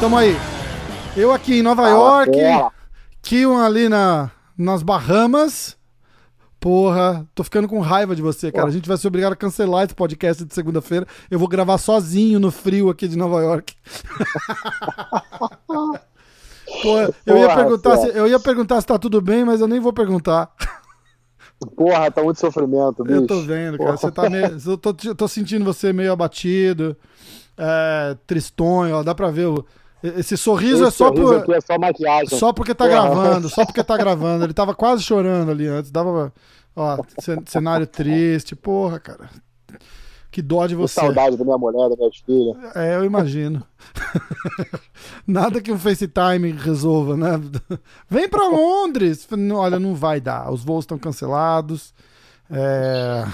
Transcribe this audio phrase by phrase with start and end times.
[0.00, 0.36] Tamo aí.
[1.16, 2.32] Eu aqui em Nova York.
[3.22, 5.76] Kion ali na, nas Bahamas.
[6.60, 8.68] Porra, tô ficando com raiva de você, cara.
[8.68, 11.06] A gente vai ser obrigado a cancelar esse podcast de segunda-feira.
[11.30, 13.74] Eu vou gravar sozinho no frio aqui de Nova York.
[16.82, 19.68] Porra, eu, ia Porra, perguntar se, eu ia perguntar se tá tudo bem, mas eu
[19.68, 20.50] nem vou perguntar.
[21.74, 23.14] Porra, tá muito sofrimento, bicho.
[23.16, 23.96] Eu tô vendo, cara.
[23.96, 26.96] Você tá meio, eu tô, tô sentindo você meio abatido,
[27.56, 29.64] é, tristonho, ó, dá pra ver o,
[30.02, 32.38] esse sorriso é Esse só sorriso por, é só maquiagem.
[32.38, 33.00] Só porque tá Porra.
[33.00, 34.44] gravando, só porque tá gravando.
[34.44, 35.90] Ele tava quase chorando ali antes.
[35.90, 36.32] Dava.
[36.76, 38.54] Ó, cen- cenário triste.
[38.54, 39.30] Porra, cara.
[40.36, 41.00] Que dó de você.
[41.00, 42.76] saudade da minha mulher, das minhas filhas.
[42.76, 43.66] É, eu imagino.
[45.26, 47.40] Nada que um FaceTime resolva, né?
[48.06, 49.26] Vem pra Londres.
[49.54, 50.52] Olha, não vai dar.
[50.52, 51.94] Os voos estão cancelados.
[52.50, 53.24] É.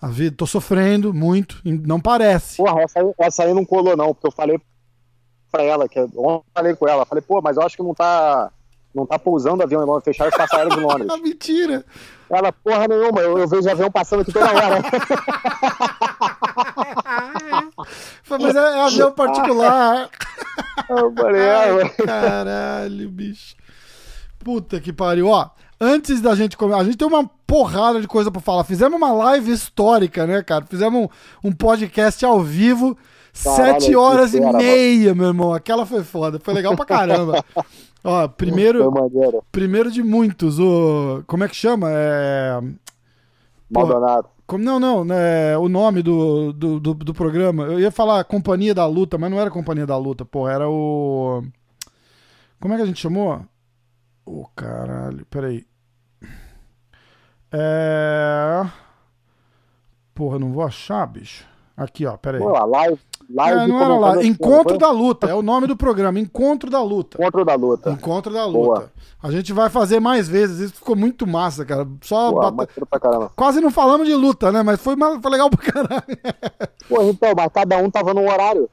[0.00, 1.60] A vida, tô sofrendo muito.
[1.64, 2.58] Não parece.
[2.58, 4.60] Porra, essa aí, essa aí não colou, não, porque eu falei
[5.50, 7.94] pra ela, que ontem eu falei com ela, falei, pô, mas eu acho que não
[7.94, 8.48] tá.
[8.94, 11.08] Não tá pousando avião em Londres, fecharam os passaram de Londres.
[11.10, 11.84] Ah, mentira.
[12.30, 14.82] Ela, porra nenhuma, eu, eu vejo avião passando aqui toda hora.
[18.28, 20.08] Mas é, é avião particular.
[21.34, 21.88] É, Ai, ué.
[21.88, 23.54] caralho, bicho.
[24.42, 25.28] Puta que pariu.
[25.28, 25.48] Ó,
[25.80, 28.64] antes da gente começar, a gente tem uma porrada de coisa pra falar.
[28.64, 30.64] Fizemos uma live histórica, né, cara?
[30.66, 31.08] Fizemos
[31.42, 32.96] um, um podcast ao vivo,
[33.32, 35.54] sete horas e meia, meu irmão.
[35.54, 36.38] Aquela foi foda.
[36.42, 37.44] Foi legal pra caramba.
[38.04, 39.44] Ó, primeiro, Foi maneiro.
[39.52, 40.58] primeiro de muitos.
[40.58, 41.88] O, como é que chama?
[41.90, 42.60] É.
[43.70, 44.28] Maldonado.
[44.46, 47.64] Como, não, não, né, o nome do, do, do, do programa.
[47.64, 51.42] Eu ia falar Companhia da Luta, mas não era Companhia da Luta, pô, era o.
[52.60, 53.40] Como é que a gente chamou?
[54.26, 55.64] Ô, caralho, peraí.
[57.50, 58.62] É.
[60.14, 61.46] Porra, não vou achar, bicho.
[61.76, 62.40] Aqui, ó, peraí.
[62.40, 63.00] Pô, lá, live,
[63.34, 64.24] live É, não era lá.
[64.24, 66.18] Encontro da Luta, é o nome do programa.
[66.18, 67.18] Encontro da Luta.
[67.18, 67.90] Encontro da luta.
[67.90, 68.78] Encontro da Boa.
[68.78, 68.92] Luta.
[69.22, 70.58] A gente vai fazer mais vezes.
[70.58, 71.86] Isso ficou muito massa, cara.
[72.00, 73.30] Só Pô, bata-.
[73.36, 74.62] Quase não falamos de luta, né?
[74.62, 76.18] Mas foi, foi legal pra caralho.
[76.88, 78.68] Pô, então, mas cada um tava num horário.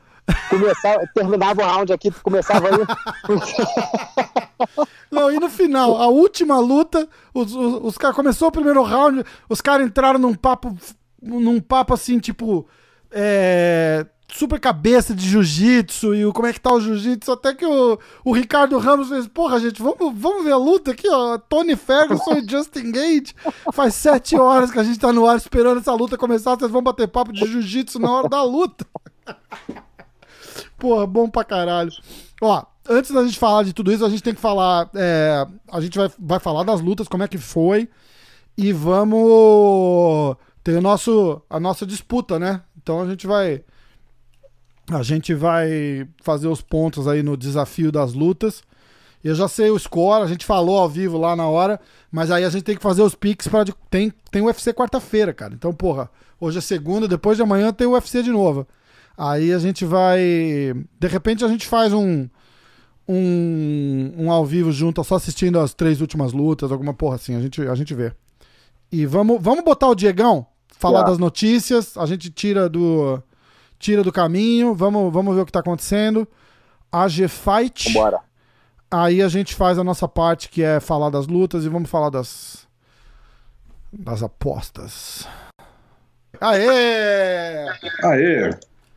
[0.50, 2.78] Começava, terminava o round aqui, começava aí.
[5.09, 9.24] Não, e no final, a última luta, os, os, os caras começou o primeiro round,
[9.48, 10.75] os caras entraram num papo,
[11.22, 12.68] num papo assim, tipo,
[13.12, 17.66] é, super cabeça de jiu-jitsu e o como é que tá o jiu-jitsu, até que
[17.66, 21.76] o, o Ricardo Ramos fez, porra, gente, vamos, vamos ver a luta aqui, ó, Tony
[21.76, 23.36] Ferguson e Justin Gage,
[23.74, 26.82] faz sete horas que a gente tá no ar esperando essa luta começar, vocês vão
[26.82, 28.86] bater papo de jiu-jitsu na hora da luta.
[30.78, 31.92] Porra, bom pra caralho.
[32.42, 34.90] Ó, antes da gente falar de tudo isso, a gente tem que falar.
[34.96, 37.90] é, a gente vai, vai falar das lutas, como é que foi.
[38.58, 40.36] E vamos.
[40.64, 42.62] Tem o nosso, a nossa disputa, né?
[42.82, 43.64] Então a gente vai.
[44.92, 48.64] A gente vai fazer os pontos aí no desafio das lutas.
[49.24, 51.80] Eu já sei o score, a gente falou ao vivo lá na hora,
[52.12, 55.54] mas aí a gente tem que fazer os picks para tem tem UFC quarta-feira, cara.
[55.54, 58.66] Então, porra, hoje é segunda, depois de amanhã tem o UFC de novo.
[59.18, 60.20] Aí a gente vai,
[60.98, 62.28] de repente a gente faz um
[63.08, 67.42] um, um ao vivo junto, só assistindo as três últimas lutas, alguma porra assim, a
[67.42, 68.14] gente a gente vê.
[68.92, 70.46] E vamos vamos botar o Diegão,
[70.78, 71.10] falar Tá.
[71.10, 73.22] das notícias, a gente tira do
[73.80, 76.28] tira do caminho, vamos vamos ver o que tá acontecendo.
[76.92, 77.94] AG Fight.
[77.94, 78.20] Bora.
[78.92, 82.10] Aí a gente faz a nossa parte, que é falar das lutas, e vamos falar
[82.10, 82.68] das.
[83.94, 85.28] das apostas.
[86.42, 87.68] Aê!
[88.04, 88.50] Aê!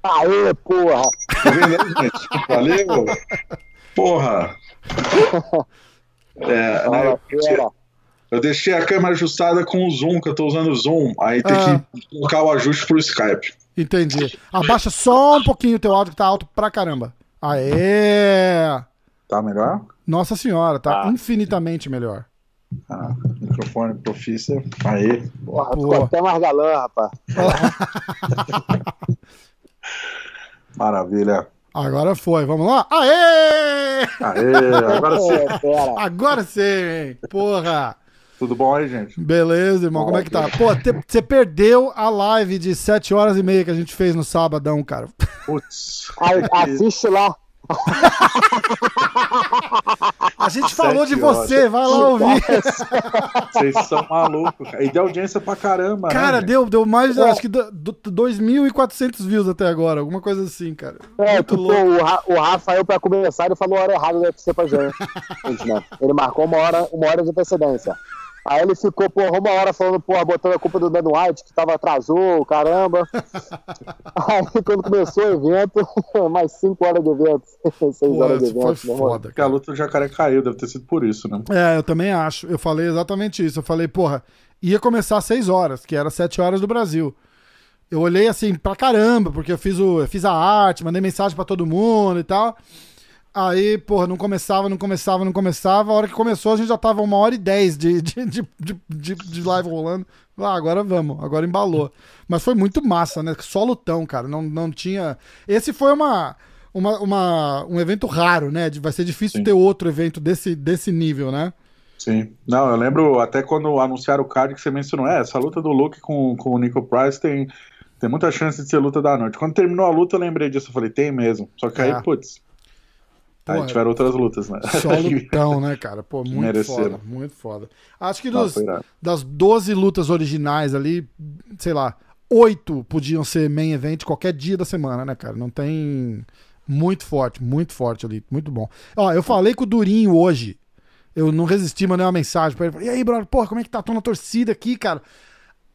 [0.03, 1.03] Aê, porra!
[1.43, 2.47] Tá vendo aí, gente?
[2.49, 3.05] Valeu!
[3.95, 4.57] Porra!
[6.37, 7.69] É, né, eu, fera.
[8.31, 11.13] eu deixei a câmera ajustada com o zoom, que eu tô usando o zoom.
[11.21, 11.83] Aí tem Ah.
[11.95, 13.53] que colocar o ajuste pro Skype.
[13.77, 14.39] Entendi.
[14.53, 17.13] Abaixa só um pouquinho o teu áudio que tá alto pra caramba.
[17.41, 18.81] Aê!
[19.29, 19.81] Tá melhor?
[20.07, 21.09] Nossa senhora, tá Ah.
[21.09, 22.25] infinitamente melhor.
[22.89, 23.11] Ah,
[23.41, 24.63] microfone profício.
[24.85, 25.23] Aê!
[25.45, 25.81] Porra, Pô.
[25.83, 27.11] ficou até mais galã, rapaz.
[30.77, 31.47] Maravilha.
[31.75, 32.87] Agora foi, vamos lá?
[32.91, 34.07] Aê!
[34.21, 34.75] Aê!
[34.97, 35.97] Agora sim.
[35.99, 37.19] Agora sim, hein?
[37.31, 37.97] Porra!
[38.43, 39.21] Tudo bom aí, gente?
[39.21, 40.49] Beleza, irmão, como é que tá?
[40.59, 40.65] Pô,
[41.07, 44.83] você perdeu a live de 7 horas e meia que a gente fez no sabadão,
[44.83, 45.07] cara.
[45.47, 46.09] Putz.
[46.51, 47.37] Assiste lá.
[50.37, 51.71] A gente falou de Sete você, horas.
[51.71, 52.43] vai lá ouvir.
[53.53, 54.69] Vocês são malucos.
[54.71, 54.83] cara.
[54.85, 56.49] E deu audiência pra caramba, né, Cara, gente?
[56.49, 57.31] deu, deu mais, É.
[57.31, 60.97] acho que do- do- 2.400 views até agora, alguma coisa assim, cara.
[61.19, 64.53] É, Muito tipo, o, o Rafael, pra começar, ele falou a hora errada do UFC
[64.53, 65.85] pra gente, né?
[66.01, 67.95] Ele marcou uma hora, uma hora de antecedência.
[68.45, 71.53] Aí ele ficou, porra, uma hora falando, porra, botando a culpa do Dan White, que
[71.55, 73.07] tava atrasou, caramba.
[74.29, 75.87] Aí quando começou o evento,
[76.31, 77.45] mais cinco horas de evento,
[77.95, 79.09] seis Pô, horas de foi evento, meu irmão.
[79.09, 79.55] foda, Porque a cara.
[79.55, 81.43] luta do jacaré caiu, deve ter sido por isso, né?
[81.51, 82.47] É, eu também acho.
[82.47, 83.61] Eu falei exatamente isso.
[83.61, 84.23] Eu falei, porra,
[84.61, 87.15] ia começar às 6 horas, que era 7 horas do Brasil.
[87.91, 91.37] Eu olhei assim pra caramba, porque eu fiz, o, eu fiz a arte, mandei mensagem
[91.37, 92.57] pra todo mundo e tal.
[93.35, 95.91] Aí, porra, não começava, não começava, não começava.
[95.91, 98.47] A hora que começou, a gente já tava uma hora e dez de, de, de,
[98.91, 100.07] de, de- live rolando.
[100.37, 101.91] Ah, agora vamos, agora embalou.
[102.29, 103.35] Mas foi muito massa, né?
[103.41, 104.29] Só lutão, cara.
[104.29, 105.17] Não, não tinha.
[105.49, 106.37] Esse foi uma,
[106.75, 108.69] uma, uma- um evento raro, né?
[108.81, 109.45] Vai ser difícil Sim.
[109.45, 111.55] ter outro evento desse, desse nível, né?
[111.99, 112.33] Sim.
[112.47, 115.71] Não, eu lembro até quando anunciaram o card que você mencionou, é, essa luta do
[115.71, 117.47] Luke com, com o Nico Price tem,
[118.01, 119.39] tem muita chance de ser luta da noite.
[119.39, 121.49] Quando terminou a luta, eu lembrei disso, eu falei, tem mesmo.
[121.57, 122.03] Só que aí, É.
[122.03, 122.42] putz.
[123.47, 123.67] Aí Porra.
[123.67, 124.61] tiveram outras lutas, né?
[124.81, 126.03] Só lutão, né, cara?
[126.03, 126.93] Pô, muito Mereceram.
[126.93, 127.69] foda, muito foda.
[127.99, 128.55] Acho que Não, dos,
[129.01, 131.09] das 12 lutas originais ali,
[131.59, 131.97] sei lá,
[132.31, 135.37] oito podiam ser main event qualquer dia da semana, né, cara?
[135.37, 136.25] Não tem.
[136.67, 138.69] Muito forte, muito forte ali, muito bom.
[138.97, 140.57] Ó, eu falei com o Durinho hoje.
[141.15, 142.85] Eu não resisti, mandei uma mensagem pra ele.
[142.85, 143.83] E aí, brother, porra, como é que tá?
[143.83, 145.03] Tô na torcida aqui, cara.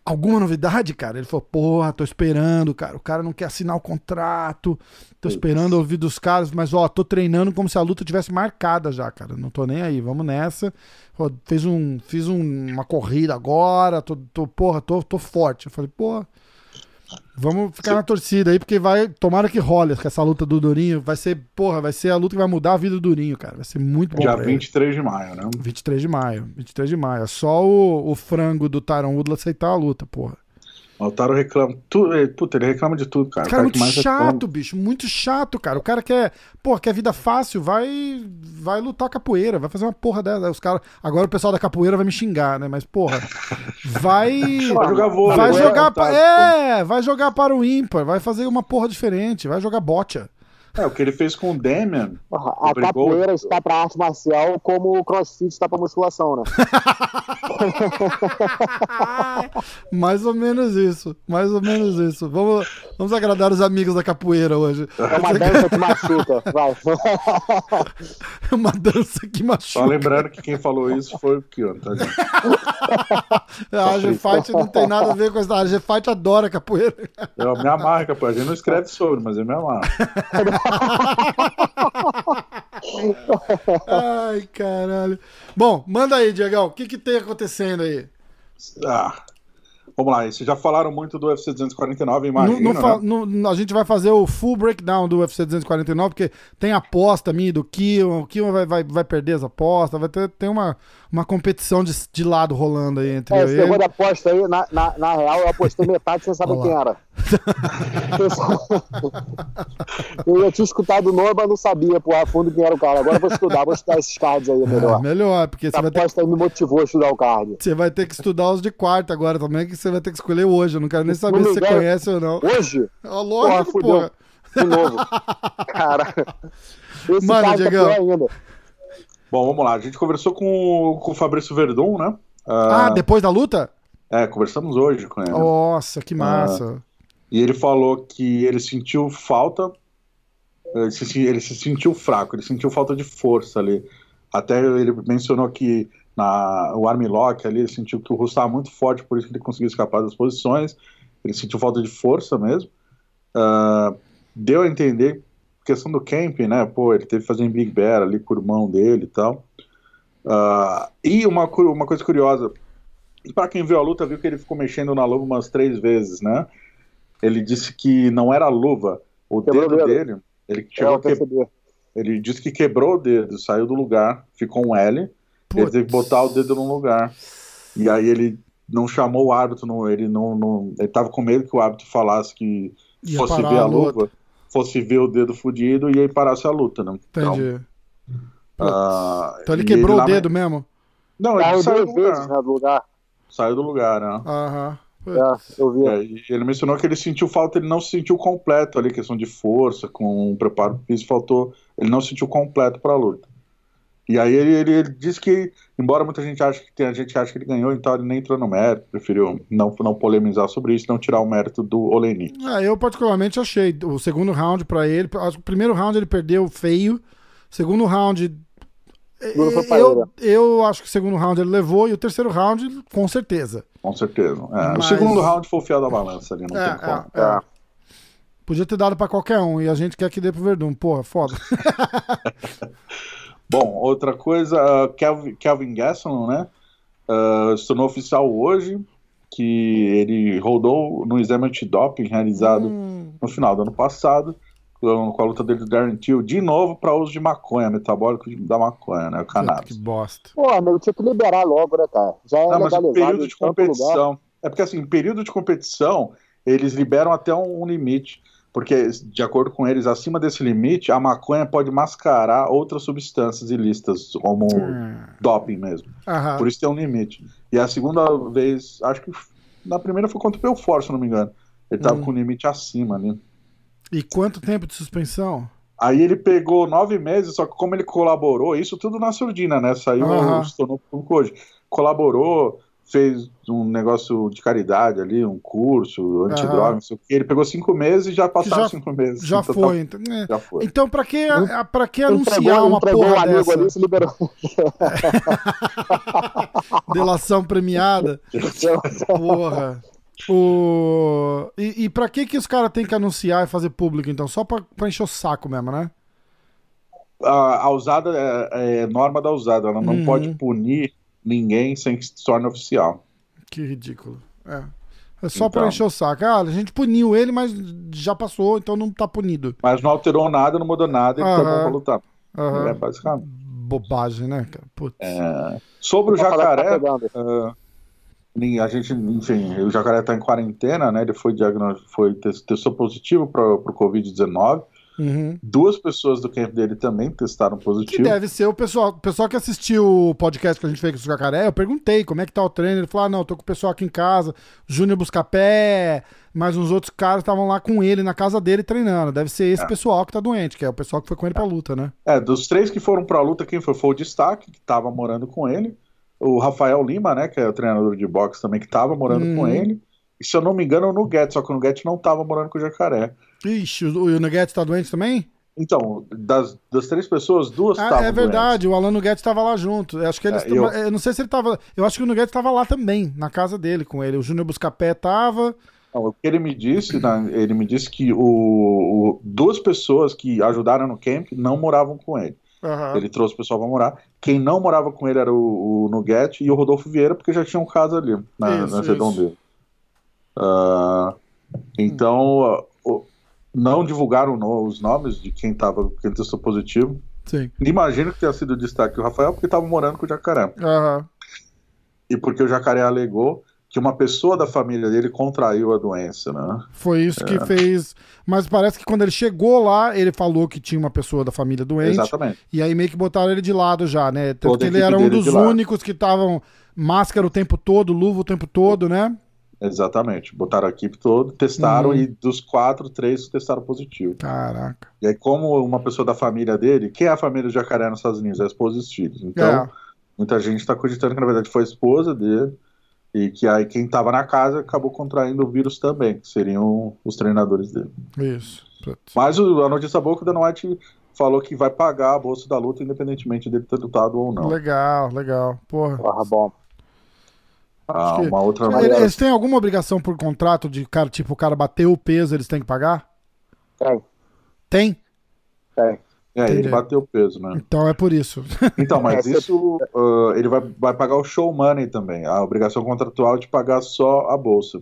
[0.09, 1.17] Alguma novidade, cara?
[1.17, 2.95] Ele falou, porra, tô esperando, cara.
[2.95, 4.79] O cara não quer assinar o contrato.
[5.19, 8.89] Tô esperando ouvir dos caras, mas ó, tô treinando como se a luta tivesse marcada
[8.89, 9.35] já, cara.
[9.35, 10.73] Não tô nem aí, vamos nessa.
[11.17, 15.65] Pô, Fez um, fiz um- uma corrida agora, tô, tô porra, tô, tô forte.
[15.65, 16.25] Eu falei, porra,
[17.35, 21.01] vamos ficar na torcida aí, porque vai, tomara que role com essa luta do Durinho.
[21.01, 23.55] Vai ser, porra, vai ser a luta que vai mudar a vida do Durinho, cara.
[23.55, 24.53] Vai ser muito bom Dia pra ele.
[24.53, 25.49] 23 de maio, né?
[25.57, 27.23] 23 de maio, 23 de maio.
[27.23, 30.37] É só o, o frango do Tyron Woodley aceitar a luta, porra.
[30.99, 31.75] O Taro reclama.
[31.89, 33.47] Tu, eh, puta, ele reclama de tudo, cara.
[33.47, 35.77] Cara é O muito chato, reclama- bicho, muito chato, cara.
[35.77, 36.31] O cara quer,
[36.63, 38.25] pô, quer vida fácil, vai
[38.59, 40.49] vai lutar capoeira, vai fazer uma porra dessa.
[40.49, 42.67] Os cara, agora o pessoal da capoeira vai me xingar, né?
[42.67, 43.21] Mas porra,
[43.85, 44.41] vai
[44.73, 45.37] Vai jogar vôlei.
[45.37, 45.57] vai né?
[45.61, 49.79] jogar pa- é, vai jogar para o ímpar, vai fazer uma porra diferente, vai jogar
[49.79, 50.27] bocha.
[50.77, 52.13] É, o que ele fez com o Damian.
[52.29, 56.43] Porra, A capoeira está pra arte marcial como o crossfit está pra musculação, né?
[59.91, 62.29] mais ou menos isso, mais ou menos isso.
[62.29, 64.87] Vamos, vamos agradar os amigos da capoeira hoje.
[64.97, 66.43] É uma dança que machuca.
[66.53, 66.75] Vai.
[68.49, 69.85] É uma dança que Só machuca.
[69.85, 72.15] lembrando que quem falou isso foi o Kion, tá, gente?
[73.71, 75.53] A G-Fight não tem nada a ver com isso.
[75.53, 76.95] A G-Fight adora capoeira.
[77.35, 78.35] Eu me amarro, capaz.
[78.35, 79.81] A gente não escreve sobre, mas eu me amarro.
[83.87, 85.19] Ai, caralho.
[85.55, 86.65] Bom, manda aí, Diegão.
[86.67, 88.07] O que, que tem acontecendo aí?
[88.85, 89.13] Ah,
[89.95, 93.25] vamos lá, vocês já falaram muito do UFC 249, Não- imagino, não fa- né?
[93.25, 97.53] não- a gente vai fazer o full breakdown do UFC 249, porque tem aposta minha
[97.53, 98.21] do Kion.
[98.21, 99.99] O Kion vai, vai, vai perder as apostas.
[99.99, 100.75] Vai ter, tem uma,
[101.11, 103.83] uma competição de, de lado rolando aí entre É, eu e ele.
[103.83, 106.97] aposta aí, na, na, na real, eu apostei metade sem saber Olha quem era.
[110.25, 112.79] eu já tinha escutado o nome, mas não sabia, pô, a fundo quem era o
[112.79, 112.99] cara.
[112.99, 115.01] Agora eu vou estudar, vou estudar esses cards aí, Ah, melhor.
[115.01, 117.57] melhor, porque você A vai, ter, aposta aí me motivou a estudar o card.
[117.59, 120.17] você vai ter que estudar os de quarta agora também, que você vai ter que
[120.17, 120.77] escolher hoje.
[120.77, 121.75] Eu não quero nem saber se você engano.
[121.77, 122.39] conhece ou não.
[122.43, 122.89] Hoje?
[123.05, 123.89] Ó, lógico, fudeu.
[123.95, 124.11] porra.
[124.55, 124.97] De novo.
[125.67, 126.13] Cara.
[127.09, 128.27] Esse Mano, tá Diegão.
[129.31, 129.73] Bom, vamos lá.
[129.73, 132.15] A gente conversou com, o- com o Fabrício Verdun, né?
[132.45, 133.69] Ah, Ah, depois da luta?
[134.09, 135.31] É, conversamos hoje com ele.
[135.31, 136.81] Nossa, que massa.
[137.29, 139.71] E ele falou que ele sentiu falta,
[140.73, 143.83] ele se, ele se sentiu fraco, ele sentiu falta de força ali.
[144.31, 148.71] Até ele mencionou que na, o armlock ali, ele sentiu que o russo estava muito
[148.71, 150.75] forte, por isso que ele conseguiu escapar das posições.
[151.23, 152.69] Ele sentiu falta de força mesmo.
[153.35, 153.93] Ah,
[154.35, 155.21] deu a entender,
[155.67, 156.65] questão do camping, né?
[156.65, 159.45] Pô, ele teve que fazer em Big Bear ali com o irmão dele e tal.
[160.25, 162.51] Ah, e uma, uma coisa curiosa,
[163.35, 166.21] para quem viu a luta, viu que ele ficou mexendo na luva umas três vezes,
[166.21, 166.47] né?
[167.21, 170.17] Ele disse que não era a luva, o Quebrou dedo dele.
[170.47, 171.47] Ele, É, chegou a que-
[171.95, 174.99] ele disse que quebrou o dedo, saiu do lugar, ficou um L.
[174.99, 175.09] Ele
[175.49, 175.71] Putz.
[175.71, 177.13] teve que botar o dedo num lugar.
[177.75, 181.45] E aí ele não chamou o árbitro, não, ele não, não ele tava com medo
[181.45, 183.99] que o árbitro falasse que Ia fosse ver a, a luta.
[183.99, 184.11] luva,
[184.49, 186.93] fosse ver o dedo fudido e aí parasse a luta, né?
[187.09, 187.59] Entendi.
[188.55, 190.65] Então, ah, Então ele quebrou o lame- dedo mesmo?
[191.19, 192.27] Não, ele saiu do vezes lugar.
[192.29, 192.83] né, do lugar.
[193.29, 194.21] Saiu do lugar, né?
[194.25, 194.79] Aham.
[195.07, 195.87] É, eu vi.
[195.87, 199.25] É, ele mencionou que ele sentiu falta, ele não se sentiu completo ali, questão de
[199.25, 203.27] força, com o preparo físico, faltou, ele não se sentiu completo para a luta.
[204.09, 207.17] E aí ele, ele, ele disse que, embora muita gente ache que tem a gente
[207.17, 210.73] acha que ele ganhou, então ele nem entrou no mérito, preferiu não, não polemizar sobre
[210.75, 212.33] isso, não tirar o mérito do Olenik.
[212.55, 216.05] É, eu particularmente achei o segundo round pra ele, acho que o primeiro round ele
[216.05, 217.01] perdeu feio,
[217.49, 218.33] segundo round
[219.35, 222.29] Não foi pra eu, eu acho que o segundo round ele levou e o terceiro
[222.29, 223.65] round com certeza.
[223.81, 224.41] Com certeza.
[224.53, 227.05] É, Mas- O segundo round foi o fiel da balança ali, não É, tem como.
[227.13, 227.39] é, é.
[228.45, 230.73] Podia ter dado pra qualquer um e a gente quer que dê pro Verdun.
[230.73, 231.33] Porra, foda.
[233.49, 236.47] Bom, outra coisa, uh, Kelvin, Kelvin Gasson, né?
[237.07, 238.79] uh, se tornou oficial hoje
[239.31, 244.35] que ele rodou no exame antidoping realizado Hum, no final do ano passado,
[244.79, 248.29] com com a luta dele do Darren Till, de novo para uso de maconha, metabólico
[248.29, 249.21] de- da maconha, né?
[249.21, 249.77] O que cannabis.
[249.77, 250.29] bosta.
[250.35, 252.15] Pô, nego, tinha que liberar logo, né, cara?
[252.25, 254.19] Já é Não, mas o período de competição.
[254.41, 256.11] É porque assim, período de competição,
[256.45, 258.21] eles liberam até um, um limite.
[258.53, 264.11] Porque, de acordo com eles, acima desse limite, a maconha pode mascarar outras substâncias ilícitas,
[264.13, 264.97] como Hum.
[265.21, 265.87] doping mesmo.
[266.07, 266.37] Aham.
[266.37, 267.23] Por isso tem um limite.
[267.51, 269.11] E a segunda vez, acho que
[269.65, 271.31] na primeira foi contra o Belfort, se não me engano.
[271.69, 272.01] Ele tava Hum.
[272.01, 273.19] com o limite acima ali.
[273.91, 275.49] E quanto tempo de suspensão?
[275.79, 279.75] Aí ele pegou nove meses, só que como ele colaborou, isso tudo na surdina, né?
[279.75, 280.43] Saiu, Aham.
[280.43, 281.33] se tornou público hoje.
[281.69, 286.71] Colaborou, fez um negócio de caridade ali, um curso, antidroga, Aham.
[286.75, 287.15] não sei o quê.
[287.15, 289.25] Ele pegou cinco meses e já passaram já- cinco meses.
[289.27, 289.79] Já Então, foi.
[289.79, 290.25] Então, é.
[290.27, 290.63] Já foi.
[290.65, 291.27] Então, pra que,
[291.71, 293.53] pra que Entregou, anunciar uma entregou um porra amigo dessa?
[293.53, 294.13] ali, se liberou.
[296.93, 298.19] Delação premiada?
[299.05, 299.81] Porra.
[300.29, 301.51] O...
[301.57, 304.27] E, e pra que que os caras têm que anunciar e fazer público, então?
[304.27, 305.91] Só pra, pra encher o saco mesmo, né?
[307.23, 308.11] A, a usada
[308.51, 310.05] é, é norma da usada, ela não Uhum.
[310.05, 310.93] pode punir
[311.27, 313.05] ninguém sem que se torne oficial.
[313.51, 314.17] Que ridículo.
[314.45, 314.63] É.
[315.21, 315.69] É só pra Então.
[315.69, 316.23] encher o saco.
[316.23, 317.51] Ah, a gente puniu ele, mas
[317.93, 319.55] já passou, então não tá punido.
[319.63, 322.01] Mas não alterou nada, não mudou nada, ele tá bom pra lutar.
[322.37, 322.67] Aham.
[322.69, 323.25] É basicamente.
[323.27, 324.65] Bobagem, né, cara?
[324.75, 324.95] Putz.
[325.81, 326.79] Sobre o tá jacaré,
[328.35, 331.01] nem- a gente, enfim, o jacaré tá em quarentena, né?
[331.01, 334.63] Ele foi diagnosticado, foi tes- testou positivo para pro Covid-19.
[334.99, 335.37] Uhum.
[335.43, 338.03] Duas pessoas do camp dele também testaram Que positivo.
[338.03, 340.99] deve ser o pessoal, o pessoal que assistiu o podcast que a gente fez com
[340.99, 341.45] o Jacaré.
[341.47, 342.79] Eu perguntei como é que tá o treino.
[342.79, 344.33] Ele falou: ah, não, tô com o pessoal aqui em casa,
[344.65, 349.11] Júnior Buscapé, mais uns outros caras estavam lá com ele na casa dele treinando.
[349.11, 351.33] Deve ser esse pessoal que tá doente, que é o pessoal que foi com ele
[351.33, 351.91] pra luta, né?
[352.05, 353.73] É, dos três que foram pra luta, quem foi?
[353.73, 355.77] Foi o Destaque, que tava morando com ele.
[356.19, 357.27] O Rafael Lima, né?
[357.27, 359.35] Que é o treinador de boxe também, que tava morando Uhum.
[359.35, 359.79] com ele.
[360.19, 362.49] E se eu não me engano, o Nugget, só que o Nugget não tava morando
[362.49, 363.13] com o jacaré.
[363.45, 365.29] Ixi, o, o Nuggets tá doente também?
[365.59, 369.57] Então, das, das três pessoas, duas Ah, estavam é verdade, o Alan Nuggets tava lá
[369.57, 369.97] junto.
[369.97, 370.43] Eu acho que eles.
[370.45, 370.91] É, eu- eu...
[370.91, 371.59] não sei se ele tava.
[371.75, 374.17] Eu acho que o Nuggets tava lá também, na casa dele com ele.
[374.17, 375.55] O Júnior Buscapé tava.
[375.93, 380.13] Não, o que ele me disse, né, ele me disse que o, o- duas pessoas
[380.13, 382.35] que ajudaram no camp não moravam com ele.
[382.63, 382.97] Aham.
[382.97, 384.03] Ele trouxe o pessoal para morar.
[384.21, 387.43] Quem não morava com ele era o, o Nugget e o Rodolfo Vieira, porque já
[387.43, 389.33] tinha um caso ali na, Isso, na redondeza.
[390.35, 391.15] Ah,
[391.77, 392.63] então, ah,
[393.53, 397.01] não divulgaram os nomes de quem tava, quem testou positivo.
[397.25, 397.51] Sim.
[397.59, 400.53] Imagino que tenha sido o destaque o Rafael, porque estava morando com o Jacaré.
[400.59, 401.05] Aham.
[402.09, 406.59] E porque o Jacaré alegou que uma pessoa da família dele contraiu a doença, né?
[406.71, 407.93] Foi isso que fez.
[408.25, 411.65] Mas parece que quando ele chegou lá, ele falou que tinha uma pessoa da família
[411.65, 411.91] doente.
[411.91, 412.39] Exatamente.
[412.51, 414.33] E aí meio que botaram ele de lado já, né?
[414.33, 415.49] Tanto Toda que a ele era um dos lado.
[415.49, 416.41] únicos que estavam
[416.73, 419.13] máscara o tempo todo, luva o tempo todo, né?
[419.59, 420.35] Exatamente.
[420.35, 421.95] Botaram a equipe toda, testaram Uhum.
[421.95, 424.15] e dos quatro, três testaram positivo.
[424.19, 424.87] Caraca.
[425.01, 427.99] E aí, como uma pessoa da família dele, quem é a família do jacaré nos
[427.99, 428.39] Estados Unidos?
[428.39, 429.23] É a esposa e os filhos.
[429.23, 429.69] Então, É.
[430.17, 432.53] muita gente está acreditando que na verdade foi a esposa dele
[433.13, 437.15] e que aí quem estava na casa acabou contraindo o vírus também, que seriam os
[437.15, 437.89] treinadores dele.
[438.17, 438.65] Isso.
[439.15, 440.79] Mas o- a notícia boa é que o Dana White
[441.15, 444.47] falou que vai pagar a bolsa da luta, independentemente dele ter lutado ou não.
[444.47, 445.59] Legal, legal.
[445.67, 445.97] Porra.
[445.97, 446.51] Porra, bom.
[447.87, 451.55] Ah, uma outra Ele- Eles têm alguma obrigação por contrato de cara, tipo, o cara
[451.55, 453.09] bateu o peso, eles têm que pagar?
[453.77, 454.01] Tem,
[454.69, 454.97] Tem?
[455.75, 455.99] tem.
[456.35, 456.69] É, ele Entendi.
[456.69, 457.53] bateu o peso, né?
[457.55, 458.43] Então é por isso.
[458.77, 462.25] Então, mas isso ah, ele vai, vai pagar o show money também.
[462.27, 464.79] A obrigação contratual é de pagar só a bolsa.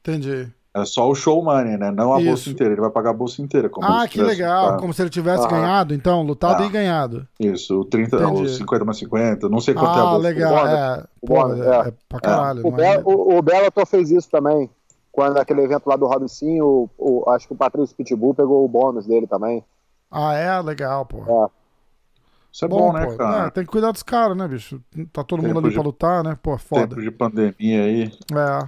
[0.00, 0.52] Entendi.
[0.78, 1.90] É só o show money, né?
[1.90, 2.28] Não a Isso.
[2.28, 2.72] bolsa inteira.
[2.74, 3.68] Ele vai pagar a bolsa inteira.
[3.70, 4.76] Como Ah, que legal.
[4.76, 5.48] Como se ele tivesse Ah.
[5.48, 6.66] ganhado, então, lutado Ah.
[6.66, 7.26] e ganhado.
[7.40, 8.42] Isso, o 30, Entendi.
[8.42, 9.48] o 50 mais 50.
[9.48, 10.18] Não sei quanto é a Ah, bolsa.
[10.28, 10.54] legal.
[10.54, 10.70] bônus.
[10.70, 11.88] É, O pô, é, é.
[11.88, 12.60] é pra caralho.
[12.60, 13.00] O, não Be é?
[13.04, 14.68] o, o Bellator fez isso também.
[15.10, 16.90] Quando aquele evento lá do Robicinho, o,
[17.24, 19.64] o- acho que o Patrício Pitbull pegou o bônus dele também.
[20.10, 20.60] Ah, é?
[20.60, 21.18] Legal, pô.
[21.46, 21.48] É.
[22.52, 23.16] Isso é bom, né, pô.
[23.16, 23.46] cara?
[23.46, 24.78] É, tem que cuidar dos caras, né, bicho?
[25.12, 26.36] Tá todo mundo Tempo ali de- pra lutar, né?
[26.42, 26.88] Pô, foda.
[26.88, 28.12] Tempo de pandemia aí.
[28.32, 28.66] É.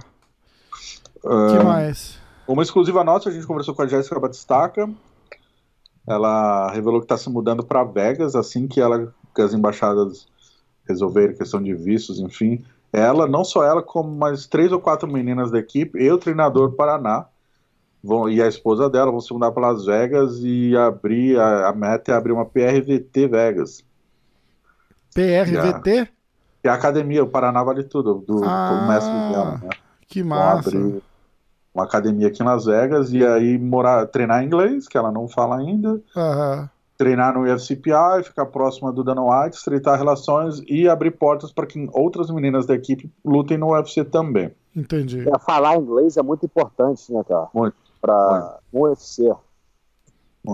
[1.21, 2.17] Que mais?
[2.47, 4.89] Uma exclusiva nossa, a gente conversou com a Jéssica Batistaca.
[6.07, 10.27] Ela revelou que está se mudando para Vegas assim que ela que as embaixadas
[10.87, 12.65] resolverem questão de vistos, enfim.
[12.91, 16.71] Ela, não só ela, como mais três ou quatro meninas da equipe e o treinador
[16.71, 17.27] Paraná
[18.03, 21.73] vão, e a esposa dela vão se mudar para Las Vegas e abrir a, a
[21.73, 23.83] meta é abrir uma PRVT Vegas.
[25.13, 26.09] PRVT?
[26.63, 29.69] É a academia, o Paraná vale tudo, do, Ah, do mestre dela, né?
[30.07, 30.69] Que Vão massa.
[30.69, 31.03] abrir
[31.73, 35.57] uma academia aqui em Las Vegas e aí morar, treinar inglês, que ela não fala
[35.57, 36.69] ainda, Aham.
[36.97, 41.87] treinar no UFCPI, ficar próxima do Dana White, estreitar relações e abrir portas para que
[41.93, 44.51] outras meninas da equipe lutem no UFC também.
[44.75, 45.27] Entendi.
[45.27, 47.47] É, falar inglês é muito importante, né, cara?
[47.53, 47.75] Muito.
[48.01, 49.29] Pra um UFC.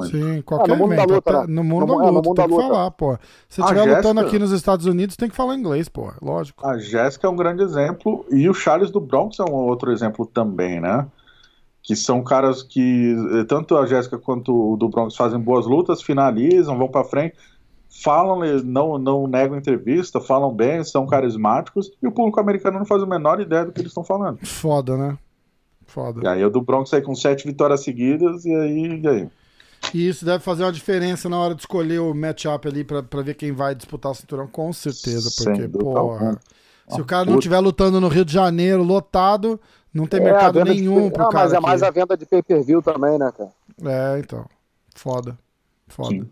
[0.03, 1.53] Sim, qualquer no mundo evento, da luta, até- né?
[1.53, 2.67] no mundo No- da é, no luta, mundo tem da que luta.
[2.75, 3.17] falar, pô.
[3.49, 6.11] Se estiver lutando Jéssica- aqui nos Estados Unidos, tem que falar inglês, pô.
[6.21, 6.65] Lógico.
[6.65, 10.25] A Jéssica é um grande exemplo e o Charles do Bronx é um outro exemplo
[10.25, 11.05] também, né?
[11.83, 16.01] Que são caras que eh, tanto a Jéssica quanto o do Bronx fazem boas lutas,
[16.01, 17.35] finalizam, vão pra frente,
[18.03, 22.85] falam, eh, não, não negam entrevista, falam bem, são carismáticos e o público americano não
[22.85, 24.39] faz a menor ideia do que eles estão falando.
[24.45, 25.17] Foda, né?
[25.85, 26.21] Foda.
[26.23, 29.29] E aí o do Bronx sai com sete vitórias seguidas e aí, e aí?
[29.93, 33.21] E isso deve fazer uma diferença na hora de escolher o matchup ali pra, pra
[33.21, 35.29] ver quem vai disputar o cinturão, com certeza.
[35.43, 36.37] Porque, porra,
[36.89, 39.59] se o cara não estiver lutando no Rio de Janeiro, lotado,
[39.93, 41.43] não tem É, a mercado de nenhum pay- pro Ah, cara.
[41.45, 41.65] Mas é aqui.
[41.65, 43.49] mais a venda de pay-per-view também, né, cara?
[43.85, 44.45] É, então.
[44.93, 45.37] Foda.
[45.87, 46.27] Foda.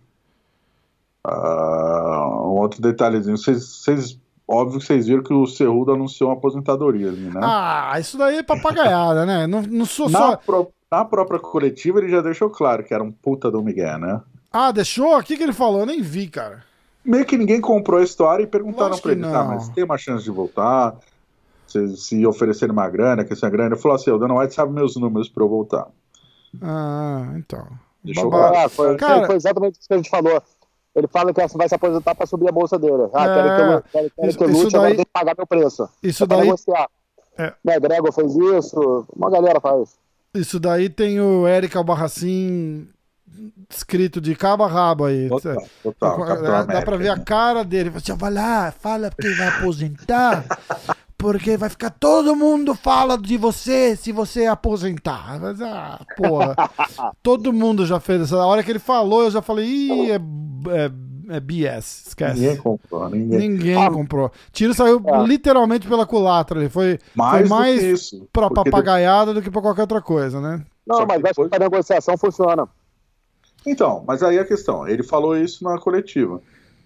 [1.25, 7.07] Ah, um outro detalhezinho, vocês, óbvio que vocês viram que o Cerrudo anunciou uma aposentadoria
[7.07, 7.39] ali, né?
[7.41, 9.47] Ah, isso daí é papagaiada, né?
[9.47, 10.35] Não, não sou na, só.
[10.37, 14.21] pró- na própria coletiva ele já deixou claro que era um puta do Miguel, né?
[14.51, 15.17] Ah, deixou?
[15.17, 15.79] O que, que ele falou?
[15.79, 16.63] Eu nem vi, cara.
[17.03, 19.97] Meio que ninguém comprou a história e perguntaram Lógico pra ele, tá, mas tem uma
[19.97, 20.95] chance de voltar?
[21.67, 23.73] Se, se oferecerem uma grana, que essa grana.
[23.73, 25.87] Ele falou assim: o Dana White sabe meus números pra eu voltar.
[26.61, 27.67] Ah, então.
[28.03, 28.55] Deixou claro.
[28.57, 30.41] Ah, foi, Cara- foi exatamente isso que a gente falou.
[30.95, 33.09] Ele fala que vai se aposentar pra subir a bolsa dele.
[33.13, 35.11] Ah, É, quero que eu, quero, quero isso- que eu lute, agora daí- tem que
[35.11, 35.89] pagar meu preço.
[36.03, 36.87] Isso daí, negociar.
[37.39, 37.53] É.
[37.65, 39.95] Né, Gregor fez isso, uma galera faz.
[40.33, 42.87] Isso daí tem o Eric Albarracin
[43.69, 45.29] escrito de cabo a rabo aí.
[45.29, 46.41] Total, total.
[46.41, 47.89] Dá, dá pra ver a cara dele.
[47.89, 50.45] Você vai lá, fala que vai aposentar,
[51.17, 55.39] porque vai ficar todo mundo fala de você se você aposentar.
[55.39, 56.55] Mas, ah, porra.
[57.21, 58.37] todo mundo já fez essa.
[58.37, 60.91] A hora que ele falou, eu já falei, ih, é, é,
[61.29, 62.07] é BS.
[62.07, 62.39] Esquece.
[62.39, 63.49] Ninguém comprou, ninguém.
[63.49, 64.31] Ninguém Ah, comprou.
[64.51, 65.23] Tiro saiu é.
[65.25, 66.69] literalmente pela culatra ali.
[66.69, 68.27] Foi Mais, foi mais do que isso.
[68.31, 70.63] pra papagaiada do que pra qualquer outra coisa, né?
[70.85, 72.67] Não, Só que mas acho depois- que a negociação funciona.
[73.65, 76.41] Então, mas aí a questão, ele falou isso na coletiva.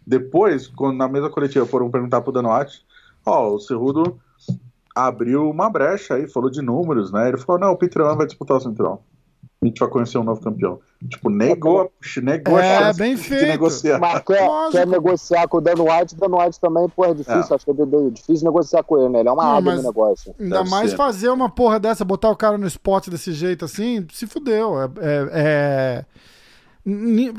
[0.06, 2.82] Depois, quando na mesma coletiva foram perguntar pro Danotti,
[3.26, 4.20] ó, o Cerrudo
[4.96, 7.28] abriu uma brecha aí, falou de números, né?
[7.28, 9.00] Ele falou, não, o Peter vai disputar o Cinturão.
[9.60, 10.80] A gente vai conhecer um novo campeão.
[11.10, 11.92] Tipo, negou,
[12.22, 13.48] negou É, a chance bem de feito.
[13.48, 14.00] negociar.
[14.00, 14.72] Mas quer, Lógico.
[14.72, 17.42] quer negociar com o Dan White, Dan White também, pô, é difícil.
[17.52, 17.56] É.
[17.56, 19.20] Acho que é de- difícil negociar com ele, né?
[19.22, 20.34] Ele é uma Não, no negócio.
[20.40, 20.98] Ainda Deve mais ser.
[20.98, 24.80] fazer uma porra dessa, botar o cara no spot desse jeito assim, se fudeu.
[24.80, 26.06] É, é- é-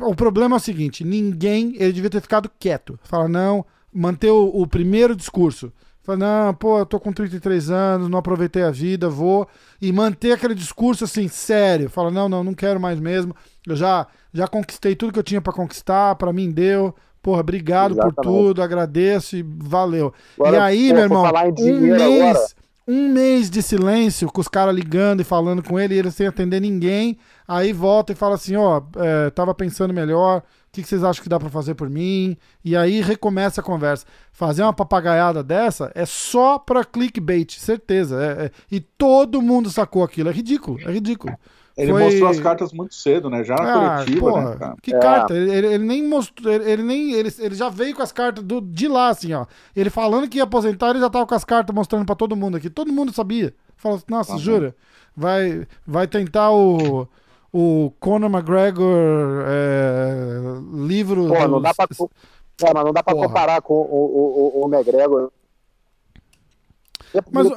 [0.05, 1.75] O problema é o seguinte: ninguém.
[1.79, 2.99] Ele devia ter ficado quieto.
[3.05, 5.73] Fala, não, manter o, o primeiro discurso.
[6.09, 9.47] Fala, não, pô, eu tô com 33 anos, não aproveitei a vida, vou.
[9.79, 11.91] E manter aquele discurso assim, sério.
[11.91, 13.37] Fala, não, não, não quero mais mesmo.
[13.67, 16.95] Eu já, já conquistei tudo que eu tinha pra conquistar, pra mim deu.
[17.21, 18.23] Porra, obrigado por Exatamente.
[18.23, 20.15] tudo, agradeço e valeu.
[20.41, 21.25] Agora, e aí, meu por irmão,
[21.59, 22.01] um mês,
[22.37, 22.47] agora-
[22.89, 26.27] um mês de silêncio, com os caras ligando e falando com ele, e ele sem
[26.27, 27.19] atender ninguém.
[27.47, 31.23] Aí volta e fala assim: ó, é, tava pensando melhor, o que, que vocês acham
[31.23, 32.37] que dá pra fazer por mim?
[32.65, 34.05] E aí recomeça a conversa.
[34.31, 38.23] Fazer uma papagaiada dessa é só pra clickbait, certeza.
[38.23, 40.29] É- é- e todo mundo sacou aquilo.
[40.29, 41.35] É ridículo, é ridículo.
[41.77, 43.45] Ele Foi- mostrou as cartas muito cedo, né?
[43.45, 44.75] Já na Ah, coletiva, porra, né, cara?
[44.83, 44.99] que É.
[44.99, 45.33] carta?
[45.35, 48.89] Ele, ele- nem mostrou, ele, nem, ele, ele já veio com as cartas do, de
[48.89, 49.47] lá, assim, ó.
[49.77, 52.57] Ele falando que ia aposentar, ele já tava com as cartas mostrando pra todo mundo
[52.57, 52.69] aqui.
[52.69, 53.55] Todo mundo sabia.
[53.77, 54.39] Falou, assim, nossa, bom.
[54.39, 54.75] jura?
[55.17, 57.07] Vai, vai tentar o,
[57.59, 61.27] o Conor McGregor é, livro.
[61.27, 63.27] Pô, não dá pra, é, mas não dá pra Porra.
[63.27, 65.33] comparar com o, o, o, McGregor.
[67.33, 67.49] Mas,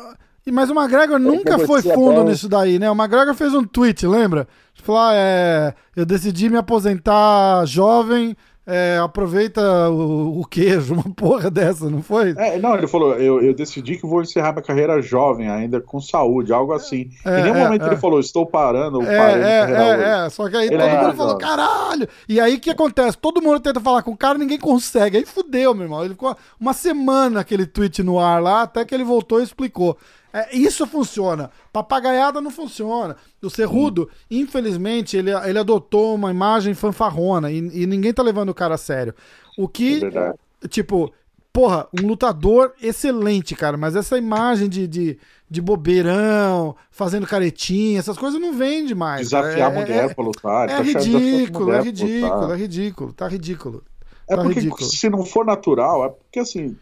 [0.52, 2.90] mas o McGregor nunca foi fundo nisso daí, né?
[2.90, 4.48] O McGregor fez um tweet, lembra?
[4.74, 11.50] Falou, ah, é, eu decidi me aposentar jovem, é, aproveita o, o queijo, uma porra
[11.50, 12.34] dessa, não foi?
[12.38, 16.00] É, não, ele falou, eu, eu decidi que vou encerrar minha carreira jovem, ainda com
[16.00, 17.10] saúde, algo assim.
[17.26, 17.88] É, em nenhum é, momento é.
[17.88, 20.04] ele falou, estou parando ou É, carreira hoje.
[20.04, 20.30] é, é, é.
[20.30, 21.47] Só que aí Ele todo é mundo falou, jovem.
[21.47, 22.08] caralho!
[22.30, 23.17] E aí o que acontece?
[23.17, 25.17] Todo mundo tenta falar com o cara, ninguém consegue.
[25.17, 26.04] Aí fudeu, meu irmão.
[26.04, 29.97] Ele ficou uma semana aquele tweet no ar lá, até que ele voltou e explicou.
[30.34, 31.52] É, isso funciona.
[31.74, 33.15] Papagaiada não funciona.
[33.41, 38.56] O Cerrudo, infelizmente, ele, ele adotou uma imagem fanfarrona e, e ninguém tá levando o
[38.56, 39.13] cara a sério.
[39.58, 40.38] O É que verdade.
[40.70, 41.12] tipo,
[41.52, 48.17] porra, um lutador excelente, cara, mas essa imagem de, de, de bobeirão, fazendo caretinha, essas
[48.17, 49.30] coisas não vende mais.
[49.30, 50.70] Desafiar é, a mulher é, pra lutar.
[50.70, 53.84] É tá ridículo, é ridículo, é ridículo, tá ridículo.
[54.30, 54.89] É tá porque ridículo.
[54.89, 56.78] se não for natural, é porque assim.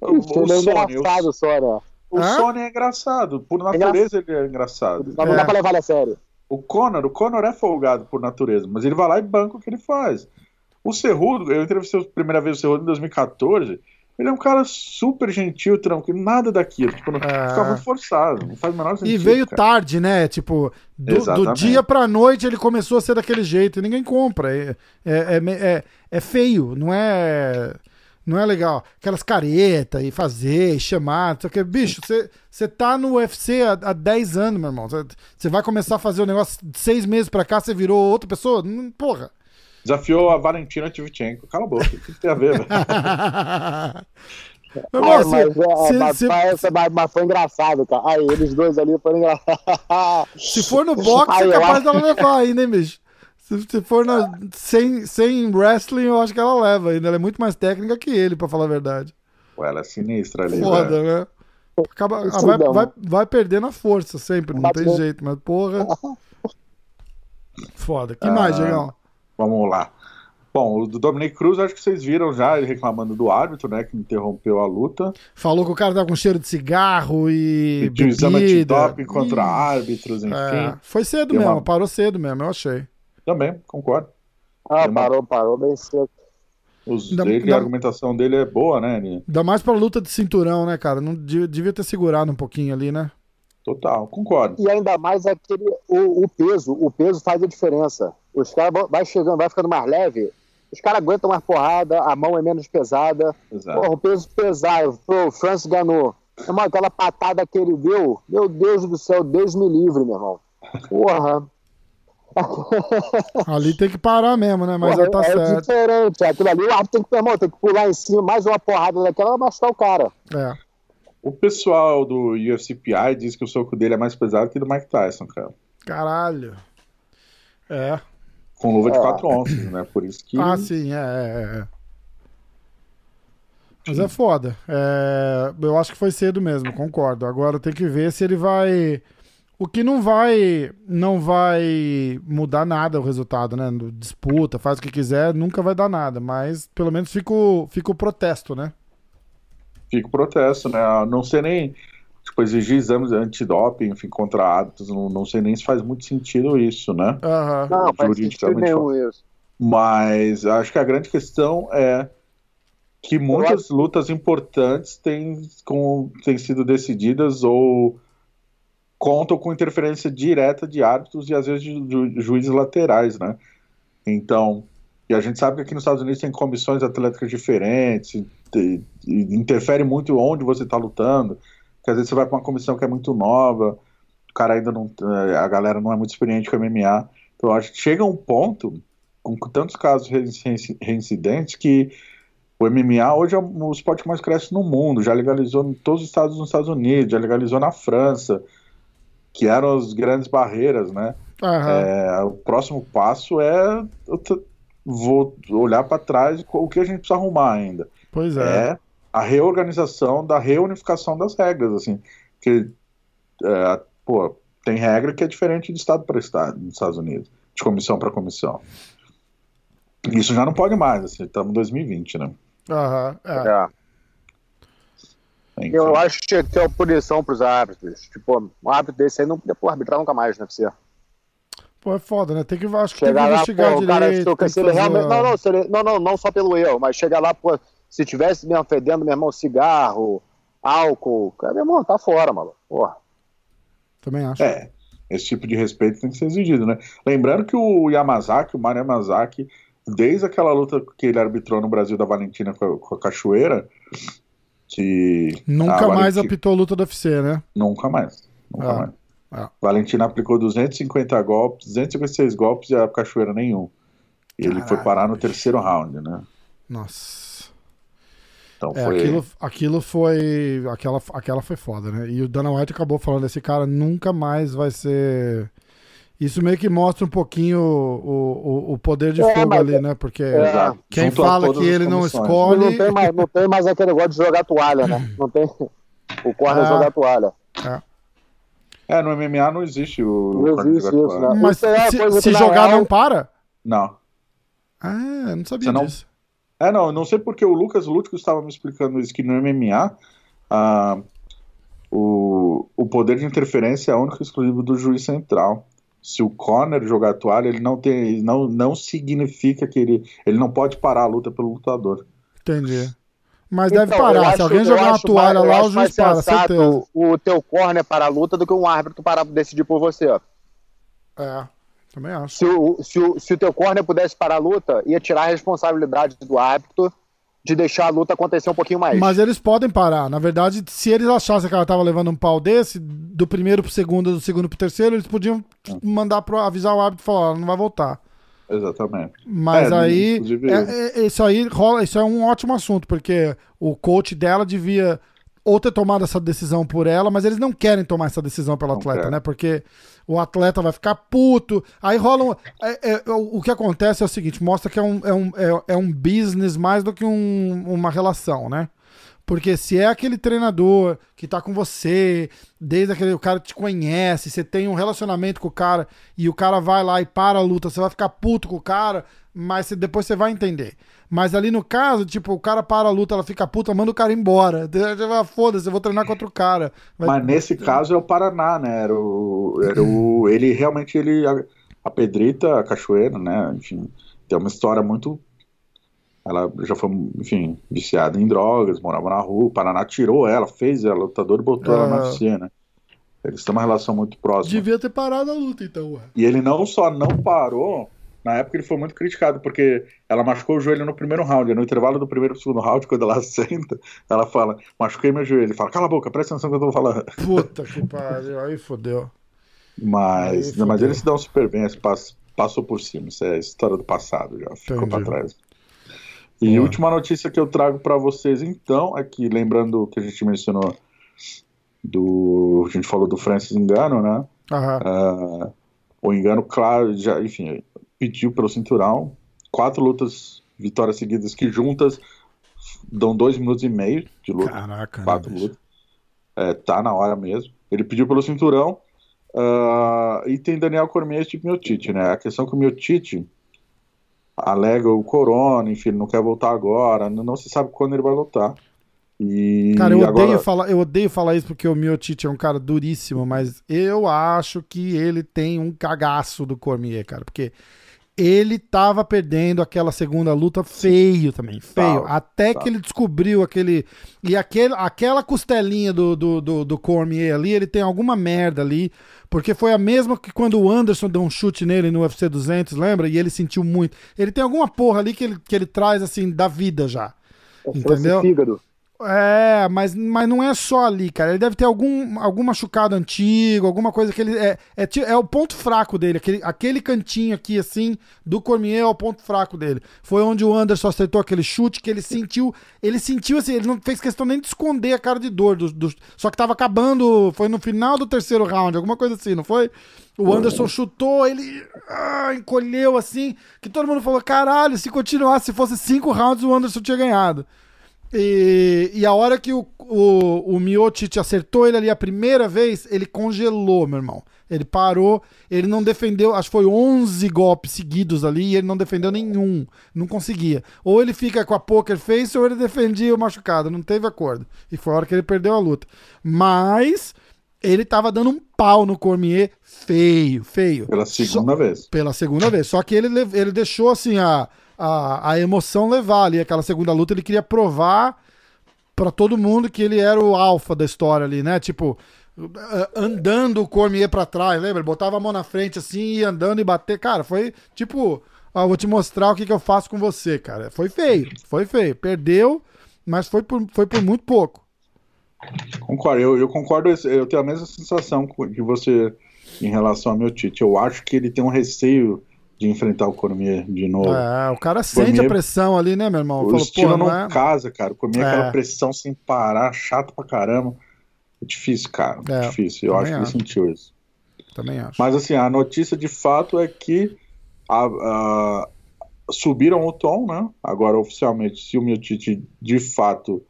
[0.00, 1.80] O, ele é engraçado só, né?
[2.10, 2.36] O Hã?
[2.36, 3.40] Sony é engraçado.
[3.40, 5.12] Por natureza ele é engraçado.
[5.16, 5.36] Mas não É.
[5.36, 6.16] dá pra levar ele a sério.
[6.48, 9.60] O Conor, o Conor é folgado por natureza, mas ele vai lá e banca o
[9.60, 10.28] que ele faz.
[10.84, 13.80] O Cerrudo, eu entrevistei a primeira vez o Cerrudo em 2014.
[14.16, 16.92] Ele é um cara super gentil, tranquilo, nada daquilo.
[16.92, 17.48] Tipo, não, É.
[17.48, 19.12] Fica muito forçado, não faz o menor sentido.
[19.12, 19.56] E veio cara.
[19.56, 20.28] tarde, né?
[20.28, 24.54] Tipo, do, do dia pra noite ele começou a ser daquele jeito e ninguém compra.
[24.56, 27.74] É, é, é, é- é feio, não é.
[28.26, 28.82] Não é legal.
[29.00, 31.62] Aquelas caretas e fazer, e chamar, não sei o que.
[31.64, 32.00] Bicho,
[32.50, 34.88] você- tá no UFC há, há 10 anos, meu irmão.
[34.88, 38.28] Você- vai começar a fazer o negócio de seis meses pra cá, você virou outra
[38.28, 38.62] pessoa?
[38.96, 39.30] Porra.
[39.84, 41.46] Desafiou a Valentina Tchevchenko.
[41.46, 42.66] Cala a boca, o que que tem a ver, velho?
[44.92, 48.02] Meu irmão, você- mas, mas, mas foi engraçado, cara.
[48.06, 49.62] Aí, eles dois ali foram engraçados.
[50.36, 52.98] Se for no boxe, é capaz acho- dela levar ainda, hein, bicho?
[53.46, 57.08] Se, for na- sem, sem wrestling, eu acho que ela leva ainda.
[57.08, 59.14] Ela é muito mais técnica que ele, pra falar a verdade.
[59.54, 60.60] Pô, ela é sinistra ali.
[60.60, 61.26] Foda, né?
[61.90, 65.86] Acaba, Isso vai, vai, vai perdendo a força sempre, não tem jeito, mas porra.
[67.74, 68.14] Foda.
[68.14, 68.32] Que Ah.
[68.32, 68.92] mais, Diegão?
[69.36, 69.90] Vamos lá.
[70.52, 73.82] Bom, o do Dominic Cruz, acho que vocês viram já ele reclamando do árbitro, né?
[73.82, 75.12] Que interrompeu a luta.
[75.34, 77.88] Falou que o cara tá com cheiro de cigarro e.
[77.88, 78.74] Pediu exame bebida.
[78.76, 80.32] antidoping contra Ih, árbitros, enfim.
[80.34, 80.76] é.
[80.80, 82.86] Foi cedo Deu mesmo, uma- parou cedo mesmo, eu achei.
[83.24, 84.08] Também, concordo.
[84.68, 86.08] Ah, Tem uma- parou, parou bem cedo.
[86.86, 88.98] Os Ainda- dele, ainda- A argumentação dele é boa, né?
[88.98, 91.00] Ele- Ainda mais pra luta de cinturão, né, cara?
[91.00, 93.10] Não devia, ter segurado um pouquinho ali, né?
[93.64, 94.56] Total, concordo.
[94.60, 98.12] E ainda mais aquele, o, o peso, o peso faz a diferença.
[98.34, 100.30] Os caras vão- vai chegando, vai ficando mais leve,
[100.70, 103.34] os caras aguentam mais porrada, a mão é menos pesada.
[103.50, 103.80] Exato.
[103.80, 106.14] Porra, o peso pesado, pô, o Francis ganhou.
[106.38, 110.40] Irmão, aquela patada que ele deu, meu Deus do céu, Deus me livre, meu irmão.
[110.90, 111.42] Porra,
[113.46, 114.76] Ali tem que parar mesmo, né?
[114.76, 115.60] Mas é, tá é certo.
[115.60, 116.24] diferente.
[116.24, 119.02] Aquilo ali, o árbitro tem que, irmão, tem que pular em cima, mais uma porrada
[119.02, 120.12] daquela, machucar o cara.
[120.34, 120.52] É.
[121.22, 124.68] O pessoal do UFCPI diz que o soco dele é mais pesado que o do
[124.68, 125.50] Mike Tyson, cara.
[125.86, 126.54] Caralho.
[127.70, 127.98] É.
[128.58, 129.00] Com luva de É.
[129.00, 129.86] 4 onças, né?
[129.92, 130.38] Por isso que.
[130.38, 131.68] Ah, sim, é, é, é.
[133.86, 134.56] Mas é foda.
[134.66, 137.26] É, eu acho que foi cedo mesmo, concordo.
[137.26, 139.02] Agora tem que ver se ele vai.
[139.64, 140.70] O que não vai.
[140.86, 143.70] Não vai mudar nada o resultado, né?
[143.94, 146.20] Disputa, faz o que quiser, nunca vai dar nada.
[146.20, 148.74] Mas pelo menos fica o, fica o protesto, né?
[149.90, 150.80] Fica o protesto, né?
[151.08, 151.74] Não sei nem.
[152.22, 156.58] Tipo, exigir exames antidoping, enfim, contra hábitos, não, não sei nem se faz muito sentido
[156.58, 157.18] isso, né?
[157.22, 157.68] Aham.
[157.70, 159.24] Não, faz sentido Juridicamente nenhum isso.
[159.58, 162.10] Mas acho que a grande questão é
[163.00, 167.98] que muitas lutas importantes têm, com, têm sido decididas ou
[169.04, 173.36] contam com interferência direta de árbitros e às vezes de, ju- juízes laterais, né?
[174.06, 174.64] Então,
[175.10, 178.24] e a gente sabe que aqui nos Estados Unidos tem comissões atléticas diferentes,
[179.06, 181.36] interfere muito onde você está lutando,
[181.84, 183.78] que às vezes você vai para uma comissão que é muito nova,
[184.30, 187.72] o cara ainda não, eh, a galera não é muito experiente com MMA, então acho
[187.72, 188.80] que chega um ponto
[189.22, 191.90] com tantos casos reinci- reincidentes que
[192.58, 196.00] o MMA hoje é o esporte que mais cresce no mundo, já legalizou em todos
[196.00, 198.42] os estados dos Estados Unidos, já legalizou na França,
[199.34, 201.14] que eram as grandes barreiras, né?
[201.42, 201.80] Aham.
[201.80, 203.84] É, o próximo passo é
[204.86, 207.88] vou olhar para trás o que a gente precisa arrumar ainda.
[208.12, 208.70] Pois é.
[208.70, 208.78] É
[209.12, 212.00] a reorganização da reunificação das regras, assim,
[212.40, 212.68] que
[213.44, 217.62] é, pô, tem regra que é diferente de estado para estado nos Estados Unidos, de
[217.62, 218.60] comissão para comissão.
[220.12, 222.30] Isso já não pode mais, assim, estamos em 2020, né?
[222.70, 223.18] Aham.
[223.24, 223.48] é.
[223.48, 223.83] É.
[225.58, 225.70] Enfim.
[225.76, 228.02] Eu acho que tinha que ter uma punição pros árbitros.
[228.02, 230.46] Tipo, um árbitro desse aí não podia arbitrar nunca mais, né?
[230.48, 230.68] Você.
[231.80, 232.42] Pô, é foda, né?
[232.44, 234.30] Tem que, acho que tem que Chegar lá, investigar pô, o cara direito.
[234.30, 235.06] que tem se ele fazer realmente.
[235.08, 237.58] Não, não, ele- não, não, não só pelo erro, mas chegar lá, pô,
[237.90, 240.22] se tivesse mesmo fedendo, meu irmão, cigarro,
[240.62, 242.52] álcool, cara, meu irmão, tá fora, mano.
[242.68, 242.96] Porra.
[244.00, 244.42] Também acho.
[244.42, 244.70] É,
[245.10, 246.78] esse tipo de respeito tem que ser exigido, né?
[247.06, 249.46] Lembrando que o Yamazaki, o Mario Yamazaki,
[249.86, 253.68] desde aquela luta que ele arbitrou no Brasil da Valentina com a, com a Cachoeira,
[254.74, 255.42] que.
[255.46, 257.42] Nunca mais Valenti- apitou luta do UFC, né?
[257.54, 258.28] Nunca mais.
[258.52, 258.90] Nunca Ah, mais.
[259.30, 259.50] ah.
[259.60, 263.68] Valentina aplicou 250 golpes, 256 golpes e a Cachoeira nenhum.
[264.38, 265.26] E ele foi parar no bicho.
[265.28, 266.20] terceiro round, né?
[266.68, 267.44] Nossa.
[268.56, 268.98] Então É, foi.
[268.98, 270.64] aquilo, aquilo foi.
[270.72, 272.08] Aquela, aquela foi foda, né?
[272.10, 275.50] E o Dana White acabou falando: esse cara nunca mais vai ser.
[276.20, 279.94] Isso meio que mostra um pouquinho o, o, o poder de É, fogo ali, né?
[279.94, 280.72] Porque É.
[280.88, 282.64] quem fala que ele não escolhe.
[282.64, 285.10] Não tem, mais, não tem mais aquele negócio de jogar toalha, né?
[285.18, 285.44] Não tem.
[286.24, 286.68] O corner Ah.
[286.68, 287.32] jogar toalha.
[288.86, 290.32] É, no MMA não existe o.
[290.34, 291.28] Não existe isso, né?
[291.40, 293.28] Mas Isso é se, se jogar real, não para?
[293.64, 293.96] Não.
[294.80, 296.06] Ah, eu não sabia não- disso.
[296.60, 299.34] É, não, eu não sei porque o Lucas Lútico estava me explicando isso, que no
[299.42, 299.96] MMA
[300.48, 300.98] ah,
[301.90, 305.66] o, o poder de interferência é único e exclusivo do juiz central.
[306.06, 310.36] Se o corner jogar a toalha, ele não tem, não, não significa que ele, ele
[310.36, 312.04] não pode parar a luta pelo lutador.
[312.42, 312.94] Entendi.
[313.50, 314.20] Mas Então, deve parar.
[314.28, 316.82] acho- Se alguém jogar uma toalha mais- lá, o juiz para, certeza.
[316.92, 320.06] O teu corner para a luta do que um árbitro parar pra decidir por você.
[320.08, 320.20] ó.
[321.16, 321.48] É,
[321.94, 322.36] também acho.
[322.36, 325.26] Se o, se, o, se o teu corner pudesse parar a luta, ia tirar a
[325.28, 326.92] responsabilidade do árbitro
[327.44, 328.98] de deixar a luta acontecer um pouquinho mais.
[328.98, 330.08] Mas eles podem parar.
[330.08, 333.70] Na verdade, se eles achassem que ela tava levando um pau desse, do primeiro pro
[333.70, 335.44] segundo, do segundo pro terceiro, eles podiam
[335.82, 338.00] mandar pro, avisar o árbitro e falar, ó, não vai voltar.
[338.48, 339.12] Exatamente.
[339.26, 343.76] Mas É, aí, é- é- isso aí rola, isso é um ótimo assunto, porque o
[343.76, 344.98] coach dela devia
[345.44, 348.72] ou ter tomado essa decisão por ela, mas eles não querem tomar essa decisão pelo
[348.72, 349.10] Não atleta, querem.
[349.12, 349.20] né?
[349.20, 349.62] Porque
[350.06, 351.62] o atleta vai ficar puto.
[351.82, 352.24] Aí rola.
[352.24, 355.32] Um, é- é- o que acontece é o seguinte: mostra que é um, é um,
[355.36, 358.68] é, é um business mais do que um- uma relação, né?
[359.26, 362.28] Porque se é aquele treinador que tá com você,
[362.60, 366.34] desde aquele o cara te conhece, você tem um relacionamento com o cara e o
[366.34, 369.70] cara vai lá e para a luta, você vai ficar puto com o cara, mas
[369.70, 370.74] depois você vai entender.
[371.10, 373.94] Mas ali no caso, tipo, o cara para a luta, ela fica puta, manda o
[373.94, 374.68] cara embora.
[375.34, 376.72] Foda-se, eu vou treinar contra o cara.
[376.98, 378.82] Vai- Mas nesse caso é o Paraná, né?
[378.82, 381.44] Era o, era o, ele realmente ele a,
[381.84, 383.54] a Pedrita, a Cachoeira, né?
[383.56, 383.88] Enfim,
[384.28, 385.20] tem uma história muito.
[386.26, 389.44] Ela já foi, enfim, viciada em drogas, morava na rua.
[389.44, 391.88] O Paraná tirou ela, fez ela lutadora e botou ela Ah.
[391.88, 392.50] na UFC, né?
[393.22, 394.52] Eles têm uma relação muito próxima.
[394.58, 396.00] Devia ter parado a luta, então, ué.
[396.16, 397.90] E ele não só não parou,
[398.24, 401.54] na época ele foi muito criticado, porque ela machucou o joelho no primeiro round.
[401.54, 405.44] No intervalo do primeiro e segundo round, quando ela senta, ela fala: Machuquei meu joelho.
[405.44, 407.04] Ele fala: Cala a boca, presta atenção no que eu tô falando.
[407.24, 409.10] Puta que pariu, aí fodeu.
[409.80, 410.86] Mas, Aí, mas fudeu.
[410.86, 411.66] ele se dão super bem,
[412.36, 413.08] passou por cima.
[413.08, 414.90] Isso é história do passado já, ficou Entendi.
[414.90, 415.36] pra trás.
[416.40, 420.02] E a última notícia que eu trago pra vocês então é que, lembrando que a
[420.02, 420.76] gente mencionou
[421.82, 422.64] do.
[422.66, 424.24] A gente falou do Francis Engano, né?
[424.50, 425.50] Ah,
[426.02, 427.62] o Engano, claro, já, enfim,
[427.98, 429.16] pediu pelo cinturão.
[429.50, 432.00] Quatro lutas, vitórias seguidas que juntas
[432.90, 435.42] dão dois minutos e meio de luta Caraca, né, quatro bicho?
[435.44, 435.58] lutas.
[436.36, 437.52] É, tá na hora mesmo.
[437.70, 438.78] Ele pediu pelo cinturão.
[439.36, 442.10] ah, e tem Daniel Cormier e Miotite, né?
[442.10, 443.26] A questão é que o Miotite
[444.36, 448.02] alega o corona, enfim, ele não quer voltar agora, não, não se sabe quando ele
[448.02, 448.54] vai lutar.
[449.18, 452.36] E Cara, eu odeio, agora, falar, eu odeio falar isso porque o Miotite é um
[452.36, 457.52] cara duríssimo, mas eu acho que ele tem um cagaço do Cormier, cara, porque
[458.16, 462.02] ele tava perdendo aquela segunda luta feio também, feio.
[462.02, 462.62] Tava, Até tava.
[462.62, 463.84] que ele descobriu aquele.
[464.22, 468.92] E aquele, aquela costelinha do, do, do, do Cormier ali, ele tem alguma merda ali,
[469.28, 472.74] porque foi a mesma que quando o Anderson deu um chute nele no UFC 200,
[472.74, 473.08] lembra?
[473.08, 473.96] E ele sentiu muito.
[474.16, 477.12] Ele tem alguma porra ali que ele, que ele traz assim da vida já.
[477.66, 478.20] Entendeu?
[478.20, 478.60] Fígado.
[479.02, 481.30] É, mas, mas não é só ali, cara.
[481.30, 484.38] Ele deve ter algum, algum machucado antigo, alguma coisa que ele.
[484.38, 486.18] É, é, é o ponto fraco dele.
[486.18, 489.82] Aquele, aquele cantinho aqui, assim, do Cormier é o ponto fraco dele.
[490.02, 492.54] Foi onde o Anderson acertou aquele chute que ele sentiu.
[492.80, 495.56] Ele sentiu assim, ele não fez questão nem de esconder a cara de dor.
[495.56, 497.32] Do, do- só que tava acabando.
[497.34, 499.70] Foi no final do terceiro round, alguma coisa assim, não foi?
[500.16, 505.52] O Anderson chutou, ele ah, encolheu assim, que todo mundo falou: caralho, se continuasse, se
[505.52, 507.44] fosse cinco rounds, o Anderson tinha ganhado.
[508.16, 512.86] E, e a hora que o, o, o Miocic acertou ele ali a primeira vez,
[512.90, 514.22] ele congelou, meu irmão.
[514.48, 518.76] Ele parou, ele não defendeu, acho que foi 11 golpes seguidos ali e ele não
[518.76, 520.62] defendeu nenhum, não conseguia.
[520.84, 524.46] Ou ele fica com a poker face ou ele defendia o machucado, não teve acordo.
[524.70, 525.86] E foi a hora que ele perdeu a luta.
[526.22, 527.14] Mas
[527.62, 530.86] ele tava dando um pau no Cormier feio, feio.
[530.86, 531.86] pela Só- segunda vez.
[531.88, 532.66] pela segunda vez.
[532.66, 534.46] Só que ele, ele deixou assim a,
[534.78, 536.40] a, a emoção levar ali.
[536.40, 538.22] Aquela segunda luta, ele queria provar
[538.96, 541.58] pra todo mundo que ele era o alfa da história ali, né?
[541.60, 541.98] Tipo,
[542.56, 544.78] a- andando o Cormier pra trás, lembra?
[544.80, 546.98] Ele botava a mão na frente assim, ia andando e bater.
[546.98, 548.22] Cara, foi tipo,
[548.54, 550.70] ó, vou te mostrar o que, que eu faço com você, cara.
[550.70, 551.94] Foi feio, foi feio.
[551.94, 552.62] Perdeu,
[553.06, 554.64] mas foi por, foi por muito pouco.
[555.80, 559.12] Concordo, eu, eu concordo, eu tenho a mesma sensação que você
[559.60, 560.62] em relação ao meu Tite.
[560.62, 562.22] Eu acho que ele tem um receio
[562.58, 564.12] de enfrentar o Cormier de novo.
[564.12, 566.42] É, o cara sente Cormier- a pressão ali, né, meu irmão?
[566.42, 567.28] o Falou, estilo não é...
[567.28, 567.92] casa, cara.
[567.92, 570.74] O Cormier é aquela pressão sem parar, chato pra caramba.
[571.42, 572.20] É difícil, cara.
[572.28, 572.88] É, difícil.
[572.88, 573.32] Eu também acho que ele acho.
[573.32, 573.94] sentiu isso.
[574.54, 575.00] também acho.
[575.02, 577.16] Mas assim, a notícia de fato é que
[577.68, 578.68] a- a-
[579.30, 580.48] subiram o tom, né?
[580.62, 583.42] Agora oficialmente, se o Miotite de fato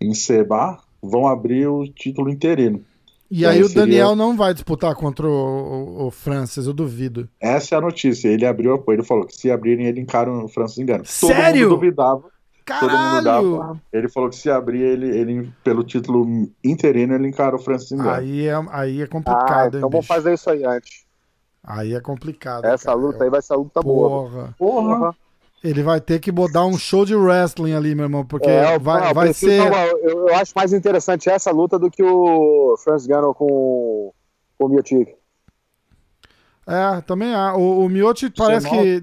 [0.00, 2.84] encerrar, vão abrir o título interino.
[3.30, 6.72] E aí aí o seria- Daniel não vai disputar contra o, o, o Francis, eu
[6.72, 7.28] duvido.
[7.40, 8.28] Essa é a notícia.
[8.28, 11.04] Ele abriu apoio, ele falou que se abrirem, ele encara o Francis Engano.
[11.06, 11.36] Sério?
[11.38, 12.20] Todo mundo duvidava.
[12.22, 13.56] Todo mundo Caralho!
[13.58, 13.80] dava.
[13.92, 18.10] Ele falou que se abrir ele, ele pelo título interino, ele encara o Francis Engano.
[18.10, 21.04] Aí é, aí é Ah, complicado, então hein, vamos fazer isso aí antes.
[21.62, 22.64] Aí é complicado.
[22.64, 22.96] Essa cara.
[22.96, 24.08] luta aí vai ser a luta boa.
[24.30, 24.54] Porra.
[24.58, 25.16] Porra!
[25.62, 28.80] Ele vai ter que botar um show de wrestling ali, meu irmão, porque É, eu-
[28.80, 29.60] vai, não, vai ser.
[30.02, 34.12] eu, eu acho mais interessante essa luta do que o Francis Gano com,
[34.58, 35.08] com o Miotic.
[36.66, 37.54] É, também há.
[37.56, 37.88] O, o
[38.36, 39.02] parece Você que.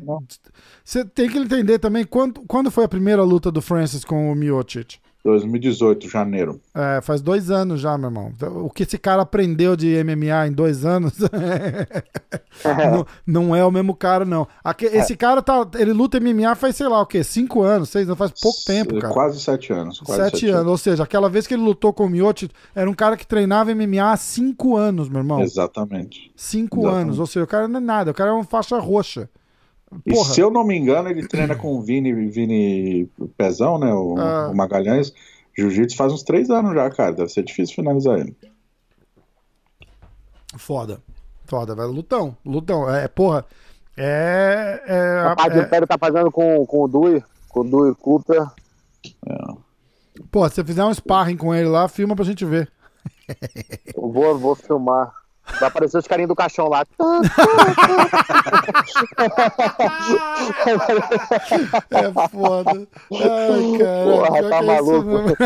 [0.84, 4.36] Você tem que entender também quando, quando foi a primeira luta do Francis com o
[4.36, 5.00] Miocic.
[5.28, 6.60] 2018, janeiro.
[6.74, 8.32] É, faz dois anos já, meu irmão.
[8.63, 11.13] O que esse cara aprendeu de MMA em dois anos
[12.63, 14.48] não, não é o mesmo cara, não.
[14.63, 15.68] Aque- Esse cara tá.
[15.76, 17.24] Ele luta MMA faz, sei lá, o quê?
[17.24, 19.13] Cinco anos, seis anos, faz pouco tempo, cara.
[19.13, 20.00] Quase sete anos.
[20.00, 20.68] Quase Sete anos.
[20.68, 23.74] Ou seja, aquela vez que ele lutou com o Miocic, era um cara que treinava
[23.74, 25.42] MMA há cinco anos, meu irmão.
[25.42, 26.32] Exatamente.
[26.36, 27.02] Cinco Exatamente.
[27.04, 27.20] anos.
[27.20, 29.30] Ou seja, o cara não é nada, o cara é uma faixa roxa.
[30.06, 30.34] E Porra.
[30.34, 33.93] se eu não me engano, ele treina com o Vini, Vini Pezão, né?
[33.93, 34.50] O, Ah.
[34.50, 35.13] o Magalhães.
[35.58, 37.13] Jiu-Jitsu faz uns três anos já, cara.
[37.13, 38.36] Deve ser difícil finalizar ele.
[40.58, 41.02] Foda.
[41.45, 41.89] Foda, velho.
[41.91, 42.36] Lutão.
[42.45, 42.89] Lutão.
[42.93, 43.45] É, porra.
[43.95, 44.84] É.
[44.86, 48.45] é, Rapaz, o é- Império tá fazendo com, com o Dui, com o Dui Cooper.
[50.32, 52.71] pô, se você fizer um sparring com ele lá, filma pra gente ver.
[53.95, 55.12] Eu vou, vou filmar.
[55.60, 56.86] Vai aparecer os carinhos do caixão lá.
[61.92, 62.88] É foda.
[63.12, 64.04] Ai, cara.
[64.04, 65.38] Porra, tá maluco.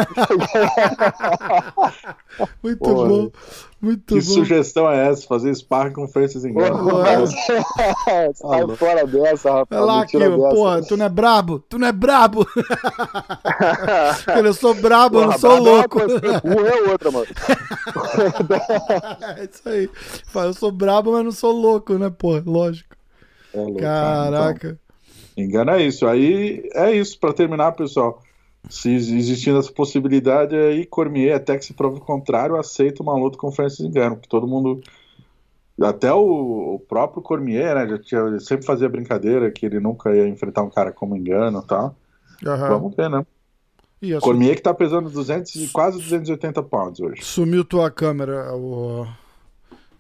[2.64, 3.08] Muito Porra.
[3.08, 3.32] bom.
[3.82, 4.22] Muito Que bom.
[4.22, 5.26] sugestão é essa?
[5.26, 6.78] Fazer sparring com Francis Engano?
[8.36, 9.84] Sai fora dessa, rapaz.
[9.84, 10.38] Lá, dessa.
[10.38, 11.60] Porra, tu não é brabo?
[11.68, 12.46] Tu não é brabo?
[14.46, 16.00] eu sou brabo, eu não Porra, sou brabo é uma louco.
[16.00, 17.26] é outra, mano.
[19.38, 19.90] É isso aí.
[20.28, 22.44] Fala, Eu sou brabo, mas não sou louco, né, porra?
[22.46, 22.96] Lógico.
[23.54, 24.80] É louco, Caraca.
[25.34, 26.06] Então, engano é isso.
[26.08, 27.20] Aí é isso.
[27.20, 28.22] Pra terminar, pessoal.
[28.70, 33.38] Se existindo essa possibilidade, aí Cormier, até que se prove o contrário, aceita uma luta
[33.38, 34.18] com o Francis Engano.
[34.18, 34.82] Que todo mundo.
[35.82, 37.88] Até o, o próprio Cormier, né?
[37.88, 41.60] Já tinha, ele sempre fazia brincadeira que ele nunca ia enfrentar um cara como Engano
[41.60, 41.96] e tal.
[42.46, 42.70] Aham.
[42.70, 43.26] Vamos ver, né?
[44.20, 47.24] Cormier que tá pesando 200, e quase 280 pounds hoje.
[47.24, 49.08] Sumiu tua câmera, o.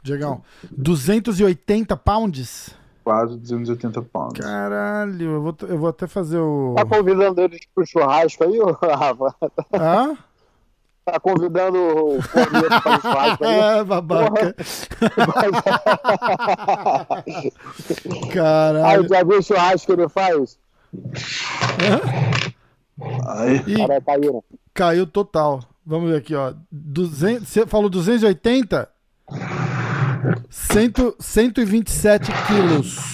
[0.03, 0.41] Diegão.
[0.71, 2.75] 280 pounds?
[3.03, 4.39] Quase 280 pounds.
[4.45, 6.75] Caralho, eu vou, eu vou até fazer o.
[6.77, 9.35] Tá convidando eles pro churrasco aí, ô, Rafa?
[9.73, 10.17] Hã?
[11.03, 13.55] Tá convidando o Cormier pra fazer churrasco aí?
[13.79, 14.55] É, babaca.
[17.25, 19.07] Aí, Caralho.
[19.09, 20.59] já viu o churrasco que ele faz?
[23.27, 24.43] Aí, Ih, Cara, caíram.
[24.75, 25.61] caiu total.
[25.83, 26.53] Vamos ver aqui, ó.
[26.71, 28.87] 200, você falou 280?
[30.49, 33.11] Cento, 127 quilos.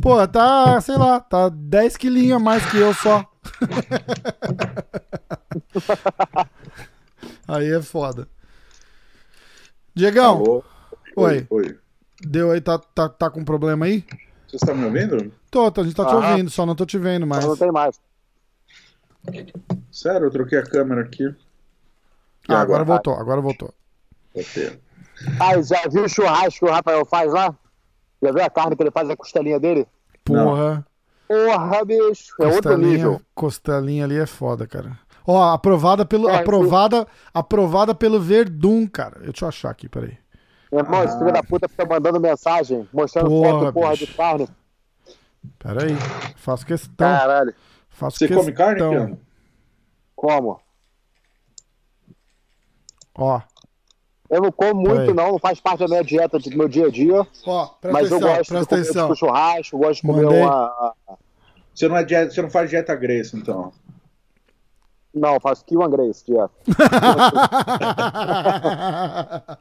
[0.00, 3.24] Pô, tá, sei lá, tá 10 quilinhos a mais que eu só.
[7.48, 8.28] Aí é foda.
[9.94, 10.64] Diegão, alô?
[11.16, 11.46] Oi.
[11.48, 11.78] Oi.
[12.20, 14.04] deu aí, tá, tá, tá com problema aí?
[14.46, 15.32] Você está me ouvindo?
[15.50, 16.30] Tô, a gente tá te Aham.
[16.30, 17.44] ouvindo, só não tô te vendo mais.
[17.44, 18.00] Mas não tem mais.
[19.90, 21.34] Sério, eu troquei a câmera aqui.
[22.48, 23.72] Ah, agora voltou, agora voltou.
[24.34, 24.78] Voltei.
[25.40, 27.54] Ah, já viu o churrasco que o Rafael faz lá?
[28.22, 29.86] Já viu a carne que ele faz, a costelinha dele?
[30.24, 30.86] Porra.
[31.28, 32.34] Porra, bicho.
[32.40, 33.20] É outro Costelinha, nível.
[33.34, 34.98] costelinha ali é foda, cara.
[35.26, 39.20] Ó, aprovada pelo, É, aprovada, aprovada pelo Verdun, cara.
[39.20, 40.16] Deixa eu achar aqui, peraí.
[40.70, 44.06] Meu irmão, esse filho da puta fica mandando mensagem, mostrando Porra, foto, porra, bicho.
[44.06, 44.48] de carne.
[45.58, 45.96] Peraí.
[46.36, 47.08] Faço questão.
[47.08, 47.54] Caralho.
[47.88, 48.44] Faço Você questão.
[48.44, 49.20] come carne, Piano?
[50.14, 50.60] Como?
[53.14, 53.40] Ó,
[54.30, 55.14] Eu não como muito, Peraí.
[55.14, 55.32] não.
[55.32, 57.26] Não faz parte da minha dieta, do meu dia a dia.
[57.46, 59.08] ó, mas eu atenção, gosto de comer atenção.
[59.08, 60.42] tipo, churrasco, gosto de comer Mandei.
[60.42, 60.94] uma...
[61.74, 63.72] Você não, é dieta, você não faz dieta Grace, então.
[65.14, 66.50] Não, eu faço Kill and Grace, dieta.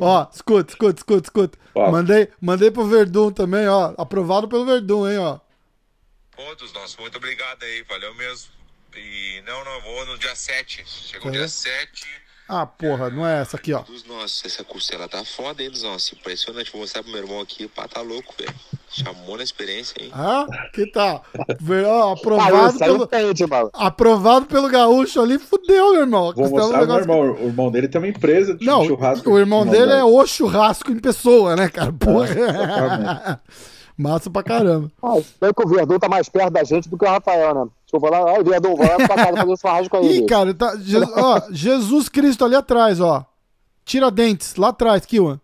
[0.00, 1.58] ó, escuta, escuta, escuta, escuta.
[1.74, 1.90] Ó.
[1.90, 3.94] Mandei, mandei pro Verdun também, ó.
[3.98, 5.38] Aprovado pelo Verdun, hein, ó.
[6.36, 8.50] Todos nós, muito obrigado aí, valeu mesmo.
[8.96, 10.82] E não, não, eu vou no dia 7.
[10.86, 11.38] Chegou Tá.
[11.38, 12.06] dia 7
[12.52, 13.82] Ah, porra, não é essa aqui, ó.
[13.82, 14.44] dos nossos.
[14.44, 16.12] Essa costela tá foda, hein, dos nossos.
[16.12, 16.72] Impressionante.
[16.72, 17.68] Vou mostrar pro meu irmão aqui.
[17.68, 18.52] Pá, tá louco, velho.
[18.90, 20.10] Chamou na experiência, hein?
[20.12, 21.24] Ah, que tal?
[21.60, 23.70] Vê, ó, Ah, aprovado, aí pelo, mano.
[23.72, 26.32] aprovado pelo gaúcho ali, fudeu, meu irmão.
[26.34, 27.44] Vou Costela é um mostrar pro meu negócio- irmão.
[27.44, 29.30] O irmão dele tem uma empresa de Não, churrasco.
[29.30, 31.92] o irmão de dele é o churrasco em pessoa, né, cara?
[31.92, 32.28] Porra.
[32.30, 33.40] exatamente.
[34.00, 34.90] Massa pra caramba.
[35.02, 37.66] Ah, bem que o Verdun tá mais perto da gente do que o Rafael, né?
[37.86, 40.06] Se eu vou lá, ó, Verdun, vou lá pra casa fazer um churrasco aí.
[40.06, 40.26] Ih, bicho.
[40.26, 43.26] cara, tá, Je- ó, Jesus Cristo ali atrás, ó.
[43.84, 45.38] Tiradentes, lá atrás, Kiwan.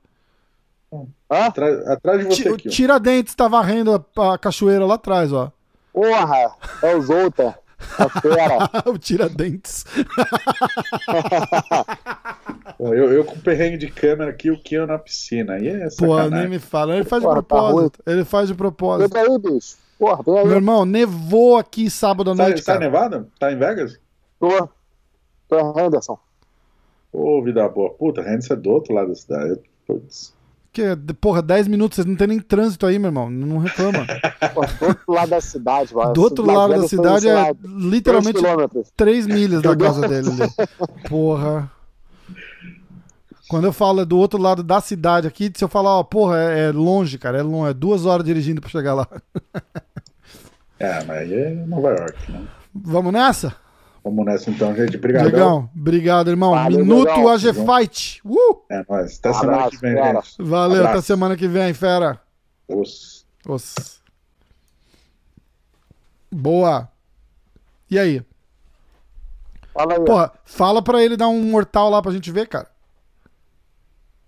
[0.92, 1.46] Hã?
[1.46, 2.48] Atrás, atrás de você.
[2.50, 2.57] O ó.
[2.57, 5.50] Tiradentes tá varrendo a, a cachoeira lá atrás, ó.
[5.92, 6.50] Porra,
[6.82, 7.59] é o Zolta.
[7.98, 8.70] A fera.
[8.90, 9.84] o Tiradentes.
[12.79, 15.55] Pô, Eu, eu com perrengue de câmera aqui, o Kian na piscina.
[15.55, 16.95] Aí é Pô, nem me fala.
[16.97, 18.03] Ele faz de Porra, tá propósito.
[18.07, 19.12] Ele faz de Vem propósito.
[19.12, 19.77] daí, bicho.
[19.99, 20.45] Porra, vem aí.
[20.47, 22.85] Meu irmão, nevou aqui sábado à Tá, noite, tá cara.
[22.85, 23.27] nevado?
[23.39, 23.99] Tá em Vegas?
[24.39, 24.68] Tô.
[25.49, 26.18] Tô em Henderson.
[27.12, 27.91] Ô, vida boa.
[27.95, 29.59] Puta, Henderson é do outro lado da cidade.
[29.87, 30.35] Putz.
[30.72, 33.31] Que, porra, 10 minutos, vocês não tem nem trânsito aí, meu irmão.
[33.31, 34.05] Não reclama.
[34.53, 36.12] Pô, do outro lado da cidade, mano.
[36.12, 38.93] Do outro lado da cidade é lá, literalmente três quilômetros.
[38.95, 40.53] 3 milhas da casa dele ali.
[41.09, 41.72] Porra.
[43.49, 46.68] Quando eu falo do outro lado da cidade aqui, se eu falar, ó, porra, é,
[46.68, 49.09] é longe, cara, é longe, é duas horas dirigindo pra chegar lá.
[50.78, 52.47] É, mas aí é Nova York, né?
[52.74, 53.57] Vamos nessa?
[54.05, 54.97] Vamos nessa então, gente.
[54.97, 55.30] Obrigadão.
[55.30, 56.51] Diegão, obrigado, irmão.
[56.51, 57.28] Valeu, Minuto.
[57.28, 58.20] AG Fight.
[58.24, 58.62] Uh!
[58.70, 59.18] É nóis.
[59.18, 60.20] Até semana Abraço, que vem, cara.
[60.20, 60.42] gente.
[60.42, 60.99] Valeu, Abraço.
[60.99, 62.20] até semana que vem, fera.
[62.68, 63.26] Os...
[63.49, 64.03] Os.
[66.30, 66.88] Boa.
[67.90, 68.22] E aí?
[69.72, 70.05] Fala aí.
[70.05, 72.68] Porra, fala pra ele dar um mortal lá pra gente ver, cara.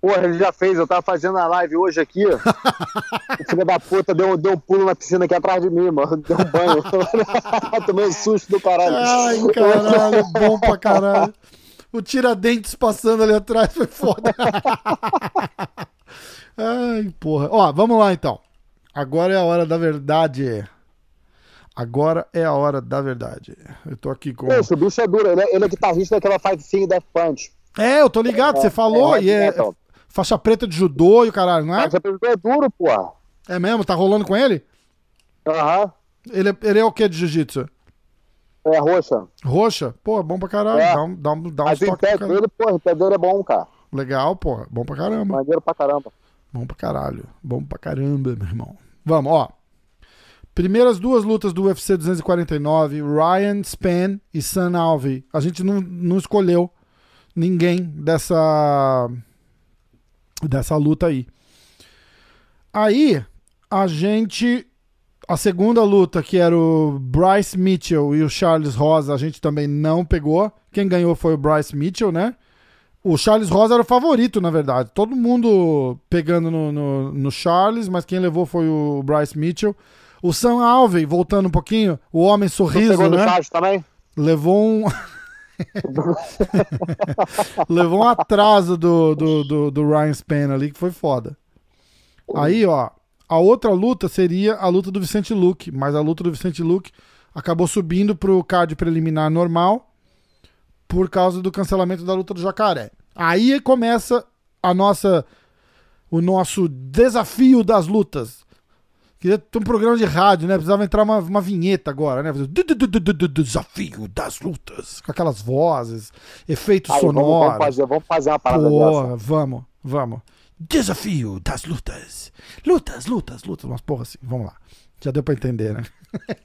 [0.01, 0.79] Porra, ele já fez.
[0.79, 2.25] Eu tava fazendo a live hoje aqui.
[2.31, 2.39] o
[3.49, 6.17] filho da puta deu, deu um pulo na piscina aqui atrás de mim, mano.
[6.19, 6.83] Deu um banho.
[7.85, 8.97] Tomei um susto do caralho.
[8.97, 11.35] Ai, caralho, bom pra caralho.
[11.93, 14.35] O Tiradentes passando ali atrás foi foda.
[16.57, 17.49] Ai, porra.
[17.51, 18.39] Ó, vamos lá então.
[18.95, 20.65] Agora é a hora da verdade.
[21.75, 23.57] Agora é a hora da verdade.
[23.87, 24.47] Eu tô aqui com.
[24.47, 25.29] O bicho é duro.
[25.29, 27.53] Ele é, ele é guitarrista daquela Five Finger Death Punch.
[27.79, 29.17] É, eu tô ligado, você falou.
[29.17, 29.75] é, e é então.
[30.19, 31.85] Faixa preta de judô e o caralho, não é?
[31.85, 33.13] Mas é duro, porra.
[33.49, 33.85] É mesmo?
[33.85, 34.65] Tá rolando com ele?
[35.47, 35.93] Aham.
[36.31, 37.69] Ele, é- ele é o que de jiu-jitsu?
[38.67, 39.27] É roxa.
[39.45, 39.95] Roxa?
[40.03, 40.81] Pô, bom pra caralho.
[40.81, 40.93] É.
[40.95, 43.15] Dá um, dá um, dá um Mas o toque pé dele, porra, o pé dele
[43.15, 43.67] é bom, cara.
[43.93, 44.67] Legal, porra.
[44.69, 45.37] Bom pra caramba.
[45.37, 46.13] Maneiro pra caramba.
[46.53, 47.25] Bom pra caralho.
[47.43, 48.77] Bom pra caramba, meu irmão.
[49.05, 49.49] Vamos, ó.
[50.55, 55.25] Primeiras duas lutas do UFC 249, Ryan Span e Sam Alvey.
[55.33, 56.69] A gente não, não escolheu
[57.37, 59.09] ninguém dessa
[60.43, 61.27] dessa luta aí.
[62.73, 63.25] Aí,
[63.71, 64.67] a gente
[65.29, 69.67] a segunda luta, que era o Bryce Mitchell e o Charles Rosa, a gente também
[69.67, 70.51] não pegou.
[70.73, 72.35] Quem ganhou foi o Bryce Mitchell, né?
[73.05, 74.91] O Charles Rosa era o favorito, na verdade.
[74.95, 79.77] Todo mundo pegando no, no, no Charles, mas quem levou foi o Bryce Mitchell.
[80.23, 83.29] O Sam Alvey, voltando um pouquinho, o homem sorriso, pegou no né?
[83.29, 83.85] chat também?
[84.17, 84.85] Levou um.
[87.69, 91.37] Levou um atraso do, do, do, do Ryan Span ali, que foi foda.
[92.35, 92.91] Aí, ó,
[93.29, 96.93] a outra luta seria a luta do Vicente Luque, mas a luta do Vicente Luque
[97.35, 99.93] acabou subindo pro card preliminar normal
[100.87, 102.91] por causa do cancelamento da luta do Jacaré.
[103.15, 104.25] Aí começa
[104.63, 105.25] a nossa
[106.11, 108.47] o nosso desafio das lutas.
[109.21, 110.55] Queria ter um programa de rádio, né?
[110.55, 112.33] Precisava entrar uma, uma vinheta agora, né?
[113.33, 115.01] Desafio das lutas.
[115.01, 116.13] Com aquelas vozes,
[116.49, 117.49] efeitos Aí, vamos, sonoros.
[117.49, 118.77] vamos, fazer, vamos fazer uma parada dessa.
[118.77, 120.21] Porra, vamos, vamos.
[120.61, 122.33] Desafio das lutas.
[122.65, 123.65] Lutas, lutas, lutas.
[123.65, 124.19] Umas porra assim.
[124.23, 124.57] Vamos lá.
[125.01, 125.83] Já deu pra entender, né?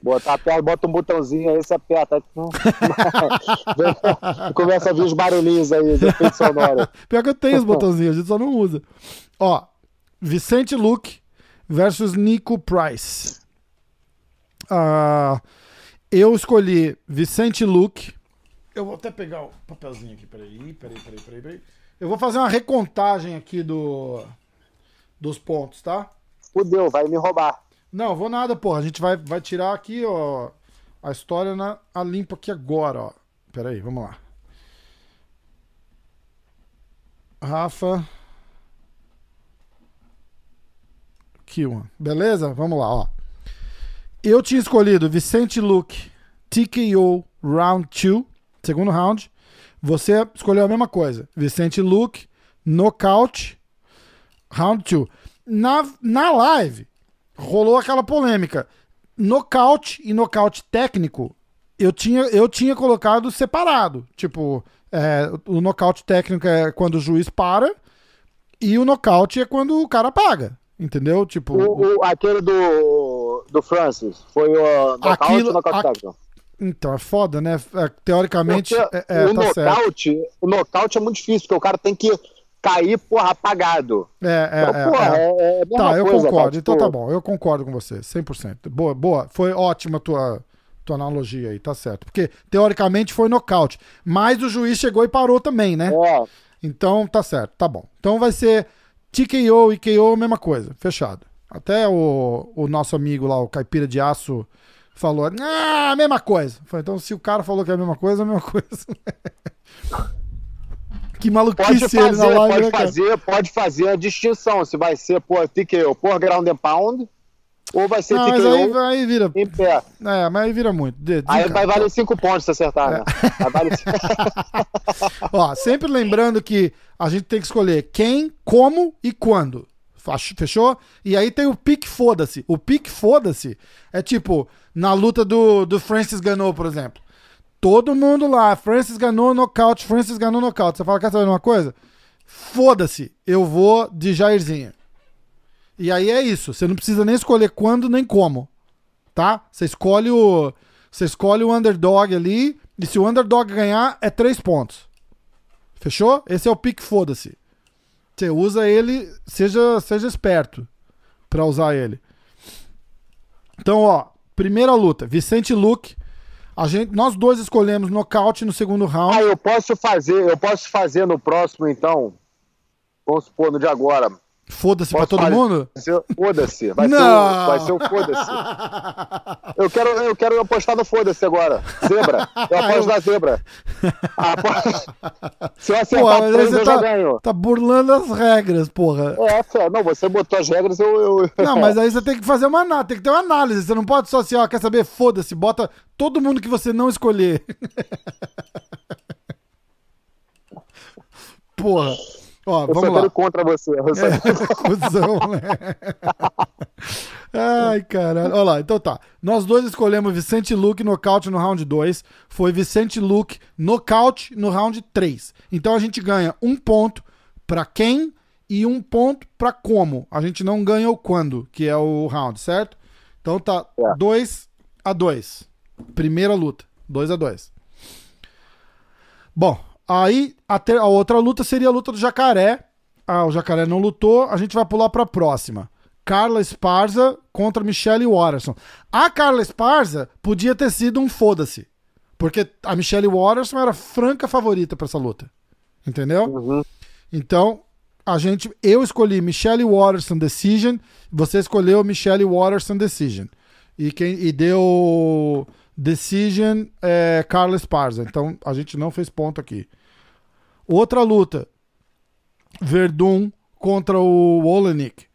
[0.02, 2.22] Botar a perna, bota um botãozinho aí, você aperta.
[4.54, 6.86] Começa a vir os barulhinhos aí, os efeitos sonoros.
[7.08, 8.82] Pior que eu tenho os botãozinhos, a gente só não usa.
[9.38, 9.64] Ó,
[10.20, 11.18] Vicente Luke
[11.68, 13.40] versus Nico Price.
[14.70, 15.40] Ah,
[16.10, 18.14] eu escolhi Vicente Luke.
[18.74, 21.62] Eu vou até pegar o papelzinho aqui, peraí, peraí, peraí, peraí, peraí.
[22.00, 24.24] Eu vou fazer uma recontagem aqui do
[25.20, 26.10] dos pontos, tá?
[26.52, 27.62] Fudeu, vai me roubar.
[27.92, 28.80] Não, vou nada, porra.
[28.80, 30.50] A gente vai, vai tirar aqui, ó,
[31.02, 33.12] a história na, a limpo aqui agora, ó.
[33.52, 34.18] Pera aí, vamos lá.
[37.42, 38.06] Rafa.
[41.44, 41.84] Kiwan.
[41.98, 42.52] Beleza?
[42.52, 43.06] Vamos lá, ó.
[44.22, 46.10] Eu tinha escolhido Vicente Luke,
[46.48, 48.24] TKO, round 2,
[48.62, 49.30] segundo round.
[49.82, 51.28] Você escolheu a mesma coisa.
[51.36, 52.26] Vicente Luke,
[52.64, 53.58] nocaute,
[54.50, 55.08] round 2.
[55.46, 56.88] Na, na live,
[57.36, 58.66] rolou aquela polêmica.
[59.16, 61.36] Nocaute e nocaute técnico,
[61.78, 64.06] eu tinha, eu tinha colocado separado.
[64.16, 67.72] Tipo, é, o nocaute técnico é quando o juiz para
[68.60, 70.58] e o nocaute é quando o cara paga.
[70.78, 71.24] Entendeu?
[71.24, 71.54] Tipo.
[71.54, 76.16] O, o- aquele do, do Francis foi o nocaute Aquilo- ou nocaute técnico?
[76.60, 77.60] Então, é foda, né?
[77.74, 79.68] É, Teoricamente, Porque é, é, o, tá certo.
[79.76, 82.10] nocaute, o nocaute é muito difícil, porque o cara tem que
[82.62, 84.08] cair, porra, apagado.
[84.22, 85.20] É, é, Então, é, porra, é.
[85.20, 86.56] é, é Tá, eu coisa, concordo.
[86.58, 88.68] Então tipo, tá bom, eu concordo com você, 100%.
[88.70, 89.28] Boa, boa.
[89.30, 90.44] Foi ótima a tua,
[90.84, 92.04] tua analogia aí, tá certo.
[92.04, 93.78] Porque, teoricamente, foi nocaute.
[94.04, 95.92] Mas o juiz chegou e parou também, né?
[95.92, 96.24] É,
[96.62, 97.84] Então, tá certo, tá bom.
[98.00, 98.66] Então vai ser
[99.14, 101.24] TKO e KO, mesma coisa, fechado.
[101.48, 104.44] Até o, o nosso amigo lá, o Caipira de Aço,
[104.92, 106.58] falou, ah, mesma coisa.
[106.64, 108.66] Falei, então, se o cara falou que é a mesma coisa, é a mesma coisa.
[111.20, 114.76] que pode maluquice ele na fazer, live, pode né, fazer, pode fazer a distinção, se
[114.76, 117.08] vai ser por TKO por ground and pound,
[117.74, 119.30] ou vai ser Não, mas aí, aí vira.
[119.34, 119.82] em pé.
[120.04, 120.96] É, mas aí vira muito.
[120.98, 121.52] De- Aí desencana.
[121.54, 122.98] vai valer 5 pontos se acertar, É.
[122.98, 123.04] né?
[123.44, 123.70] Aí vale...
[125.32, 129.66] Ó, sempre lembrando que a gente tem que escolher quem, como e quando.
[130.36, 130.78] Fechou?
[131.04, 132.44] E aí tem o pique foda-se.
[132.46, 133.56] O pique foda-se
[133.92, 137.02] é tipo, na luta do, do Francis Ganou, por exemplo.
[137.60, 140.76] Todo mundo lá, Francis ganhou nocaute, Francis ganhou nocaute.
[140.76, 141.74] Você fala, quer saber uma coisa?
[142.26, 144.72] Foda-se, eu vou de Jairzinho.
[145.78, 148.48] E aí é isso, você não precisa nem escolher quando nem como.
[149.14, 149.44] Tá?
[149.50, 150.52] Você escolhe o.
[150.90, 152.58] Você escolhe o underdog ali.
[152.78, 154.88] E se o underdog ganhar, é três pontos.
[155.76, 156.24] Fechou?
[156.28, 157.36] Esse é o pique foda-se.
[158.16, 160.66] Você usa ele, seja, seja esperto
[161.28, 162.00] pra usar ele.
[163.58, 165.96] Então, ó, primeira luta, Vicente Luke.
[166.56, 169.16] A gente, nós dois escolhemos nocaute no segundo round.
[169.16, 172.14] Ah, eu posso fazer, eu posso fazer no próximo, então.
[173.04, 174.08] Vamos supor, no de agora.
[174.46, 175.68] Foda-se pra todo fazer- mundo?
[176.14, 176.70] Foda-se.
[176.72, 177.46] Vai, ser Não.
[177.46, 178.30] vai ser o foda-se.
[179.56, 181.62] Eu quero, eu quero apostar no foda-se agora.
[181.88, 182.28] Zebra.
[182.50, 183.40] Eu aposto na zebra.
[185.58, 187.18] Se eu acertar aí três, você eu já tá, ganho.
[187.22, 189.16] tá burlando as regras, porra.
[189.18, 189.70] É.
[189.70, 191.22] Não, você botou as regras, eu.
[191.26, 191.30] eu...
[191.44, 193.62] Não, mas aí você tem que fazer uma análise, tem que ter uma análise.
[193.62, 194.84] Você não pode só assim, ó, quer saber?
[194.84, 197.42] Foda-se, bota todo mundo que você não escolher.
[201.56, 201.94] Porra.
[202.46, 203.10] Ó, Eu vamos lá.
[203.10, 203.70] contra você.
[203.72, 205.40] Só- Cusão, né?
[207.32, 208.32] Ai, caralho.
[208.34, 208.98] Olha lá, então tá.
[209.22, 212.04] Nós dois escolhemos Vicente Luke nocaute no round 2.
[212.28, 215.34] Foi Vicente Luke nocaute no round 3.
[215.50, 217.02] Então a gente ganha um ponto
[217.46, 218.12] pra quem
[218.48, 220.06] e um ponto pra como.
[220.10, 222.76] A gente não ganha o quando, que é o round, certo?
[223.20, 223.94] Então tá É.
[223.96, 224.48] 2
[224.84, 225.48] a 2.
[225.94, 226.64] Primeira luta.
[226.88, 227.50] 2 a 2.
[229.34, 229.58] Bom,
[229.88, 232.64] aí a, ter- a outra luta seria a luta do Jacaré.
[233.06, 235.70] Ah, o Jacaré não lutou, a gente vai pular pra próxima.
[236.04, 238.54] Carla Esparza contra Michelle Watterson.
[238.92, 241.66] A Carla Esparza podia ter sido um foda-se.
[242.18, 245.30] Porque a Michelle Watterson era franca favorita pra essa luta.
[245.86, 246.24] Entendeu?
[246.24, 246.62] Uhum.
[247.12, 247.62] Então,
[248.06, 250.76] a gente, eu escolhi Michelle Watterson Decision,
[251.10, 253.26] você escolheu Michelle Watterson Decision.
[253.78, 255.46] E quem e deu
[255.76, 258.02] Decision é Carla Esparza.
[258.02, 259.68] Então, a gente não fez ponto aqui.
[260.66, 261.48] Outra luta.
[262.60, 265.06] Verdun contra o Olenik.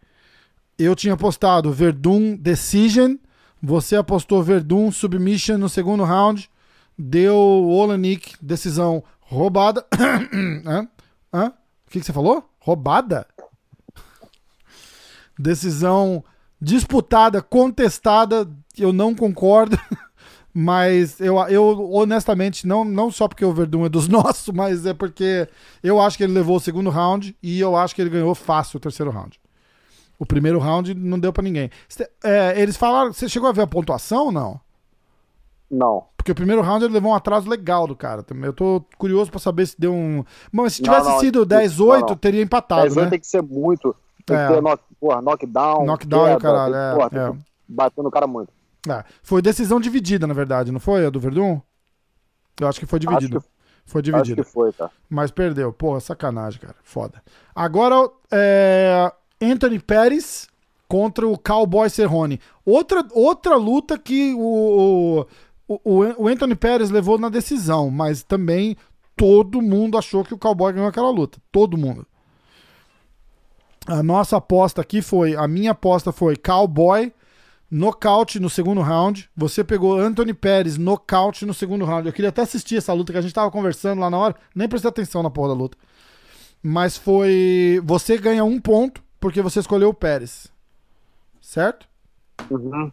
[0.78, 3.16] Eu tinha apostado Verdun Decision,
[3.62, 6.50] você apostou Verdun Submission no segundo round,
[6.98, 9.86] deu Olenik decisão roubada.
[10.66, 10.88] Hã?
[11.34, 11.48] Hã?
[11.88, 12.50] O que, que você falou?
[12.60, 13.28] Roubada?
[15.38, 16.24] Decisão
[16.62, 19.78] disputada, contestada, eu não concordo.
[20.54, 24.94] Mas eu, eu honestamente, não, não só porque o Verdun é dos nossos, mas é
[24.94, 25.48] porque
[25.84, 28.78] eu acho que ele levou o segundo round e eu acho que ele ganhou fácil
[28.78, 29.40] o terceiro round.
[30.18, 31.70] O primeiro round não deu pra ninguém.
[32.24, 33.14] É, eles falaram.
[33.14, 34.60] Você chegou a ver a pontuação ou não?
[35.72, 36.04] Não.
[36.18, 38.22] Porque o primeiro round ele levou um atraso legal do cara.
[38.24, 38.46] também.
[38.46, 40.24] Eu tô curioso pra saber se deu um.
[40.52, 42.16] Mas se tivesse não, sido não, 10-8, não.
[42.18, 43.10] teria empatado, 10 né?
[43.12, 43.96] tem que ser muito.
[44.26, 44.48] Tem É.
[44.48, 45.86] que ter knock, porra, knockdown.
[45.86, 47.38] Knockdown e o queda, caralho, tem- é, porra, é.
[47.68, 48.52] bater no cara muito.
[48.88, 51.06] É, Foi decisão dividida, na verdade, não foi?
[51.06, 51.60] A do Verdun?
[52.60, 53.38] Eu acho que foi dividido.
[53.38, 53.48] Acho
[53.86, 54.44] Foi Acho dividido.
[54.44, 54.90] que foi, tá.
[55.10, 55.74] Mas perdeu.
[55.74, 56.76] Porra, sacanagem, cara.
[56.84, 57.22] Foda.
[57.56, 59.12] Agora, é,
[59.42, 60.48] Anthony Pérez
[60.88, 62.40] contra o Cowboy Cerrone.
[62.66, 65.26] Outra, outra luta que o,
[65.68, 68.76] o, o, o Anthony Pérez levou na decisão, mas também
[69.16, 71.40] todo mundo achou que o Cowboy ganhou aquela luta.
[71.52, 72.06] Todo mundo.
[73.88, 77.14] A nossa aposta aqui foi, a minha aposta foi Cowboy
[77.72, 79.30] nocaute no segundo round.
[79.36, 82.08] Você pegou Anthony Pérez nocaute no segundo round.
[82.08, 84.68] Eu queria até assistir essa luta que a gente tava conversando lá na hora, nem
[84.68, 85.78] prestei atenção na porra da luta.
[86.62, 90.48] Mas foi, você ganha um ponto porque você escolheu o Pérez.
[91.42, 91.88] Certo?
[92.50, 92.92] Uhum.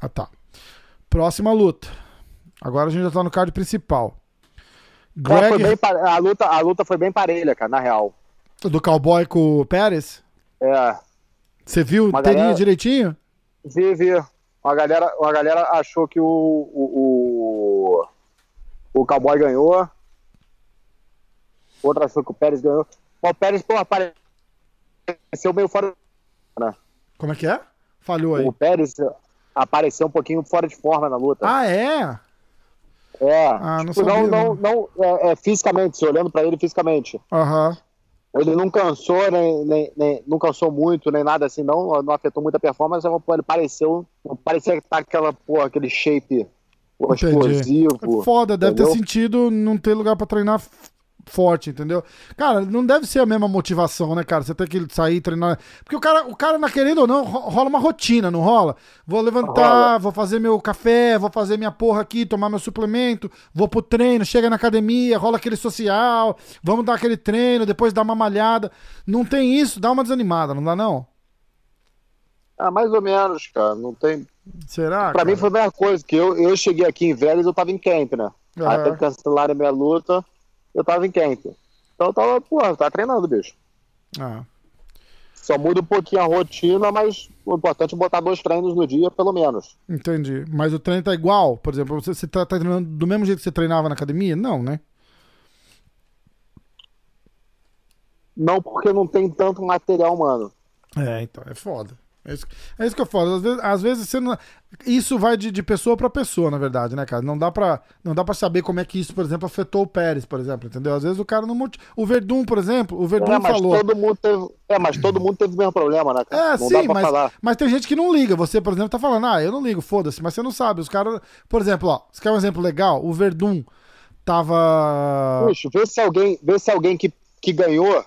[0.00, 0.28] Ah, tá.
[1.10, 1.88] Próxima luta.
[2.60, 4.16] Agora a gente já tá no card principal.
[5.16, 8.14] Greg pare- a, luta, a luta foi bem parelha, cara, na real.
[8.62, 10.22] do Cowboy com o Pérez.
[10.60, 10.96] É,
[11.64, 13.16] Você viu Uma teria galera- direitinho?
[13.64, 14.24] Vi, vi.
[14.62, 18.04] Uma galera, uma galera achou que o, o,
[18.94, 19.88] o, o Cowboy ganhou.
[21.82, 22.86] Outra achou que o Pérez ganhou.
[23.22, 24.14] Mas o Pérez, pô, apareceu
[25.54, 25.94] meio fora.
[26.58, 26.74] Né?
[27.16, 27.60] Como é que é?
[28.00, 28.44] Falhou aí.
[28.46, 28.94] O Pérez
[29.54, 31.46] apareceu um pouquinho fora de forma na luta.
[31.48, 32.18] Ah, é?
[33.20, 33.46] é.
[33.46, 37.20] ah, não tipo, sabia, não, não, não é, é, fisicamente, se olhando pra ele fisicamente.
[37.32, 37.76] Aham.
[38.34, 42.42] Ele não cansou, nem, nem, nem- não cansou muito, nem nada assim, não, não afetou
[42.42, 44.04] muito a performance, pô, ele pareceu,
[44.44, 46.46] parecia que tá aquela, pô, aquele shape
[47.14, 47.88] explosivo.
[48.02, 48.98] É Foda, deve ter entendeu?
[48.98, 50.62] sentido não ter lugar pra treinar
[51.28, 52.02] forte, entendeu?
[52.36, 54.42] Cara, não deve ser a mesma motivação, né, cara?
[54.42, 55.58] Você tem que sair treinar.
[55.84, 58.76] Porque o cara, o cara, na querendo ou não, ro- rola uma rotina, não rola?
[59.06, 59.98] Vou levantar, Rola.
[59.98, 64.24] vou fazer meu café, vou fazer minha porra aqui, tomar meu suplemento, vou pro treino,
[64.24, 68.70] chega na academia, rola aquele social, vamos dar aquele treino, depois dá uma malhada.
[69.06, 71.06] Não tem isso, dá uma desanimada, não dá não?
[72.58, 74.26] Ah, mais ou menos, cara, não tem...
[74.66, 75.12] Será?
[75.12, 75.24] Pra cara?
[75.24, 77.78] mim foi a mesma coisa, que eu, eu cheguei aqui em Vegas, eu tava em
[77.78, 78.30] camp, né?
[78.58, 78.66] Aham.
[78.66, 80.24] Até que cancelaram a minha luta,
[80.74, 81.46] eu tava em camp.
[81.94, 83.54] Então eu tava, pô, tava treinando, bicho.
[84.18, 84.44] Ah.
[85.34, 89.10] Só muda um pouquinho a rotina, mas o importante é botar dois treinos no dia,
[89.10, 89.76] pelo menos.
[89.88, 90.44] Entendi.
[90.48, 91.56] Mas o treino tá igual?
[91.56, 94.36] Por exemplo, você, você tá, tá treinando do mesmo jeito que você treinava na academia?
[94.36, 94.80] Não, né?
[98.36, 100.52] Não porque não tem tanto material humano.
[100.96, 101.98] É, então, é foda.
[102.28, 102.46] É isso,
[102.78, 103.36] é isso que eu falo.
[103.36, 104.36] Às vezes, às vezes você não...
[104.86, 107.22] Isso vai de, de pessoa pra pessoa, na verdade, né, cara?
[107.22, 109.86] Não dá, pra, não dá pra saber como é que isso, por exemplo, afetou o
[109.86, 110.94] Pérez, por exemplo, entendeu?
[110.94, 111.58] Às vezes o cara não.
[111.96, 113.76] O Verdun, por exemplo, o Verdun É, mas falou.
[113.78, 114.48] todo mundo teve.
[114.68, 116.22] É, mas todo mundo teve o mesmo problema, né?
[116.28, 116.54] cara?
[116.54, 117.32] É, não sim, mas, falar.
[117.40, 118.36] mas tem gente que não liga.
[118.36, 120.82] Você, por exemplo, tá falando, ah, eu não ligo, foda-se, mas você não sabe.
[120.82, 121.18] Os caras.
[121.48, 123.02] Por exemplo, ó, você quer um exemplo legal?
[123.02, 123.64] O Verdun
[124.22, 125.44] tava.
[125.48, 127.10] Puxa, vê se alguém, vê se alguém que,
[127.40, 128.04] que ganhou,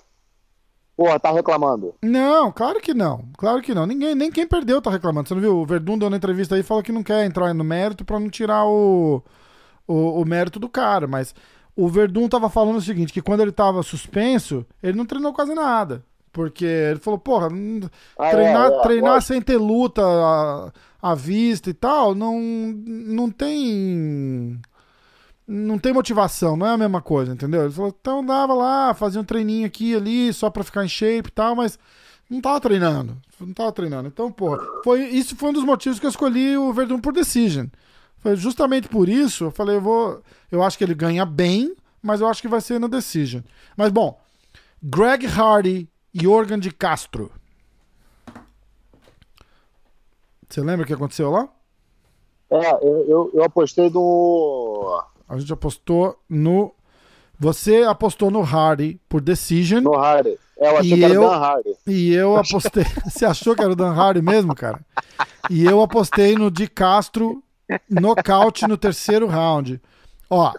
[1.03, 1.95] porra, tá reclamando.
[2.01, 3.25] Não, claro que não.
[3.37, 3.85] Claro que não.
[3.85, 5.27] Ninguém, nem quem perdeu tá reclamando.
[5.27, 5.57] Você não viu?
[5.57, 8.19] O Verdun deu na entrevista aí e falou que não quer entrar no mérito pra
[8.19, 9.23] não tirar o,
[9.87, 11.07] o, o mérito do cara.
[11.07, 11.33] Mas
[11.75, 15.53] o Verdun tava falando o seguinte: que quando ele tava suspenso, ele não treinou quase
[15.55, 16.03] nada.
[16.31, 17.49] Porque ele falou, porra,
[18.17, 19.33] Ah, é, treinar, é, treinar lógico.
[19.33, 20.71] sem ter luta à,
[21.01, 24.57] à vista e tal, não, não tem.
[25.53, 27.63] Não tem motivação, não é a mesma coisa, entendeu?
[27.63, 31.27] Ele falou, então dava lá, fazia um treininho aqui ali, só pra ficar em shape
[31.27, 31.77] e tal, mas
[32.29, 33.17] não tava treinando.
[33.37, 34.07] Não tava treinando.
[34.07, 37.65] Então, pô, foi, isso foi um dos motivos que eu escolhi o Verdun por decision.
[38.19, 40.21] Foi justamente por isso, eu falei, eu vou.
[40.49, 43.41] Eu acho que ele ganha bem, mas eu acho que vai ser no decision.
[43.75, 44.17] Mas bom,
[44.81, 47.29] Greg Hardy e Organ de Castro.
[50.47, 51.49] Você lembra o que aconteceu lá?
[52.49, 55.03] É, eu, eu, eu apostei no.
[55.31, 56.73] A gente apostou no.
[57.39, 59.81] Você apostou no Hardy por decision.
[59.83, 60.37] no Hardy.
[60.59, 61.69] É, eu achei que era eu- Dan Hardy.
[61.87, 62.83] E eu apostei.
[63.05, 64.79] Você achou que era o Dan Hardy mesmo, cara?
[65.49, 67.41] E eu apostei no de Castro
[67.89, 69.81] nocaute no terceiro round.
[70.29, 70.53] Ó,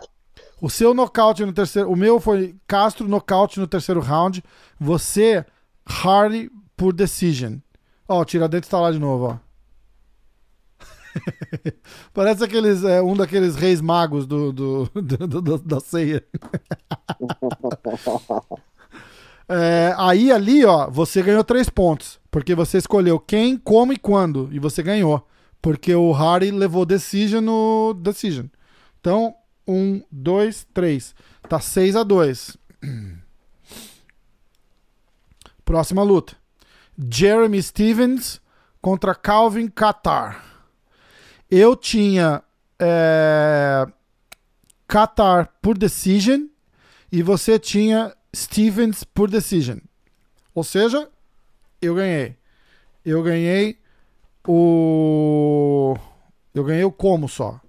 [0.60, 1.90] o seu nocaute no terceiro.
[1.90, 4.42] O meu foi Castro nocaute no terceiro round.
[4.80, 5.44] Você,
[5.86, 7.58] Hardy por decision.
[8.08, 9.51] Ó, o Tiradentes tá lá de novo, ó.
[12.14, 16.24] Parece aqueles, é, um daqueles reis magos do, do, do- do- da ceia.
[19.48, 22.18] É, aí ali, ó, você ganhou três pontos.
[22.30, 24.48] Porque você escolheu quem, como e quando.
[24.50, 25.26] E você ganhou.
[25.60, 28.46] Porque o Harry levou Decision no Decision.
[29.00, 29.34] Então,
[29.68, 31.14] um, dois, três.
[31.48, 32.56] Tá 6 a 2
[35.64, 36.34] Próxima luta.
[37.12, 38.40] Jeremy Stevens
[38.80, 40.42] contra Calvin Qatar.
[41.54, 42.42] Eu tinha
[42.78, 43.86] é,
[44.88, 46.46] Qatar por decision
[47.12, 49.76] e você tinha Stevens por decision.
[50.54, 51.10] Ou seja,
[51.82, 52.36] eu ganhei.
[53.04, 53.76] Eu ganhei
[54.48, 55.94] o.
[56.54, 57.60] Eu ganhei o como só.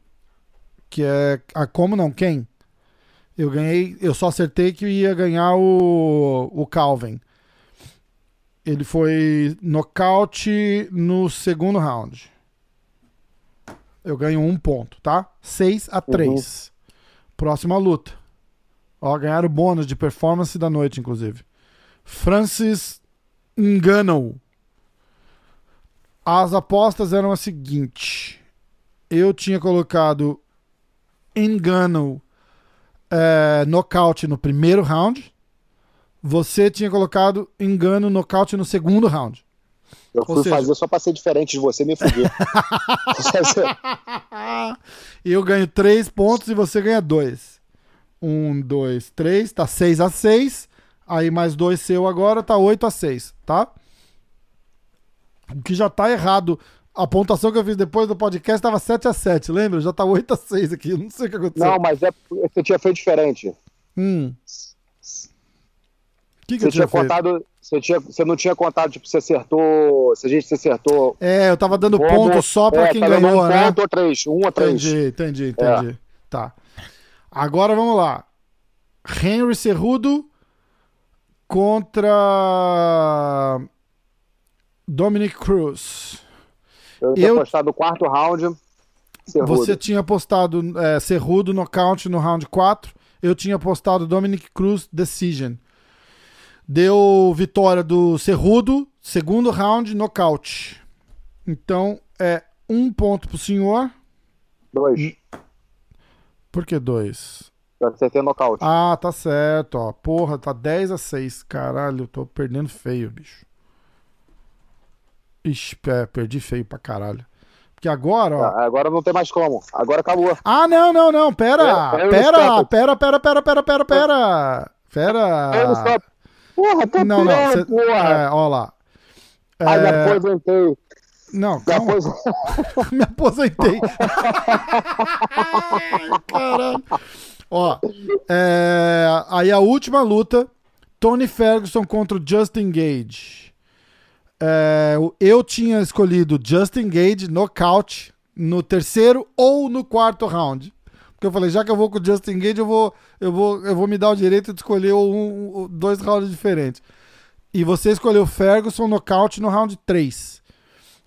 [0.90, 1.42] Que é.
[1.54, 2.48] A como não, quem?
[3.38, 3.98] Eu ganhei.
[4.00, 7.20] Eu só acertei que ia ganhar o, o Calvin.
[8.66, 12.32] Ele foi nocaute no segundo round.
[14.04, 15.30] Eu ganho um ponto, tá?
[15.42, 16.72] 6 a 3.
[17.38, 18.12] Próxima luta.
[19.00, 21.44] Ó, ganharam o bônus de performance da noite, inclusive.
[22.04, 23.02] Francis
[23.58, 24.36] Ngannou.
[26.26, 28.40] As apostas eram as seguintes.
[29.10, 30.40] Eu tinha colocado
[31.36, 32.22] Ngannou
[33.14, 35.32] é, nocaute no primeiro round.
[36.22, 39.46] Você tinha colocado Engano nocaute no segundo round.
[40.14, 42.32] Eu Ou fui seja- fazer só pra ser diferente de você e me fuder.
[45.24, 47.62] Eu ganho 3 pontos e você ganha 2.
[48.22, 49.52] 1, 2, 3.
[49.52, 50.70] Tá 6 a 6.
[51.08, 53.68] Aí mais 2 seu agora, tá 8 a 6, tá?
[55.54, 56.58] O que já tá errado.
[56.96, 59.82] A pontuação que eu fiz depois do podcast tava 7x7, lembra?
[59.82, 60.94] Já tá 8x6 aqui.
[60.96, 61.70] Não sei o que aconteceu.
[61.70, 63.54] Não, mas é você tinha feito diferente.
[63.98, 64.34] Hum.
[66.42, 67.04] O que, que Você eu tinha tinha feito?
[67.04, 67.46] contado.
[67.64, 70.14] Você, tinha, você não tinha contado, tipo, você acertou.
[70.18, 71.16] Se a gente se acertou.
[71.22, 73.68] É, eu tava dando como- ponto só pra é, quem tá ganhou, um né?
[73.68, 74.28] ponto ou três.
[74.28, 74.84] Um ou três.
[74.84, 75.98] Entendi, entendi, entendi.
[76.30, 76.54] Tá.
[77.32, 78.26] Agora vamos lá.
[79.24, 80.26] Henry Cerrudo
[82.24, 83.60] contra
[84.88, 86.20] Dominic Cruz.
[87.02, 88.56] Eu tinha Eu- postado o quarto round.
[89.26, 89.56] Cerrudo.
[89.56, 92.94] Você tinha apostado é, Cerrudo nocaute no round 4.
[93.22, 95.54] Eu tinha apostado Dominic Cruz decision.
[96.68, 100.82] Deu vitória do Cerrudo, segundo round, nocaute.
[101.46, 103.92] Então é um ponto pro senhor.
[104.72, 105.16] Dois.
[106.52, 107.52] Por que dois?
[107.80, 108.64] Eu acertei nocaute.
[108.66, 109.92] Ah, tá certo, ó.
[109.92, 111.44] Porra, tá 10 a 6.
[111.44, 113.46] Caralho, eu tô perdendo feio, bicho.
[115.44, 117.26] Ixi, é, perdi feio pra caralho.
[117.76, 118.44] Porque agora, ó.
[118.46, 119.62] Ah, Agora não tem mais como.
[119.74, 120.38] Agora acabou.
[120.46, 121.34] Ah, não, não, não.
[121.34, 121.64] Pera.
[121.98, 122.70] É, é Pera, stop.
[122.70, 124.72] pera, pera, pera, pera, pera, pera.
[124.90, 125.52] Pera.
[126.56, 127.06] Porra, tá Ah.
[127.06, 127.52] Não, não.
[127.52, 127.84] cê- porra.
[128.10, 128.74] É, ó lá.
[129.60, 130.78] Me É, aposentei.
[131.34, 131.94] não, Me calma.
[132.92, 133.80] Me aposentei.
[136.28, 136.84] Caralho.
[137.50, 137.80] Ó,
[138.30, 140.48] é, aí a última luta:
[141.00, 143.54] Tony Ferguson contra o Justin Gage.
[144.40, 150.74] É, eu tinha escolhido Justin Gage nocaute no terceiro ou no quarto round.
[151.24, 153.66] Porque eu falei, já que eu vou com o Justin Gage, eu vou, eu vou,
[153.66, 156.82] eu vou me dar o direito de escolher um, dois rounds diferentes.
[157.54, 160.44] E você escolheu Ferguson nocaute no round 3.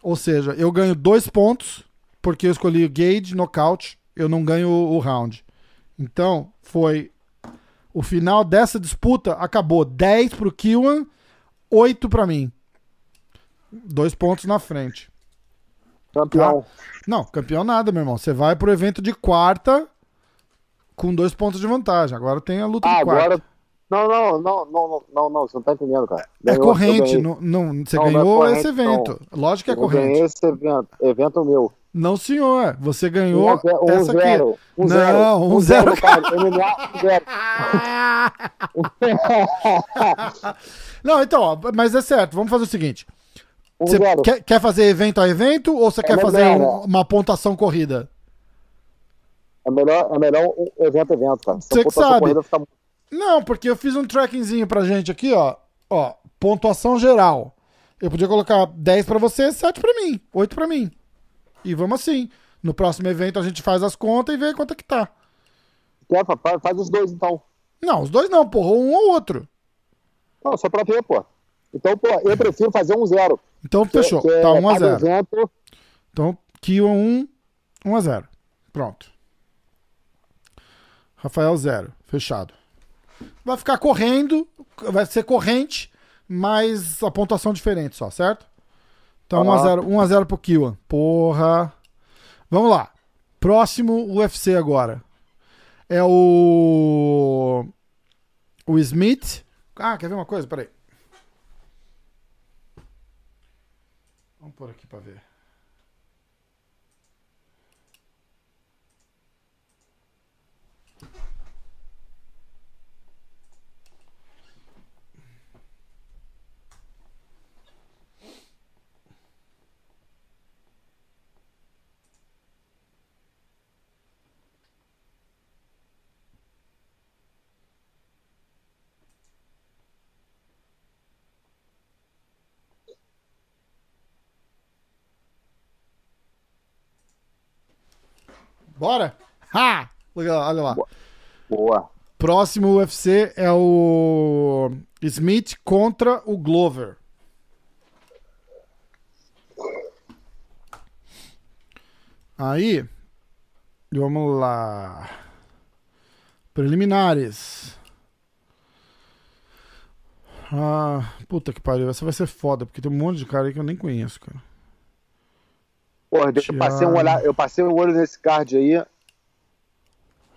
[0.02, 1.84] Ou seja, eu ganho dois pontos,
[2.22, 5.44] porque eu escolhi o Gage nocaute, eu não ganho o, round.
[5.98, 7.12] Então, foi.
[7.92, 11.04] O final dessa disputa acabou 10 pro Kiwan,
[11.70, 12.50] 8 pra mim.
[13.70, 15.10] Dois pontos na frente.
[16.14, 16.64] Campeão.
[17.06, 18.16] Não, campeão nada, meu irmão.
[18.16, 19.86] Você vai pro evento de quarta
[20.96, 22.16] com dois pontos de vantagem.
[22.16, 23.24] Agora tem a luta Ah, de quarta.
[23.24, 23.42] agora.
[23.88, 26.22] Não, não, não, não, não, não, não, você não tá entendendo, cara.
[26.22, 29.20] É Ganhou, eu corrente, não, não, você Não, não é ganhou corrente, esse evento.
[29.32, 30.24] Lógico que é Eu ganhei corrente.
[30.24, 31.72] esse evento, evento meu.
[31.94, 32.76] Não, senhor.
[32.80, 34.20] Você ganhou Um, zero, um essa aqui.
[34.22, 34.58] zero.
[34.76, 35.40] Um Não, zero.
[35.54, 35.96] um zero.
[36.00, 36.20] cara.
[36.36, 37.24] MMA, um zero.
[41.02, 42.34] Não, então, ó, mas é certo.
[42.34, 43.06] Vamos fazer o seguinte.
[43.80, 44.22] Um Você zero.
[44.22, 46.82] quer, quer fazer evento a evento ou você quer melhor, fazer um- né?
[46.86, 48.08] uma pontuação corrida?
[49.66, 51.58] É melhor, é melhor um evento, evento, cara.
[51.58, 52.34] A Você que sabe.
[52.42, 52.62] fica-
[53.10, 55.56] Não, porque eu fiz um trackingzinho pra gente aqui, ó.
[55.90, 57.54] Ó, pontuação geral.
[58.00, 60.90] Eu podia colocar 10 pra você, 7 pra mim, 8 pra mim.
[61.64, 62.28] E vamos assim.
[62.62, 65.08] No próximo evento a gente faz as contas e vê quanto é que tá.
[66.08, 67.40] Quer, faz, faz os dois, então.
[67.82, 69.48] Não, os dois não, porra, um ou outro.
[70.44, 71.24] Não, só pra ver, pô.
[71.74, 73.38] Então, pô, eu prefiro fazer um zero.
[73.64, 74.22] Então que- fechou.
[74.22, 75.06] que é Tá 1 a cada 0.
[75.06, 75.50] evento,
[76.12, 77.28] Então, Kion 1,
[77.84, 78.28] 1 a 0.
[78.72, 79.10] Pronto.
[81.26, 81.92] Rafael 0.
[82.06, 82.54] Fechado.
[83.44, 84.46] Vai ficar correndo,
[84.92, 85.92] vai ser corrente,
[86.28, 88.46] mas a pontuação diferente só, certo?
[89.26, 89.62] Então 1 a Aham.
[89.64, 90.76] 0, 1 a 0 pro Kiwan.
[90.86, 91.72] Porra.
[92.48, 92.92] Vamos lá.
[93.40, 95.02] Próximo UFC agora.
[95.88, 97.66] É o
[98.64, 99.44] o Smith.
[99.74, 100.46] Ah, quer ver uma coisa?
[100.46, 100.68] Peraí.
[104.40, 105.20] Vamos por aqui pra ver.
[138.76, 139.16] Bora?
[139.54, 139.90] Ha!
[140.14, 140.74] Olha lá,
[141.48, 141.90] boa.
[142.18, 144.70] Próximo UFC é o
[145.02, 146.96] Smith contra o Glover.
[152.38, 152.84] Aí,
[153.92, 155.10] vamos lá.
[156.54, 157.78] Preliminares.
[160.52, 161.88] Ah, puta que pariu.
[161.88, 164.20] Essa vai ser foda, porque tem um monte de cara aí que eu nem conheço,
[164.20, 164.42] cara.
[166.18, 168.72] Porra, eu passei, um olhar, eu passei um olho nesse card aí.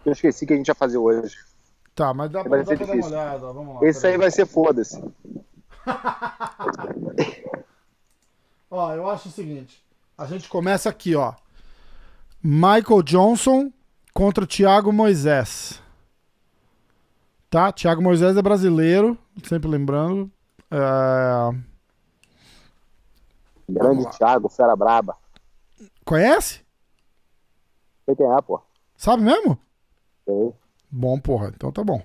[0.06, 1.36] Eu esqueci que a gente ia fazer hoje.
[1.96, 3.18] Tá, mas dá, pra- Vai dá ser pra dar uma difícil.
[3.20, 3.54] olhada.
[3.54, 3.88] Vamos lá.
[3.88, 5.04] Esse aí vai ser foda-se.
[8.72, 9.84] Ó, eu acho o seguinte.
[10.18, 11.34] A gente começa aqui, ó.
[12.44, 13.72] Michael Johnson
[14.14, 15.82] contra o Thiago Moisés.
[17.50, 17.72] Tá?
[17.72, 20.30] Thiago Moisés é brasileiro, sempre lembrando.
[20.70, 21.56] É...
[23.68, 24.06] Grande.
[24.18, 25.16] Thiago, fera braba.
[26.10, 26.66] Conhece?
[28.04, 28.60] Sei quem é, pô.
[28.98, 29.60] Sabe mesmo?
[30.26, 30.54] Sei.
[30.90, 31.50] Bom, porra.
[31.50, 32.04] Então tá bom.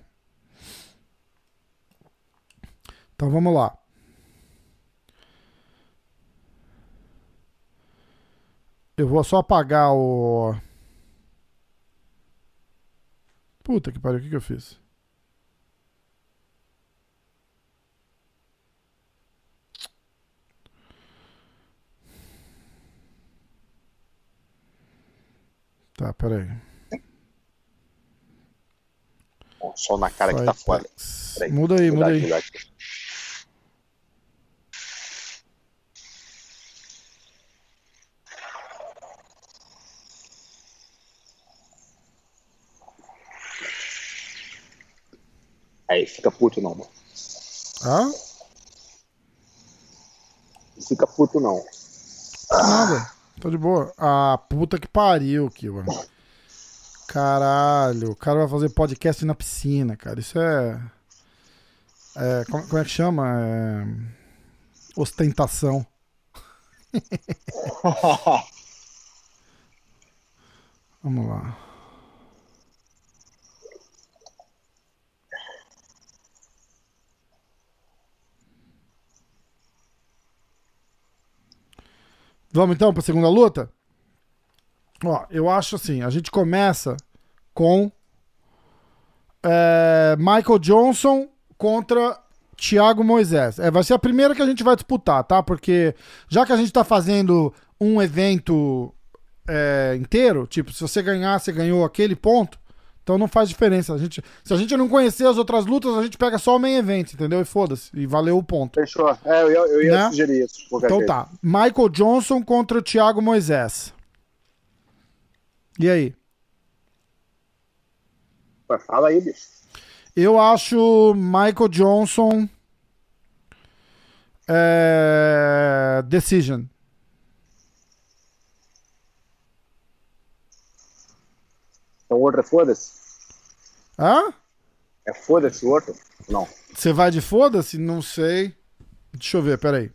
[3.15, 3.75] Então vamos lá.
[8.95, 10.55] Eu vou só apagar o.
[13.63, 14.79] Puta que pariu, o que, que eu fiz?
[25.97, 26.49] Tá, peraí.
[29.61, 30.89] Ó, Sol na cara que tá foda.
[31.35, 31.53] Peraí.
[31.53, 32.23] Muda aí, muda aí.
[32.23, 32.75] mudar aqui.
[45.89, 46.91] Aí, fica puto não, mano.
[47.85, 48.11] Ah?
[50.89, 51.65] Fica puto não.
[52.51, 53.13] Nada.
[53.41, 53.93] Tô de boa.
[53.99, 55.87] Ah, puta que pariu mano.
[57.09, 60.21] Caralho, o cara vai fazer podcast na piscina, cara.
[60.21, 60.81] Isso é.
[62.17, 63.25] é como, como é que chama?
[63.41, 63.85] É...
[64.97, 65.87] Ostentação.
[71.03, 71.64] Vamos lá.
[82.55, 83.69] Vamos então para a segunda luta?
[85.05, 86.97] Ó, eu acho assim, a gente começa
[87.53, 87.91] com
[89.43, 91.29] é, Michael Johnson
[91.59, 92.17] contra
[92.57, 93.59] Thiago Moisés.
[93.59, 95.43] É, vai ser a primeira que a gente vai disputar, tá?
[95.43, 95.97] Porque
[96.29, 98.95] já que a gente tá fazendo um evento
[99.49, 102.57] é, inteiro, tipo, se você ganhar, você ganhou aquele ponto,
[103.05, 103.93] então não faz diferença.
[103.93, 106.59] A gente, se a gente não conhecer as outras lutas, a gente pega só o
[106.59, 107.39] main event, entendeu?
[107.41, 108.81] E foda-se, e valeu o ponto.
[108.81, 109.11] Fechou.
[109.25, 110.09] É, eu ia, eu ia Né?
[110.09, 110.67] sugerir isso.
[110.73, 111.29] Então tá.
[111.43, 113.93] Michael Johnson contra o Thiago Moisés.
[115.79, 116.15] E aí?
[118.87, 119.47] Fala aí, bicho.
[120.17, 122.49] Eu acho Michael Johnson.
[124.49, 126.03] É...
[126.07, 126.63] Decision.
[132.15, 132.93] Então o outro é foda-se?
[133.99, 134.33] Hã?
[135.05, 135.93] É foda-se o outro?
[136.29, 136.47] Não.
[136.73, 137.77] Você vai de foda-se?
[137.77, 138.55] Não sei.
[139.13, 139.91] Deixa eu ver, peraí.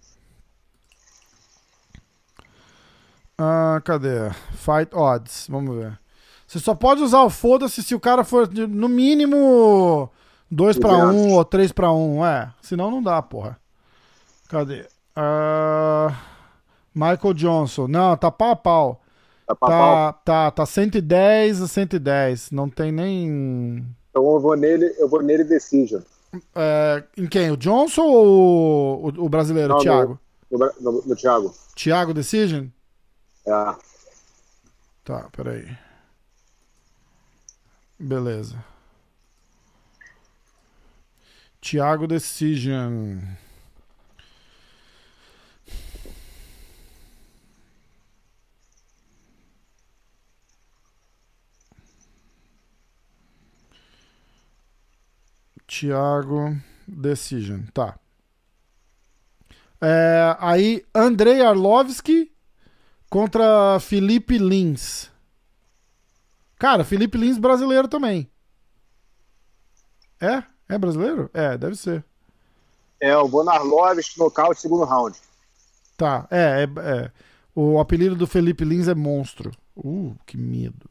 [3.38, 4.30] Ah, cadê?
[4.54, 5.48] Fight odds.
[5.50, 5.98] Vamos ver.
[6.46, 10.10] Você só pode usar o foda-se se o cara for de- no mínimo
[10.52, 11.32] 2 pra 1 Duzentos.
[11.34, 12.26] ou 3 pra 1.
[12.26, 13.58] É, senão não dá, porra.
[14.50, 14.86] Cadê?
[15.16, 16.14] Ah,
[16.94, 17.88] Michael Johnson.
[17.88, 19.02] Não, tá pau a pau.
[19.56, 19.56] Tá.
[19.56, 22.52] Tá, tá, tá 110 a 110.
[22.52, 23.86] Não tem nem.
[24.10, 26.02] Então eu vou nele, eu vou nele Decision.
[26.56, 27.50] É, em quem?
[27.50, 30.20] O Johnson ou o, o brasileiro, o Não, Thiago?
[30.52, 31.54] No, no, no, no Thiago.
[31.76, 32.68] Thiago Decision?
[33.48, 33.76] É.
[35.04, 35.68] Tá, peraí.
[38.00, 38.64] Beleza.
[41.60, 43.18] Thiago Decision.
[55.70, 56.58] Thiago
[56.88, 58.00] Decision, tá.
[59.80, 62.32] É, aí, Andrei Arlovski
[63.08, 65.12] contra Felipe Lins.
[66.58, 68.30] Cara, Felipe Lins brasileiro também.
[70.20, 70.44] É?
[70.68, 71.30] É brasileiro?
[71.34, 72.04] É, deve ser.
[73.00, 75.18] É, o Bonarlovski nocaute segundo round.
[75.96, 77.12] Tá, é, é, é.
[77.54, 79.52] O apelido do Felipe Lins é monstro.
[79.78, 80.90] Uh, que medo.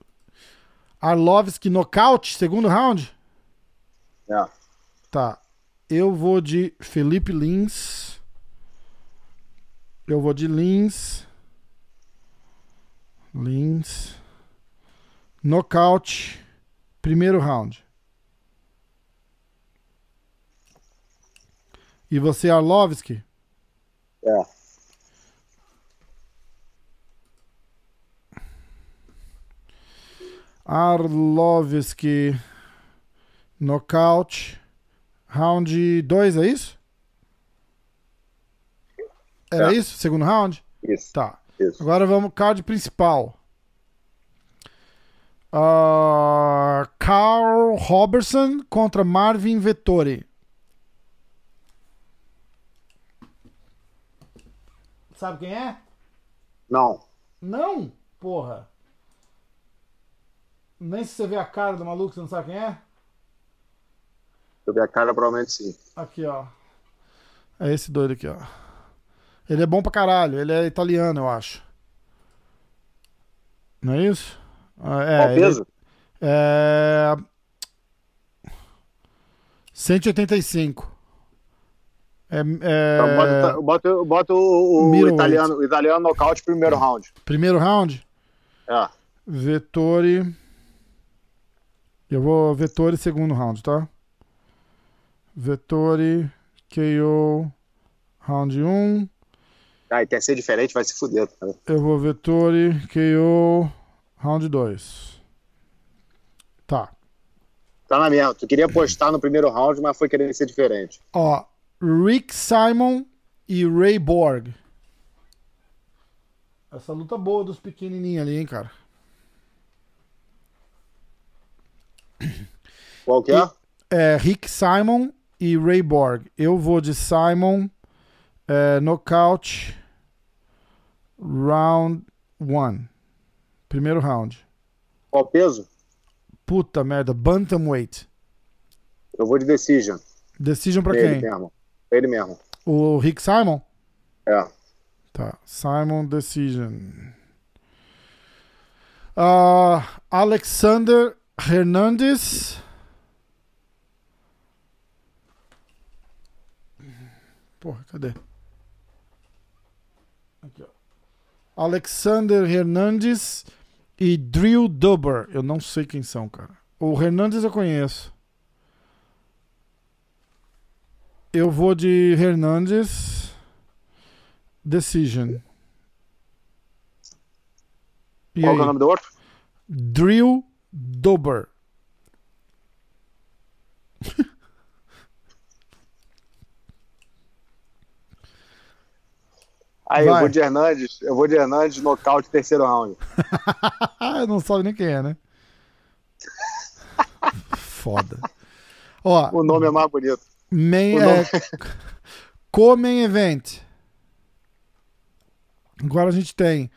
[1.01, 3.13] Arlovski nocaute, segundo round?
[4.31, 4.58] É.
[5.11, 5.41] Tá.
[5.89, 8.21] Eu vou de Felipe Lins.
[10.07, 11.27] Eu vou de Lins.
[13.35, 14.17] Lins.
[15.43, 16.45] Nocaute.
[17.01, 17.83] Primeiro round.
[22.11, 23.23] E você, Arlovski?
[24.23, 24.59] É.
[30.67, 32.39] Arlovski.
[33.59, 34.61] Nocaute.
[35.29, 36.79] Round 2, é isso?
[39.51, 39.77] Era É.
[39.77, 39.97] isso?
[39.99, 40.65] Segundo round?
[40.83, 41.13] Isso.
[41.13, 41.39] Tá.
[41.59, 41.83] Isso.
[41.83, 43.35] Agora vamos card principal.
[45.51, 50.27] Ah, Carl Robertson contra Marvin Vettori.
[55.15, 55.79] Sabe quem é?
[56.71, 57.01] Não.
[57.41, 58.69] Não, porra.
[60.79, 62.79] Nem se você vê a cara do maluco, você não sabe quem é?
[64.69, 65.75] Eu ver a cara, provavelmente sim.
[65.97, 66.45] Aqui, ó.
[67.59, 68.37] É esse doido aqui, ó.
[69.49, 70.39] Ele é bom pra caralho.
[70.39, 71.63] Ele é italiano, eu acho.
[73.81, 74.39] Não é isso?
[74.79, 75.67] Ah, É, Qual ele- peso?
[76.21, 77.17] é...
[79.73, 80.93] 185.
[82.29, 82.43] É, é...
[82.43, 87.11] Então, bota, bota, bota o, o italiano, o italiano nocaute primeiro round.
[87.25, 88.07] Primeiro round?
[88.69, 88.89] É.
[89.27, 90.37] Vettori.
[92.11, 93.89] Eu vou Vettori segundo round, tá?
[95.41, 96.29] Vettori,
[96.69, 97.49] KO,
[98.19, 99.09] round 1.
[99.89, 101.55] Ah, e quer ser diferente, vai se fuder, cara.
[101.65, 103.71] Eu vou Vettori, KO,
[104.17, 105.23] round 2.
[106.67, 106.93] Tá.
[107.87, 108.35] Tá na mesma.
[108.35, 111.01] Tu queria apostar no primeiro round, mas foi querer ser diferente.
[111.13, 111.45] Ó,
[111.81, 113.07] Rick Simon
[113.49, 114.53] e Ray Borg.
[116.73, 118.73] Essa luta boa dos pequenininhos ali, hein, cara.
[123.05, 123.49] Qual que é?
[123.89, 126.27] É Rick Simon e Ray Borg.
[126.37, 127.69] Eu vou de Simon,
[128.47, 129.77] é, nocaute,
[131.21, 132.05] round
[132.41, 132.85] 1.
[133.69, 134.47] Primeiro round.
[135.11, 135.67] Qual peso?
[136.47, 138.09] Puta merda, Bantamweight.
[139.19, 139.99] Eu vou de Decision.
[140.39, 141.31] Decision pra Ele quem?
[141.31, 141.53] mesmo.
[141.91, 142.39] Ele mesmo.
[142.65, 143.61] O Rick Simon?
[144.27, 144.47] É.
[145.13, 145.37] Tá.
[145.45, 146.73] Simon Decision.
[149.17, 152.63] Ah, Alexander Hernandez.
[157.61, 158.15] Porra, cadê?
[160.43, 161.65] Aqui, ó.
[161.65, 163.45] Alexander Hernandez
[163.99, 165.29] e Drew Dober.
[165.33, 166.57] Eu não sei quem são, cara.
[166.79, 168.15] O Hernandez eu conheço.
[171.33, 173.35] Eu vou de Hernandez.
[174.65, 175.37] Decision.
[178.35, 179.11] E Qual é o nome do outro?
[179.69, 181.49] Drew Dober.
[189.91, 190.21] Aí, eu Vai.
[190.21, 191.01] vou de Hernandes.
[191.03, 192.97] Eu vou de Hernandes, nocaute, terceiro round.
[194.01, 195.17] Ah, não sabe nem quem é, né?
[197.57, 198.19] Foda.
[199.05, 200.21] Ó, O nome é mais bonito.
[200.51, 201.29] main, o é, nome-
[202.51, 203.59] Co-main event.
[205.83, 206.71] Agora a gente tem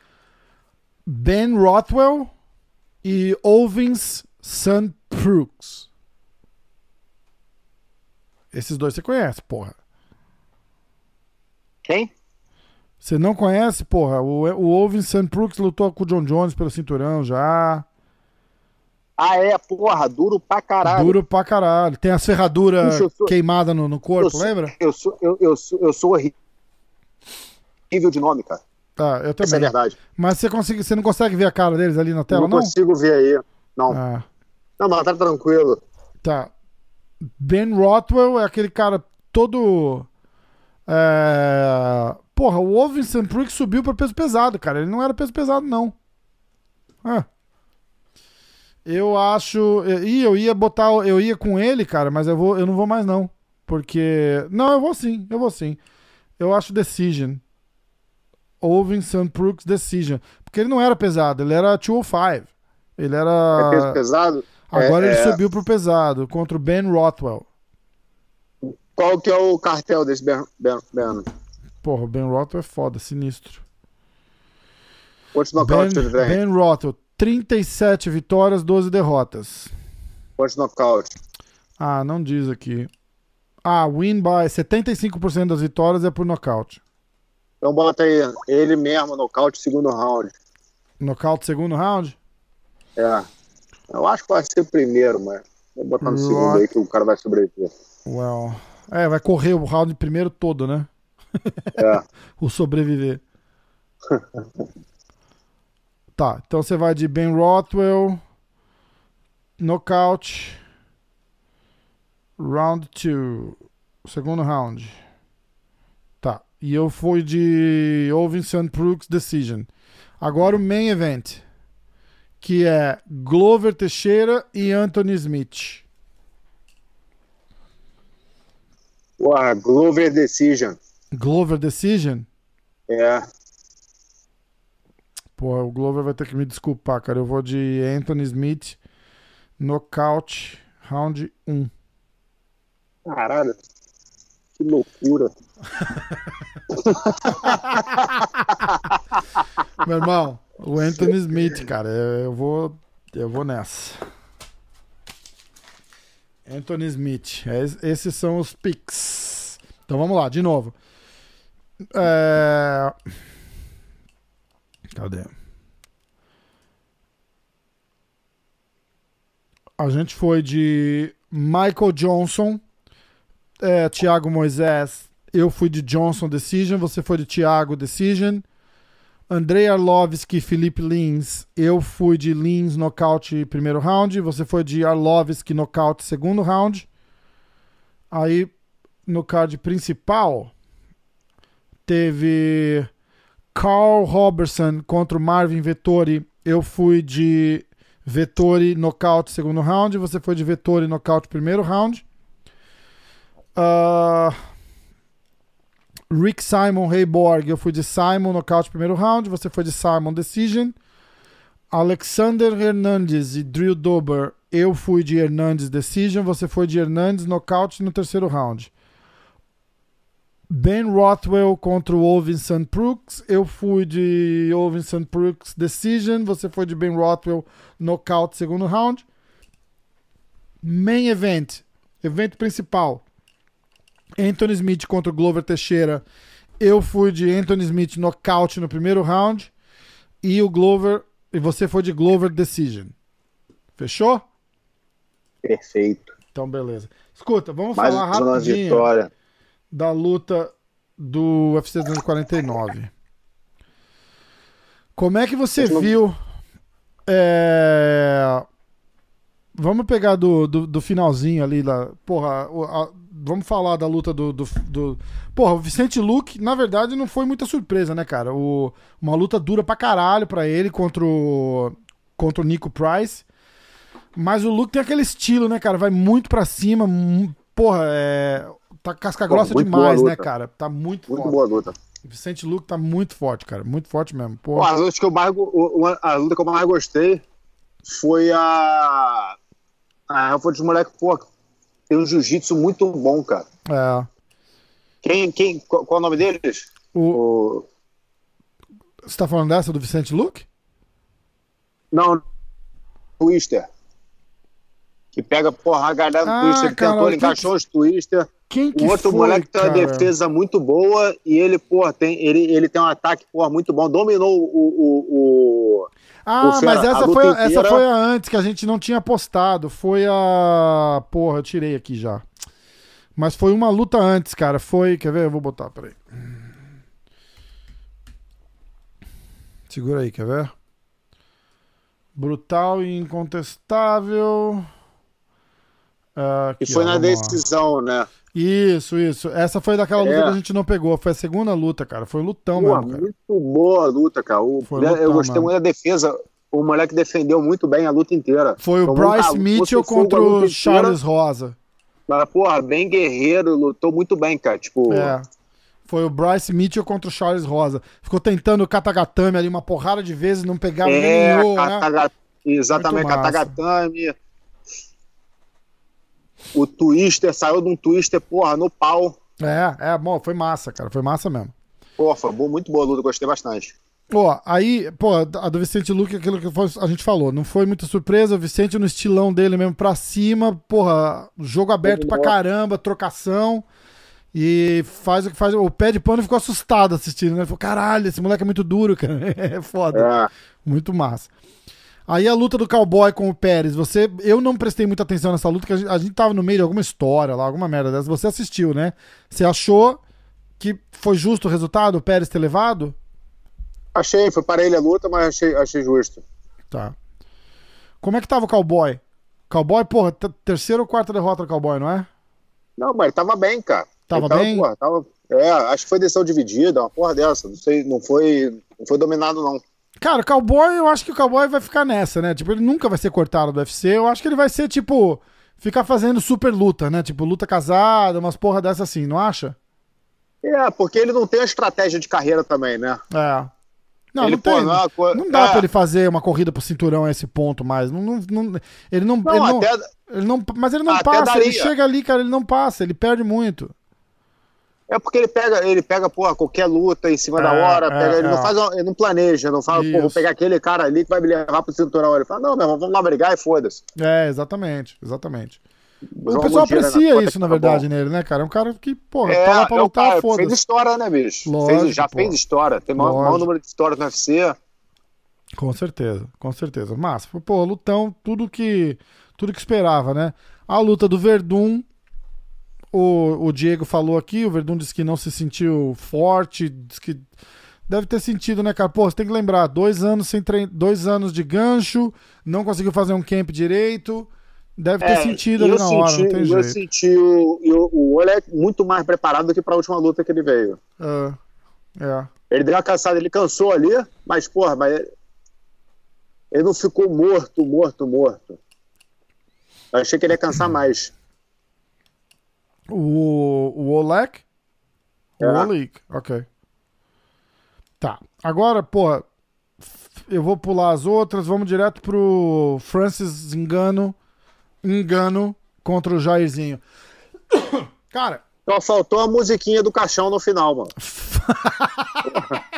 [1.05, 2.29] Ben Rothwell
[3.03, 4.93] e Ovens St.
[5.09, 5.89] Brooks.
[8.53, 9.73] Esses dois você conhece, porra.
[11.83, 12.13] Quem?
[13.01, 14.21] Você não conhece, porra?
[14.21, 15.23] O, o Ovens St.
[15.23, 17.83] Brooks lutou com o John Jones pelo cinturão já.
[19.17, 21.03] Ah, é, porra, duro pra caralho.
[21.05, 21.97] Duro pra caralho.
[21.97, 24.71] Tem as ferraduras sou- queimadas no, no corpo, eu sou, lembra?
[24.79, 28.61] Eu sou, eu, eu sou, eu sou horrível de nome, cara.
[28.93, 29.59] Tá, eu Essa é também.
[29.61, 29.97] verdade.
[30.15, 32.59] Mas você, consegue, você não consegue ver a cara deles ali na tela, não, não?
[32.59, 33.39] consigo ver aí.
[33.75, 33.93] Não.
[33.93, 34.23] Ah,
[34.79, 35.81] Não, mas tá tranquilo.
[36.21, 36.51] tá.
[37.39, 40.05] Ben Rothwell é aquele cara todo.
[40.87, 42.15] É...
[42.41, 43.19] Porra, o Ovin St.
[43.51, 44.79] Subiu pra peso pesado, cara.
[44.81, 45.93] Ele não era peso pesado, não.
[47.03, 47.23] Ah.
[48.83, 49.83] Eu acho.
[50.03, 50.85] Ih, eu ia botar.
[51.05, 53.29] Eu ia com ele, cara, mas eu, vou, eu não vou mais, não.
[53.63, 54.43] Porque.
[54.49, 55.77] Não, eu vou sim, eu vou sim.
[56.39, 57.35] Eu acho Decision.
[58.59, 59.29] Ovin St.
[59.31, 60.17] Brooks Decision.
[60.43, 62.47] Porque ele não era pesado, ele era 205.
[62.97, 63.67] Ele era.
[63.67, 64.43] É peso pesado?
[64.71, 65.31] Agora É, ele é.
[65.31, 67.45] subiu pro pesado contra o Ben Rothwell.
[68.95, 70.43] Qual que é o cartel desse Ben?
[70.57, 71.23] ben, ben?
[71.81, 73.61] Porra, o Ben Rothwell é foda, sinistro.
[75.33, 76.27] Quantos Ben, nocautes ele tem?
[76.27, 79.67] ben Rothwell, 37 vitórias, 12 derrotas.
[80.37, 81.11] Quantos nocautes?
[81.79, 82.87] Ah, não diz aqui.
[83.63, 86.81] Ah, win by 75% das vitórias é por nocaute.
[87.57, 90.31] Então bota aí, ele mesmo, nocaute, segundo round.
[90.99, 92.17] Nocaute segundo round?
[92.95, 93.23] É.
[93.93, 95.41] Eu acho que vai ser o primeiro, mas
[95.75, 97.69] vou botar no segundo aí que o cara vai sobreviver.
[98.05, 98.55] Well.
[98.89, 100.87] É, vai correr o round primeiro todo, né?
[101.75, 102.03] É.
[102.39, 103.21] O sobreviver.
[106.15, 108.19] tá, então você vai de Ben Rothwell,
[109.59, 110.59] nocaute,
[112.39, 113.55] round 2,
[114.07, 114.91] segundo round.
[116.19, 118.69] Tá, e eu fui de Ovin St.
[118.71, 119.61] Brooks Decision.
[120.19, 121.37] Agora o main event,
[122.39, 125.83] que é Glover Teixeira e Anthony Smith.
[129.17, 130.73] Porra, Glover Decision.
[131.13, 132.21] Glover Decision?
[132.89, 133.21] É.
[135.35, 137.19] Pô, o Glover vai ter que me desculpar, cara.
[137.19, 138.77] Eu vou de Anthony Smith,
[139.59, 141.69] nocaute, round 1.
[143.05, 143.55] Caralho.
[144.55, 145.29] Que loucura.
[149.87, 152.77] Meu irmão, o Anthony Smith, cara, eu vou,
[153.13, 153.95] eu vou nessa.
[156.49, 157.45] Anthony Smith.
[157.47, 159.57] Es- Esses são os picks.
[159.85, 160.73] Então vamos lá, de novo.
[161.95, 162.93] É...
[164.95, 165.23] Cadê?
[169.77, 172.59] A gente foi de Michael Johnson,
[173.61, 175.09] é, Thiago Moisés.
[175.33, 178.41] Eu fui de Johnson Decision, você foi de Thiago Decision.
[179.29, 181.47] Andrei Arlovski Felipe Lins.
[181.55, 184.19] Eu fui de Lins nocaute primeiro round.
[184.19, 186.87] Você foi de Arlovski nocaute segundo round.
[188.11, 188.51] Aí
[189.07, 190.51] no card principal
[191.91, 192.87] teve
[193.53, 196.25] Carl Robertson contra o Marvin Vettori.
[196.45, 197.65] Eu fui de
[198.05, 199.97] Vettori nocaute segundo round.
[199.97, 202.05] Você foi de Vettori nocaute primeiro round.
[203.57, 204.33] Uh,
[206.09, 209.29] Rick Simon Hayborg, eu fui de Simon nocaute primeiro round.
[209.29, 210.69] Você foi de Simon decision.
[211.69, 216.23] Alexander Hernandez e Drew Dober, eu fui de Hernandez decision.
[216.23, 218.71] Você foi de Hernandez nocaute no terceiro round.
[220.53, 223.23] Ben Rothwell contra o Ovinson Brooks.
[223.25, 226.25] Eu fui de Ovinson Brooks Decision.
[226.25, 227.45] Você foi de Ben Rothwell
[227.79, 229.05] Knockout segundo round.
[230.61, 231.61] Main Event.
[232.03, 233.01] Evento principal.
[234.19, 236.03] Anthony Smith contra o Glover Teixeira.
[236.59, 239.53] Eu fui de Anthony Smith Knockout no primeiro round.
[240.21, 241.03] E o Glover.
[241.31, 242.87] E você foi de Glover Decision.
[243.77, 244.21] Fechou?
[245.41, 246.11] Perfeito.
[246.29, 246.89] Então, beleza.
[247.13, 249.11] Escuta, vamos Mais falar uma rapidinho vitória.
[249.71, 250.51] Da luta
[250.97, 252.89] do UFC 249.
[254.95, 256.15] Como é que você não- viu?
[257.07, 258.43] é,
[259.53, 261.61] Vamos pegar do, do, do finalzinho ali.
[261.61, 261.89] Da...
[262.05, 264.97] Porra, o- a- vamos falar da luta do, do, do-
[265.35, 268.33] Porra, o Vicente Luke, na verdade, não foi muita surpresa, né, cara?
[268.33, 268.73] O...
[269.01, 271.71] Uma luta dura pra caralho pra ele contra o,
[272.15, 273.23] contra o Nico Price.
[274.15, 275.77] Mas o Luke tem aquele estilo, né, cara?
[275.77, 276.87] Vai muito pra cima.
[277.55, 278.45] Porra, é.
[278.83, 280.47] Tá casca Pô, grossa muito demais, né, cara?
[280.47, 281.31] Tá muito, Muito forte.
[281.33, 281.73] boa luta.
[282.03, 283.63] O Vicente Luke tá muito forte, cara.
[283.63, 284.35] Muito forte mesmo.
[284.41, 285.31] Pô, a, luta que eu mais,
[286.01, 287.21] a luta que eu mais gostei
[287.99, 289.35] foi a.
[290.09, 291.17] A foi dos moleques, pô,
[291.87, 293.45] tem um jiu-jitsu muito bom, cara.
[293.69, 294.07] É.
[295.01, 296.71] Quem, quem, qual, qual é o nome deles?
[296.93, 296.99] O...
[297.01, 297.67] O,
[299.03, 300.45] Você tá falando dessa do Vicente Luke?
[301.91, 302.21] não,
[303.19, 303.67] Twister.
[305.11, 308.27] Que pega, porra, a galera do Ah, Twister, cara, tentou, ele encaixou os Twister.
[308.51, 309.87] Quem que O outro foi, moleque tem uma cara?
[309.87, 313.89] defesa muito boa e ele, porra, tem, ele, ele tem um ataque, porra, muito bom.
[313.89, 314.45] Dominou o.
[314.45, 315.87] o, o,
[316.25, 318.99] Ah, o Fera, mas essa foi, essa foi a antes que a gente não tinha
[318.99, 319.69] postado.
[319.69, 321.01] Foi a.
[321.09, 322.21] Porra, eu tirei aqui já.
[323.15, 324.59] Mas foi uma luta antes, cara.
[324.59, 324.97] Foi.
[324.97, 325.23] Quer ver?
[325.25, 325.93] Eu vou botar, peraí.
[329.69, 330.51] Segura aí, quer ver?
[332.13, 334.63] Brutal e incontestável.
[336.15, 337.15] Ah, e aqui, foi ó, na vamos lá.
[337.15, 338.05] decisão, né?
[338.33, 339.29] Isso, isso.
[339.29, 340.21] Essa foi daquela luta É.
[340.23, 340.97] que a gente não pegou.
[340.97, 342.05] Foi a segunda luta, cara.
[342.05, 343.01] Foi um lutão Porra, mesmo, cara.
[343.01, 343.15] muito
[343.53, 344.41] boa a luta, cara.
[344.41, 346.17] O- Foi né, lutão, eu gostei muito da defesa.
[346.51, 348.55] O moleque defendeu muito bem a luta inteira.
[348.57, 351.55] Foi o Tomou Bryce calo- Mitchell contra a o Charles Rosa.
[352.07, 354.57] Mas, porra, bem guerreiro, lutou muito bem, cara.
[354.57, 355.21] Tipo, É.
[355.85, 357.81] Foi o Bryce Mitchell contra o Charles Rosa.
[358.01, 361.67] Ficou tentando o Katagatame ali uma porrada de vezes, não pegava é, nenhum, né?
[361.67, 362.11] Kataga-
[362.45, 363.31] exatamente, Muito massa.
[363.31, 364.15] Katagatame.
[366.53, 369.17] O Twister saiu de um Twister, porra, no pau.
[369.41, 370.89] É, é, bom, foi massa, cara.
[370.89, 371.53] Foi massa mesmo.
[371.97, 373.75] Porra, foi boa, muito boa a luta, gostei bastante.
[374.13, 376.47] Ó, aí, pô, a do Vicente Luque, aquilo que
[376.79, 378.35] a gente falou, não foi muita surpresa.
[378.35, 383.63] O Vicente no estilão dele mesmo pra cima, porra, jogo aberto pra caramba, trocação.
[384.33, 385.53] E faz o que faz.
[385.53, 387.39] O pé de pano ficou assustado assistindo, né?
[387.39, 389.19] Ele falou: caralho, esse moleque é muito duro, cara.
[389.37, 389.99] É foda.
[389.99, 390.69] É.
[390.69, 391.29] Muito massa.
[392.11, 394.11] Aí a luta do cowboy com o Pérez, você.
[394.19, 396.57] Eu não prestei muita atenção nessa luta, que a gente, a gente tava no meio
[396.57, 398.09] de alguma história lá, alguma merda dessa.
[398.09, 398.91] Você assistiu, né?
[399.29, 399.97] Você achou
[400.59, 402.93] que foi justo o resultado, o Pérez ter levado?
[403.95, 406.21] Achei, foi para ele a luta, mas achei, achei justo.
[406.69, 406.93] Tá.
[408.01, 408.99] Como é que tava o cowboy?
[409.49, 410.11] Cowboy, porra,
[410.43, 412.05] terceira ou quarta derrota do cowboy, não é?
[412.77, 413.87] Não, mas ele tava bem, cara.
[414.05, 414.57] Tava Ele bem?
[414.57, 417.47] porra, tava- é, acho que foi decisão dividida, uma porra dessa.
[417.47, 419.61] Não sei, não foi, não foi dominado, não.
[420.01, 422.33] Cara, o cowboy, eu acho que o cowboy vai ficar nessa, né?
[422.33, 423.87] Tipo, ele nunca vai ser cortado do UFC.
[423.89, 425.21] Eu acho que ele vai ser, tipo,
[425.57, 427.03] ficar fazendo super luta, né?
[427.03, 429.55] Tipo, luta casada, umas porra dessa assim, não acha?
[430.43, 432.99] É, porque ele não tem a estratégia de carreira também, né?
[433.13, 433.45] É.
[434.11, 434.53] Não, ele, não tem.
[434.53, 435.47] pô, não é co- Não dá é.
[435.49, 437.91] pra ele fazer uma corrida pro cinturão a esse ponto mais.
[437.91, 438.59] Não, não, não-
[438.91, 439.17] ele não.
[439.17, 439.71] Não, ele não, até,
[440.09, 441.37] ele não- mas ele não passa.
[441.37, 441.51] Ele daria.
[441.63, 442.83] chega ali, cara, ele não passa.
[442.83, 443.69] Ele perde muito.
[444.91, 447.89] É porque ele pega, ele pega, porra, qualquer luta em cima da É, hora, é,
[447.89, 448.31] pega- ele é.
[448.31, 451.21] não faz, ele não planeja, não fala, pô, vou pegar aquele cara ali que vai
[451.21, 452.15] me levar pro cinturão.
[452.15, 453.81] Ele fala, não, meu irmão, vamos lá brigar e foda-se.
[453.99, 454.97] É, exatamente.
[455.01, 455.61] Exatamente.
[456.15, 457.95] O pessoal na aprecia isso, na tá verdade, bom.
[457.95, 458.41] nele, né, cara?
[458.41, 460.53] É um cara que, porra, É, tá lá pra é lutar, cara, fez foda-se.
[460.55, 461.51] história, né, bicho?
[461.51, 462.17] Lógico, Fez- já pô.
[462.17, 462.81] fez história.
[462.81, 464.55] Tem o maior, maior número de histórias no UFC.
[465.55, 466.95] Com certeza, com certeza.
[466.97, 468.97] Mas, pô, lutão, tudo que
[469.37, 470.33] tudo que esperava, né?
[470.67, 471.83] A luta do Verdun,
[472.91, 477.19] o, o Diego falou aqui, o Verdun disse que não se sentiu forte, disse que
[477.87, 478.89] deve ter sentido, né, cara?
[478.89, 480.67] Pô, você tem que lembrar, dois anos sem trein...
[480.71, 482.13] dois anos de gancho,
[482.45, 484.27] não conseguiu fazer um camp direito,
[484.77, 486.63] deve ter sentido É, e ali eu na hora, senti, não tem eu jeito.
[486.63, 490.43] senti o, e o, Oleg muito mais preparado do que pra última luta que ele
[490.43, 490.79] veio.
[490.99, 491.33] É,
[492.03, 492.27] é.
[492.49, 493.89] Ele deu uma cansada, ele cansou ali,
[494.25, 495.11] mas, porra, mas ele,
[496.51, 498.59] ele não ficou morto, morto, morto.
[499.93, 501.13] Eu achei que ele ia cansar mais.
[502.91, 504.31] O, o Oleg?
[505.39, 505.63] O É.
[505.63, 506.45] Oleg, ok.
[507.99, 508.19] Tá.
[508.43, 509.23] Agora, pô,
[510.29, 514.13] eu vou pular as outras, vamos direto pro Francis Engano,
[514.83, 516.81] Engano contra o Jairzinho.
[518.09, 520.89] Cara, Só faltou a musiquinha do caixão no final, mano.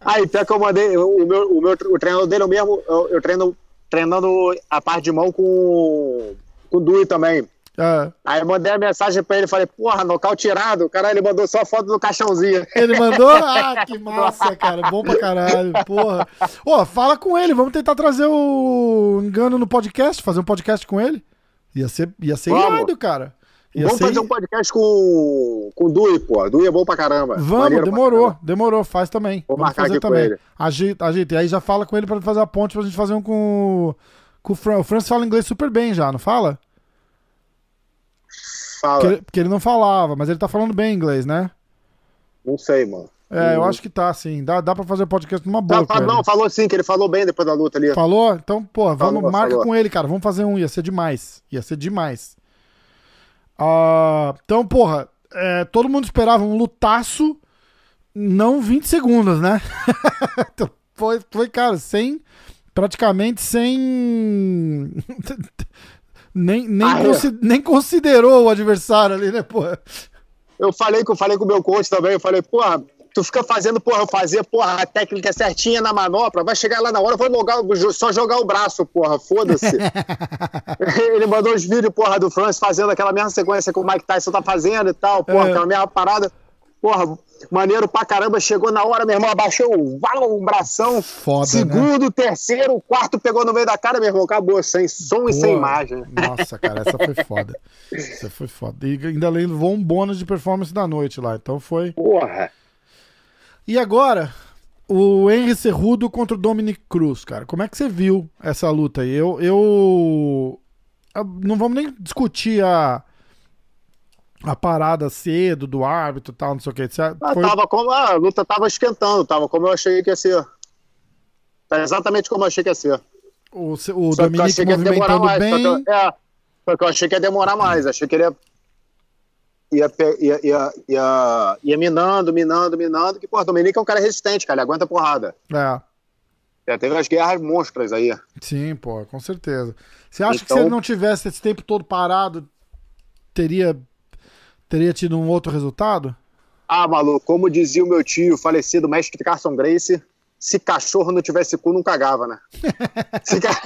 [0.00, 2.82] Aí, pior que eu mandei, o meu, o meu o treinador dele é o mesmo,
[2.86, 3.56] eu, eu treino
[3.90, 4.28] treinando
[4.70, 6.34] a parte de mão com,
[6.70, 7.48] com o Dui também.
[7.78, 10.84] É, Aí eu mandei a mensagem pra ele, falei, porra, nocaute tirado.
[10.86, 12.66] O cara, ele mandou só a foto do caixãozinho.
[12.74, 13.28] ele mandou?
[13.36, 14.90] Ah, que massa, cara.
[14.90, 16.26] Bom pra caralho, porra.
[16.64, 21.00] Ô, fala com ele, vamos tentar trazer o Engano no podcast, fazer um podcast com
[21.00, 21.24] ele.
[21.74, 22.74] Ia ser, ia ser Vamos.
[22.78, 23.34] irado, cara.
[23.74, 26.48] Ia Vamos ser fazer um podcast com, com o Dui, pô.
[26.48, 27.34] Dui é bom pra caramba.
[27.36, 29.44] Vamos, Maneiro demorou, demorou, faz também.
[29.46, 30.24] Vou Vamos marcar fazer aqui com também.
[30.24, 30.38] ele.
[30.58, 31.34] Ajeita, ajeita.
[31.34, 33.88] E aí já fala com ele pra fazer a ponte pra gente fazer um com,
[33.90, 33.94] o-
[34.42, 34.78] com o Fran.
[34.78, 36.58] O Francis fala inglês super bem já, não fala?
[38.80, 39.00] Fala.
[39.00, 41.50] Porque, porque ele não falava, mas ele tá falando bem inglês, né?
[42.44, 43.08] Não sei, mano.
[43.28, 44.44] É, eu acho que tá, sim.
[44.44, 45.84] Dá, dá pra fazer podcast numa boa.
[45.88, 46.06] Não, ele.
[46.06, 47.92] não, falou sim, que ele falou bem depois da luta ali.
[47.92, 48.34] Falou?
[48.34, 49.64] Então, pô, vamos, Falou, marca falou.
[49.64, 50.06] com ele, cara.
[50.06, 51.42] Vamos fazer um, ia ser demais.
[51.50, 52.36] Ia ser demais.
[53.58, 57.36] Ah, então, porra, é, todo mundo esperava um lutaço,
[58.14, 59.60] não 20 segundos, né?
[60.54, 62.22] Então, foi, foi, cara, sem.
[62.72, 64.92] Praticamente sem.
[66.36, 67.04] Nem, nem, Ah, é.
[67.04, 69.78] consi- nem considerou o adversário ali, né, porra?
[70.58, 72.82] Eu falei que eu falei com o meu coach também, eu falei, porra,
[73.14, 76.92] tu fica fazendo, porra, eu fazia, porra, a técnica certinha na manopla, vai chegar lá
[76.92, 77.58] na hora, eu vou logar,
[77.92, 79.66] só jogar o braço, porra, foda-se.
[81.14, 84.30] Ele mandou os vídeos, porra, do Francis fazendo aquela mesma sequência que o Mike Tyson
[84.30, 85.50] tá fazendo e tal, porra, É.
[85.50, 86.30] aquela mesma parada.
[86.80, 87.18] Porra,
[87.50, 91.00] maneiro pra caramba, chegou na hora, meu irmão, abaixou o val, um bração.
[91.02, 91.46] Foda, né?
[91.46, 95.32] Segundo, terceiro, o quarto pegou no meio da cara, meu irmão, acabou, sem som e
[95.32, 96.02] sem imagem.
[96.12, 97.58] Nossa, cara, essa foi foda.
[97.92, 98.86] Essa foi foda.
[98.86, 101.36] E ainda levou um bônus de performance da noite lá.
[101.36, 101.92] Então foi.
[101.92, 102.50] Porra.
[103.68, 104.32] E agora,
[104.88, 107.44] o Henry Cerrudo contra o Dominic Cruz, cara.
[107.44, 109.10] Como é que você viu essa luta aí?
[109.12, 110.60] Eu, eu,
[111.14, 113.02] eu- Não vamos nem discutir a.
[114.46, 116.86] A parada cedo do árbitro e tal, não sei o que.
[116.88, 120.10] Você- Ah, foi- tava como, ah, a luta tava esquentando, tava como eu achei que
[120.10, 120.46] ia ser.
[121.68, 123.00] Tá exatamente como eu achei que ia ser.
[123.52, 123.90] o, o Só
[124.28, 125.42] que que demorar movimentando mais.
[125.42, 125.62] Só bem.
[125.62, 126.12] que, eu, é,
[126.64, 127.86] só que eu achei que ia demorar mais.
[127.86, 128.36] Achei que ele ia.
[129.72, 129.90] Ia,
[130.20, 133.18] ia, ia, ia, ia minando, minando, minando.
[133.18, 134.60] Que, pô, Dominique é um cara resistente, cara.
[134.60, 135.34] Ele aguenta porrada.
[135.52, 135.80] É.
[136.68, 138.16] Já teve as guerras monstras aí.
[138.40, 139.74] Sim, pô, com certeza.
[140.08, 142.48] Você acha que Então- se ele não tivesse esse tempo todo parado,
[143.34, 143.76] teria,
[144.68, 146.14] teria tido um outro resultado?
[146.68, 150.02] Ah, maluco, como dizia o meu tio, falecido mestre Carson Grace,
[150.38, 152.38] se cachorro não tivesse cu, não cagava, né?
[153.24, 153.62] Se ca-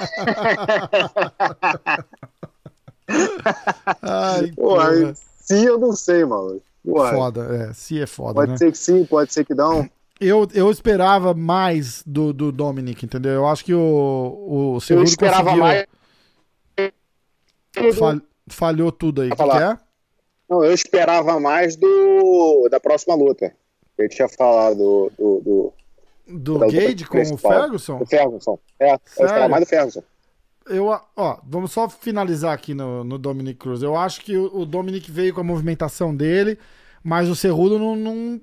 [4.01, 6.61] Ai, Porra, se eu não sei, mano.
[6.83, 8.57] Porra, Foda, é, se é foda, pode né?
[8.57, 9.87] ser que sim, pode ser que não.
[10.19, 13.31] Eu, eu esperava mais do, do Dominic, entendeu?
[13.33, 13.79] Eu acho que o,
[14.47, 15.85] o Eu Cerrudo esperava conseguiu- mais.
[17.97, 19.29] fal- falhou tudo aí.
[19.29, 19.77] O que, que é?
[20.51, 23.55] Não, eu esperava mais do da próxima luta.
[23.97, 25.73] Ele tinha falado do, do,
[26.27, 27.37] do, Do Gage com o.
[27.37, 27.99] Ferguson?
[27.99, 28.59] do Ferguson.
[28.77, 29.25] É, eu Sério?
[29.27, 30.03] esperava mais do Ferguson.
[30.67, 33.81] Eu, ó, vamos só finalizar aqui no, no Dominic Cruz.
[33.81, 36.59] Eu acho que o, o Dominic veio com a movimentação dele,
[37.01, 38.41] mas o Cerrudo não, não.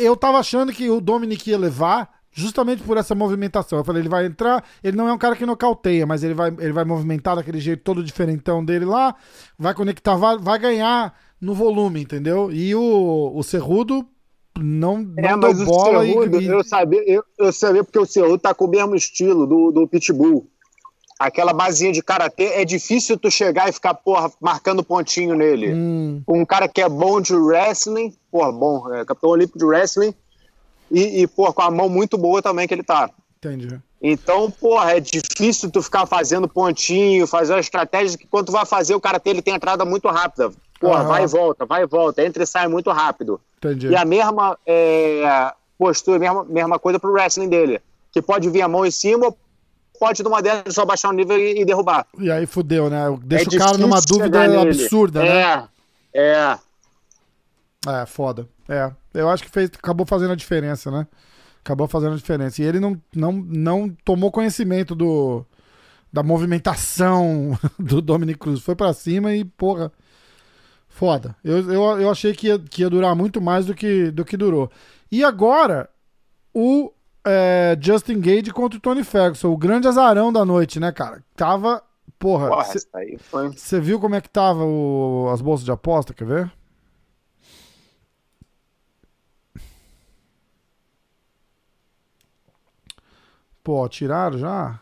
[0.00, 3.78] Eu tava achando que o Dominic ia levar justamente por essa movimentação.
[3.78, 6.48] Eu falei, ele vai entrar, ele não é um cara que nocauteia, mas ele vai,
[6.58, 9.14] ele vai movimentar daquele jeito todo diferentão dele lá,
[9.58, 12.50] vai conectar, vai, vai ganhar no volume, entendeu?
[12.50, 14.06] E o, o Cerrudo
[14.58, 18.06] não, não É, deu mas bola Cerrudo, e, eu sabia, eu, eu sabia porque o
[18.06, 20.48] Cerrudo tá com o mesmo estilo do, do Pitbull.
[21.18, 25.72] Aquela basinha de karatê, é difícil tu chegar e ficar, porra, marcando pontinho nele.
[25.72, 30.12] Hum, Um cara que é bom de wrestling, porra, bom, é campeão olímpico de wrestling,
[30.92, 33.10] e, e, porra, com a mão muito boa também que ele tá.
[33.38, 33.80] entendi.
[34.00, 38.66] Então, porra, é difícil tu ficar fazendo pontinho, fazer uma estratégia que quando tu vai
[38.66, 40.50] fazer, o cara ele tem entrada muito rápida.
[40.80, 41.08] Porra, Aham.
[41.08, 43.40] vai e volta, vai e volta, entra e sai muito rápido.
[43.58, 43.88] Entendi.
[43.88, 47.80] E a mesma é, postura, mesma, mesma coisa pro wrestling dele.
[48.10, 49.32] Que pode vir a mão em cima,
[50.00, 52.04] pode numa dessas só baixar o nível e, e derrubar.
[52.18, 53.04] E aí fudeu, né?
[53.22, 54.68] Deixa É o cara numa dúvida nele.
[54.70, 55.68] absurda, né?
[56.12, 56.58] É, é.
[57.86, 58.48] É, foda.
[58.68, 58.90] É.
[59.14, 61.06] Eu acho que fez, acabou fazendo a diferença, né?
[61.64, 62.60] Acabou fazendo a diferença.
[62.60, 65.44] E ele não, não, não tomou conhecimento do,
[66.12, 68.60] da movimentação do Dominic Cruz.
[68.60, 69.92] Foi pra cima e, porra.
[70.88, 71.34] Foda.
[71.42, 74.36] Eu, eu, eu achei que ia, que ia durar muito mais do que, do que
[74.36, 74.70] durou.
[75.10, 75.88] E agora,
[76.54, 76.92] o
[77.24, 79.48] é, Justin Gage contra o Tony Ferguson.
[79.48, 81.22] O grande azarão da noite, né, cara?
[81.36, 81.82] Tava.
[82.18, 82.50] Porra.
[83.56, 86.52] Você viu como é que tava o- as bolsas de aposta, quer ver?
[93.62, 94.80] Pô, tiraram já?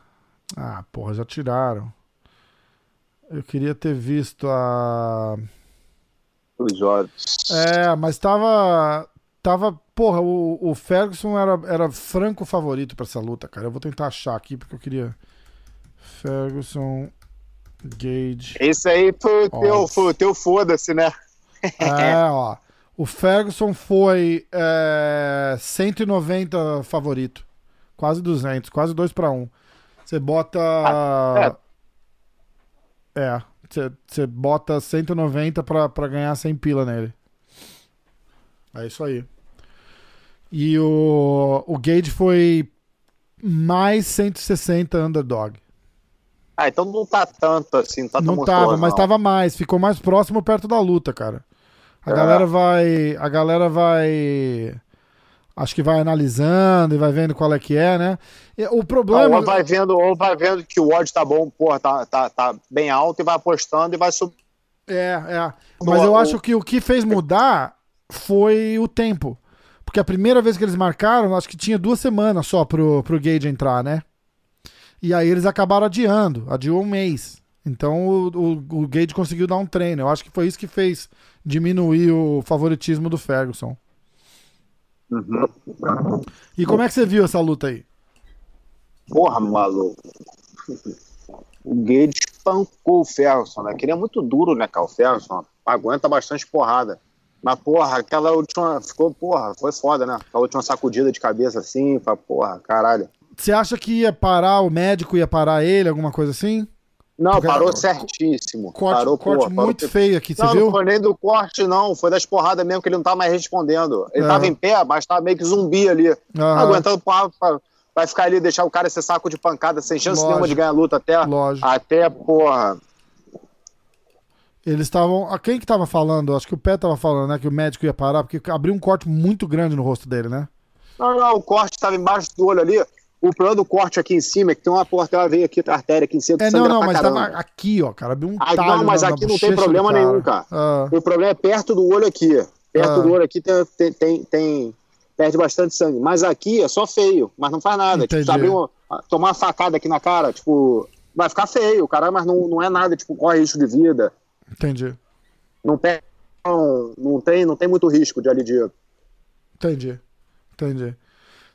[0.56, 1.92] Ah, porra, já tiraram.
[3.30, 5.36] Eu queria ter visto a.
[6.58, 7.36] Os olhos.
[7.50, 9.08] É, mas tava.
[9.42, 9.78] Tava.
[9.94, 13.66] Porra, o, o Ferguson era, era franco favorito pra essa luta, cara.
[13.66, 15.14] Eu vou tentar achar aqui porque eu queria.
[15.96, 17.10] Ferguson.
[17.82, 18.56] Gage.
[18.60, 21.10] Esse aí foi o teu, foi teu foda-se, né?
[21.78, 22.56] É, ó.
[22.96, 27.46] O Ferguson foi é, 190 favorito.
[28.00, 29.46] Quase 200, quase 2 para 1.
[30.06, 30.58] Você bota.
[33.14, 33.42] é.
[33.68, 37.12] Você você bota 190 pra, pra ganhar 100 pila nele.
[38.74, 39.22] É isso aí.
[40.50, 42.72] E o, o Gage foi
[43.42, 45.58] mais 160 underdog.
[46.56, 48.96] Ah, então não tá tanto assim, tá tão Não tava, monstruoso, mas não.
[48.96, 49.54] tava mais.
[49.54, 51.44] Ficou mais próximo perto da luta, cara.
[52.04, 52.14] A É.
[52.14, 53.14] galera vai.
[53.18, 54.74] A galera vai.
[55.60, 58.18] Acho que vai analisando e vai vendo qual é que é, né?
[58.70, 59.36] O Ah, problema.
[59.36, 62.54] ou vai vendo, ou vai vendo que o odd tá bom, porra, tá, tá, tá
[62.70, 64.38] bem alto e vai apostando e vai subir.
[64.88, 65.52] É, é.
[65.84, 67.76] Mas eu acho que o que fez mudar
[68.10, 69.36] foi o tempo.
[69.84, 73.20] Porque a primeira vez que eles marcaram, acho que tinha duas semanas só pro, pro
[73.20, 74.02] Gage entrar, né?
[75.02, 77.42] E aí eles acabaram adiando, adiou um mês.
[77.66, 80.00] Então o, o, o Gage conseguiu dar um treino.
[80.02, 81.06] Eu acho que foi isso que fez
[81.44, 83.76] diminuir o favoritismo do Ferguson.
[86.56, 87.84] E como é que você viu essa luta aí?
[89.08, 89.96] Porra, maluco.
[91.64, 93.74] O Gage espancou o Ferguson, né?
[93.74, 94.86] Que ele é muito duro, né, cara?
[94.86, 97.00] O Ferguson aguenta bastante porrada.
[97.42, 98.80] Mas, porra, aquela última.
[98.80, 100.18] Ficou, porra, foi foda, né?
[100.32, 103.08] A última sacudida de cabeça assim, pra, porra, caralho.
[103.36, 106.68] Você acha que ia parar o médico, ia parar ele, alguma coisa assim?
[107.20, 108.72] Não, Porque- parou certíssimo.
[108.72, 110.64] Corte, parou, corte porra, parou muito ter- feio aqui, você Não, viu?
[110.64, 111.94] não foi nem do corte, não.
[111.94, 114.08] Foi das porradas mesmo que ele não tá mais respondendo.
[114.14, 114.28] Ele É.
[114.28, 116.08] tava em pé, mas tava meio que zumbi ali.
[116.38, 116.58] Aham.
[116.58, 117.28] Aguentando pra-
[117.94, 120.48] vai ficar ali, deixar o cara esse saco de pancada sem chance nenhuma Lógico.
[120.48, 121.18] de ganhar a luta até.
[121.22, 121.66] Lógico.
[121.68, 122.78] Até, porra.
[124.64, 125.32] Eles estavam.
[125.32, 126.34] a Quem que tava falando?
[126.34, 127.38] Acho que o Pé tava falando, né?
[127.38, 130.48] Que o médico ia parar, porque abriu um corte muito grande no rosto dele, né?
[130.98, 132.82] Não, não, o corte tava embaixo do olho ali.
[133.20, 135.62] O problema do corte aqui em cima é que tem uma porta, ela veio aqui,
[135.66, 136.38] a artéria aqui em cima.
[136.40, 137.26] É, não, não, mas caramba.
[137.26, 138.14] tava aqui, ó, cara.
[138.14, 140.06] Abriu um Ah, talho não, mas na- na aqui não tem problema cara.
[140.06, 140.46] nenhum, cara.
[140.50, 142.42] Ah, O problema é perto do olho aqui.
[142.72, 142.98] Perto Ah.
[143.00, 144.74] do olho aqui tem, tem, tem, tem-
[145.16, 146.00] perde bastante sangue.
[146.00, 148.02] Mas aqui é só feio, mas não faz nada.
[148.04, 148.24] Tipo, Entendi.
[148.24, 148.70] se abrir uma,
[149.08, 152.70] tomar uma facada aqui na cara, tipo, vai ficar feio, cara, mas não, não é
[152.70, 154.10] nada, tipo, corre risco de vida.
[154.50, 154.94] entendi.
[155.62, 156.00] Não tem,
[156.42, 158.70] não, não tem, não tem muito risco de de.
[159.56, 160.00] Entendi.
[160.54, 160.94] Entendi.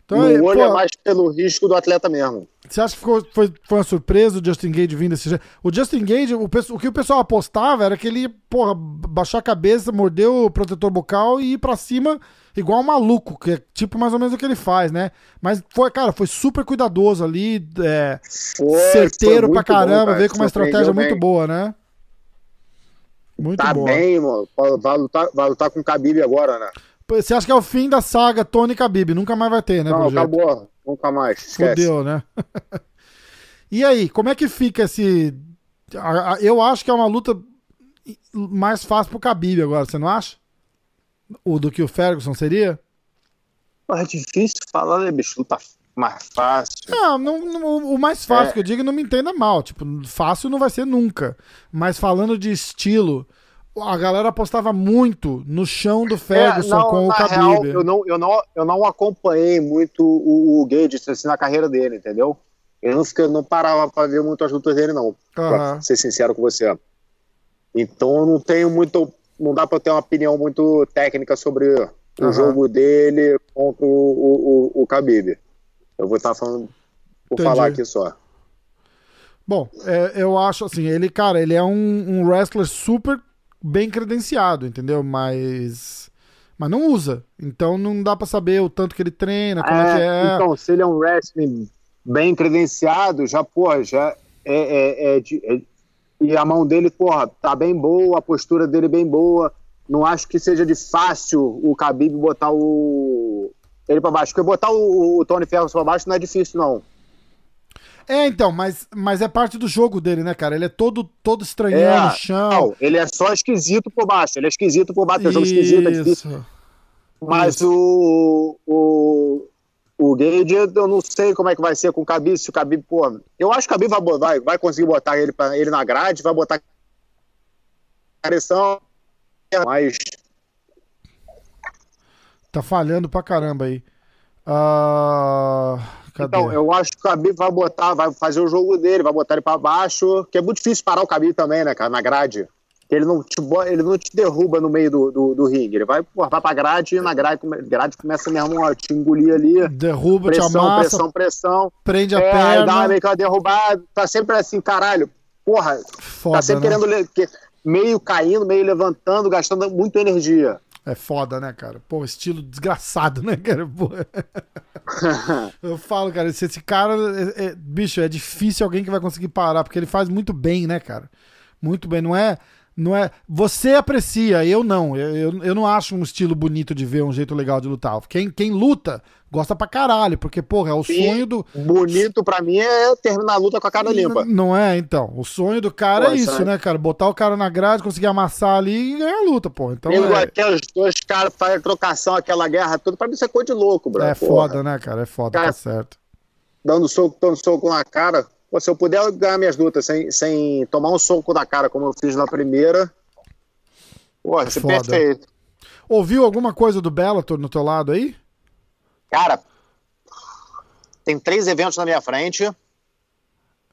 [0.05, 2.47] Então, aí, olho pô, é mais pelo risco do atleta mesmo.
[2.69, 5.43] Você acha que ficou, foi, foi uma surpresa o Justin Gage vindo desse jeito?
[5.63, 9.41] O Justin Gage, o, o que o pessoal apostava era que ele porra, baixar a
[9.41, 12.19] cabeça, morder o protetor bucal e ir pra cima
[12.55, 15.09] igual um maluco, que é tipo mais ou menos o que ele faz, né?
[15.41, 18.19] Mas foi, cara, foi super cuidadoso ali, é,
[18.57, 20.17] Foi, certeiro foi pra muito bom, caramba, cara.
[20.19, 21.07] veio com uma estratégia bem.
[21.07, 21.73] muito boa, né?
[23.37, 23.85] Muito Tá boa.
[23.87, 24.47] bem, mano.
[24.79, 26.69] Vai lutar, vai lutar com o Khabib agora, né?
[27.09, 29.13] Você acha que é o fim da saga Tony Khabib?
[29.13, 29.91] Nunca mais vai ter, né?
[29.91, 30.19] não, pelo jeito?
[30.19, 30.71] acabou.
[30.85, 31.37] Nunca mais.
[31.39, 31.69] Esquece.
[31.69, 32.23] Fudeu, né?
[33.71, 35.33] e aí, como é que fica esse.
[36.41, 37.39] Eu acho que é uma luta
[38.33, 40.37] mais fácil pro Khabib agora, você não acha?
[41.43, 42.79] O do que o Ferguson seria?
[43.87, 45.35] Pô, É difícil falar, né, bicho?
[45.39, 45.57] Luta
[45.95, 46.73] mais fácil.
[46.89, 48.53] Não, não, não- o mais fácil É.
[48.53, 49.61] que eu digo, não me entenda mal.
[49.63, 51.37] Tipo, fácil não vai ser nunca.
[51.71, 53.27] Mas falando de estilo,
[53.83, 57.29] a galera apostava muito no chão do Ferguson É, não, com o Khabib.
[57.29, 61.67] real, eu, não, eu, não, eu não acompanhei muito o, o Gage assim, na carreira
[61.67, 62.37] dele, entendeu?
[62.81, 65.15] Eu não, fiquei, não parava pra ver muito as lutas dele, não.
[65.33, 65.81] Pra Aham.
[65.81, 66.77] ser sincero com você.
[67.73, 69.11] Então eu não tenho muito.
[69.39, 71.89] Não dá pra eu ter uma opinião muito técnica sobre o
[72.21, 72.31] Aham.
[72.31, 75.37] jogo dele contra o, o, o, o Khabib.
[75.97, 76.69] Eu vou estar falando
[77.29, 77.49] Vou Entendi.
[77.49, 78.15] falar aqui só.
[79.47, 81.69] Bom, é, eu acho assim, ele, cara, ele é um,
[82.19, 83.19] um wrestler super
[83.65, 85.01] bem credenciado, entendeu?
[85.03, 86.11] Mas.
[86.57, 87.23] Mas não usa.
[87.41, 90.35] Então não dá pra saber o tanto que ele treina, como é, que é.
[90.35, 91.67] Então, se ele é um wrestling
[92.05, 94.15] bem credenciado, já, porra, já
[94.45, 95.23] é, é, é
[95.55, 95.61] é-
[96.21, 99.51] E a mão dele, porra, tá bem boa, a postura dele bem boa.
[99.89, 103.51] Não acho que seja de fácil o Khabib botar o.
[103.87, 104.33] Ele pra baixo.
[104.33, 106.81] Porque botar o, o Tony Ferguson pra baixo não é difícil, não.
[108.07, 110.55] É, então, mas, mas é parte do jogo dele, né, cara?
[110.55, 112.49] Ele é todo, todo estranhão É, no chão.
[112.49, 114.37] Não, ele é só esquisito por baixo.
[114.37, 115.25] Ele é esquisito por baixo.
[115.25, 116.31] É um jogo esquisito, é difícil.
[116.31, 116.45] Isso.
[117.21, 119.47] Mas o, o,
[119.97, 122.53] o Gage, eu não sei como é que vai ser com o Khabib, se o
[122.53, 125.69] Khabib, pô, eu acho que o Khabib vai, vai, vai conseguir botar ele, pra, ele
[125.69, 126.61] na grade, vai botar
[128.21, 128.81] pressão,
[129.65, 129.97] mas
[132.55, 133.83] Tá falhando pra caramba aí.
[134.45, 136.04] Ah, cadê?
[136.19, 139.35] Então, eu acho que o Khabib vai botar, vai fazer o jogo dele, vai botar
[139.35, 142.47] ele pra baixo, que é muito difícil parar o Khabib também, né, cara, na grade.
[142.89, 143.35] Ele não te,
[143.65, 146.53] ele não te derruba no meio do, do, do ringue, ele vai, pô, vai pra
[146.53, 149.67] grade e na grade, grade começa mesmo a te engolir ali.
[149.69, 151.71] Derruba, te Pressão, amassa, pressão, pressão.
[151.83, 152.87] prende a É, aí dá uma perna.
[152.89, 155.09] meio que uma derrubada, tá sempre assim, caralho,
[155.43, 156.77] porra, Foda, tá sempre né?
[156.77, 157.09] querendo
[157.65, 160.59] meio caindo, meio levantando, gastando muita energia.
[160.85, 161.79] É foda, né, cara?
[161.87, 163.65] Pô, estilo desgraçado, né, cara?
[163.67, 163.89] Pô.
[165.61, 166.93] Eu falo, cara, se esse cara.
[167.35, 170.67] é- é- bicho, é difícil alguém que vai conseguir parar, porque ele faz muito bem,
[170.67, 171.09] né, cara?
[171.61, 172.01] Muito bem.
[172.01, 172.37] Não é.
[172.77, 173.09] Não é.
[173.27, 174.97] Você aprecia, eu não.
[174.97, 177.97] Eu, eu, eu não acho um estilo bonito de ver, um jeito legal de lutar.
[178.09, 181.05] Quem, quem luta gosta pra caralho, porque, porra, é o Sim.
[181.07, 181.45] sonho do.
[181.55, 184.23] Bonito pra mim é terminar a luta com a cara limpa.
[184.25, 185.13] N- Não é, então.
[185.15, 186.77] O sonho do cara Pô, é isso é- né, cara?
[186.77, 189.71] Botar o cara na grade, conseguir amassar ali e ganhar a luta, pô.
[189.71, 193.29] Então Nego, é, aqueles dois caras fazem trocação, aquela guerra toda, pra mim isso é
[193.29, 194.03] coisa de louco, bro.
[194.03, 194.29] é Porra.
[194.49, 195.03] foda, né, cara?
[195.03, 195.97] É foda, Cara, tá certo.
[196.63, 198.25] Dando soco, dando soco na cara.
[198.55, 201.87] Pô, se eu puder ganhar minhas lutas sem, sem tomar um soco na cara, como
[201.87, 202.89] eu fiz na primeira,
[204.23, 204.81] pô, é Foda.
[204.81, 205.27] perfeito.
[205.89, 208.15] Ouviu alguma coisa do Bellator no teu lado aí?
[209.11, 209.41] Cara,
[211.03, 212.49] tem três eventos na minha frente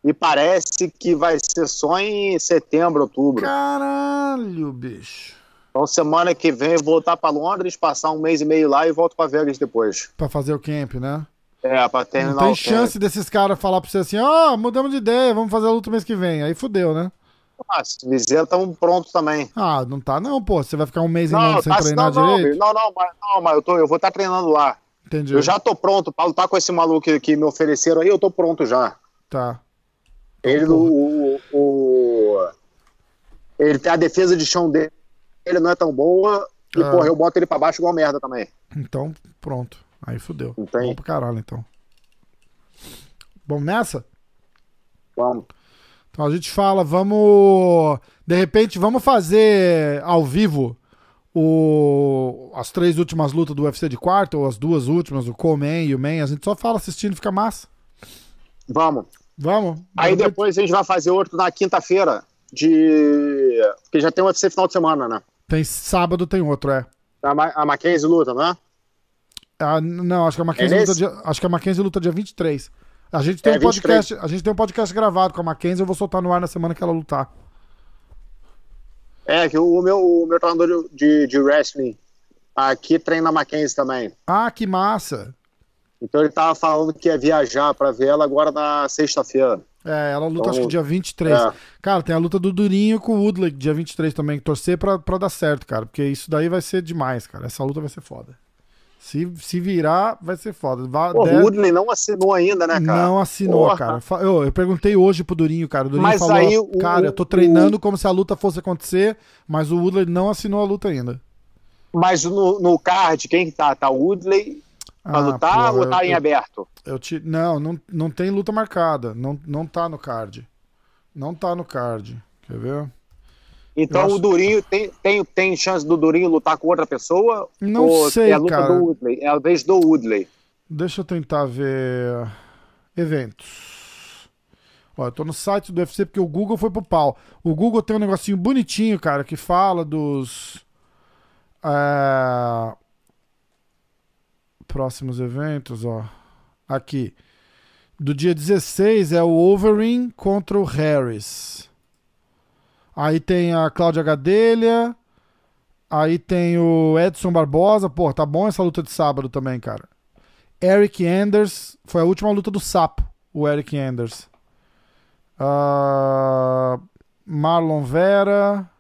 [0.02, 3.44] e parece que vai ser só em setembro, outubro.
[3.44, 5.36] Caralho, bicho.
[5.70, 8.88] Então, semana que vem, eu vou voltar pra Londres, passar um mês e meio lá
[8.88, 10.10] e volto pra Vegas depois.
[10.16, 11.24] Pra fazer o camp, né?
[11.62, 14.90] É, pra terminar Não tem o chance desses caras falar pra você assim, ó, mudamos
[14.90, 16.42] de ideia, vamos fazer a luta mês que vem.
[16.42, 17.10] Aí fudeu, né?
[17.70, 19.48] Ah, se Viseira estamos prontos também.
[19.54, 20.60] Ah, não tá não, pô.
[20.62, 22.58] Você vai ficar um mês e Não, meio sem tá, treinar não, não, direito?
[22.58, 24.76] não, não, mas, não, mas eu, tô, eu vou estar treinando lá.
[25.06, 25.32] Entendi.
[25.32, 28.18] Eu já tô pronto pra lutar com esse maluco que, que me ofereceram aí, eu
[28.18, 28.96] tô pronto já.
[29.30, 29.60] Tá.
[30.42, 30.76] Ele, porra.
[30.76, 31.56] o, o,
[32.36, 32.48] o-
[33.58, 34.90] ele tem a defesa de chão dele,
[35.46, 36.44] ele não é tão boa.
[36.76, 36.90] E, Ah.
[36.90, 38.48] porra, eu boto ele pra baixo igual merda também.
[38.76, 39.78] Então, pronto.
[40.04, 40.54] Aí fudeu.
[40.56, 40.88] Não tem.
[40.88, 41.64] Bom pra caralho, então.
[43.46, 44.04] Vamos nessa?
[45.16, 45.44] Vamos.
[46.10, 47.98] Então a gente fala, vamos.
[48.26, 50.76] De repente, vamos fazer ao vivo
[51.34, 52.50] o...
[52.54, 55.94] as três últimas lutas do UFC de quarto, ou as duas últimas, o Coleman e
[55.94, 56.22] o Man.
[56.22, 57.66] A gente só fala assistindo, fica massa.
[58.68, 59.06] Vamos.
[59.38, 59.80] Vamos?
[59.96, 62.24] Aí depois a gente vai fazer outro na quinta-feira.
[62.52, 63.60] De.
[63.84, 65.22] Porque já tem o UFC final de semana, né?
[65.48, 66.84] Tem sábado, tem outro, é.
[67.22, 68.54] A, Ma a Mackenzie luta, né?
[69.62, 72.12] Ah, não, acho que a Mackenzie É luta dia, acho que a Mackenzie luta dia
[72.12, 72.70] 23.
[73.12, 75.82] A gente tem É, um podcast, a gente tem um podcast gravado com a Mackenzie,
[75.82, 77.30] eu vou soltar no ar na semana que ela lutar.
[79.26, 81.96] É, que o meu, o meu treinador de, de wrestling
[82.56, 84.12] aqui treina a Mackenzie também.
[84.26, 85.34] Ah, que massa.
[86.00, 89.60] Então ele tava falando que ia viajar pra ver ela agora na sexta-feira.
[89.84, 91.38] É, ela luta Então, acho que dia 23.
[91.38, 91.52] é.
[91.80, 94.40] Cara, tem a luta do Durinho com o Woodley dia 23 também.
[94.40, 95.86] Torcer pra, pra dar certo, cara.
[95.86, 97.46] Porque isso daí vai ser demais, cara.
[97.46, 98.36] Essa luta vai ser foda.
[99.04, 100.86] Se, se virar, vai ser foda.
[100.86, 103.02] Vá, Pô, o Woodley não assinou ainda, né, cara?
[103.02, 103.76] não assinou, Porra.
[103.76, 104.22] cara.
[104.22, 105.88] Eu, eu perguntei hoje pro Durinho, cara.
[105.88, 108.36] O Durinho Mas falou: aí o- Cara, eu tô o- treinando como se a luta
[108.36, 109.16] fosse acontecer,
[109.46, 111.20] mas o Woodley não assinou a luta ainda.
[111.92, 113.74] Mas no, no card, quem que tá?
[113.74, 114.62] Tá o Woodley
[115.02, 116.68] pra Ah, lutar porra, ou tá eu- em aberto?
[116.86, 117.18] Eu te...
[117.24, 119.12] Não, não, não tem luta marcada.
[119.14, 120.48] Não, não tá no card.
[121.12, 122.22] Não tá no card.
[122.46, 122.90] Quer ver?
[123.76, 127.48] Então acho- o Durinho tem, tem, tem chance do Durinho lutar com outra pessoa?
[127.60, 128.74] Não Ou sei, é a luta cara.
[128.74, 129.18] do Woodley?
[129.20, 130.28] É a vez do Woodley.
[130.68, 132.30] Deixa eu tentar ver.
[132.96, 134.28] Eventos.
[134.96, 137.16] Ó, eu tô no site do UFC porque o Google foi pro pau.
[137.42, 140.62] O Google tem um negocinho bonitinho, cara, que fala dos.
[141.64, 142.74] é,
[144.68, 146.04] Próximos eventos, ó.
[146.68, 147.14] Aqui.
[147.98, 151.68] Do dia 16 é o Overeem contra o Harris.
[152.94, 154.94] Aí tem a Cláudia Gadelha.
[155.90, 157.88] Aí tem o Edson Barbosa.
[157.88, 159.88] Pô, tá bom essa luta de sábado também, cara.
[160.60, 161.76] Eric Anders.
[161.84, 163.06] Foi a última luta do Sapo.
[163.32, 164.28] o Eric Anders.
[165.38, 166.78] Ah,
[167.26, 168.70] Marlon Vera.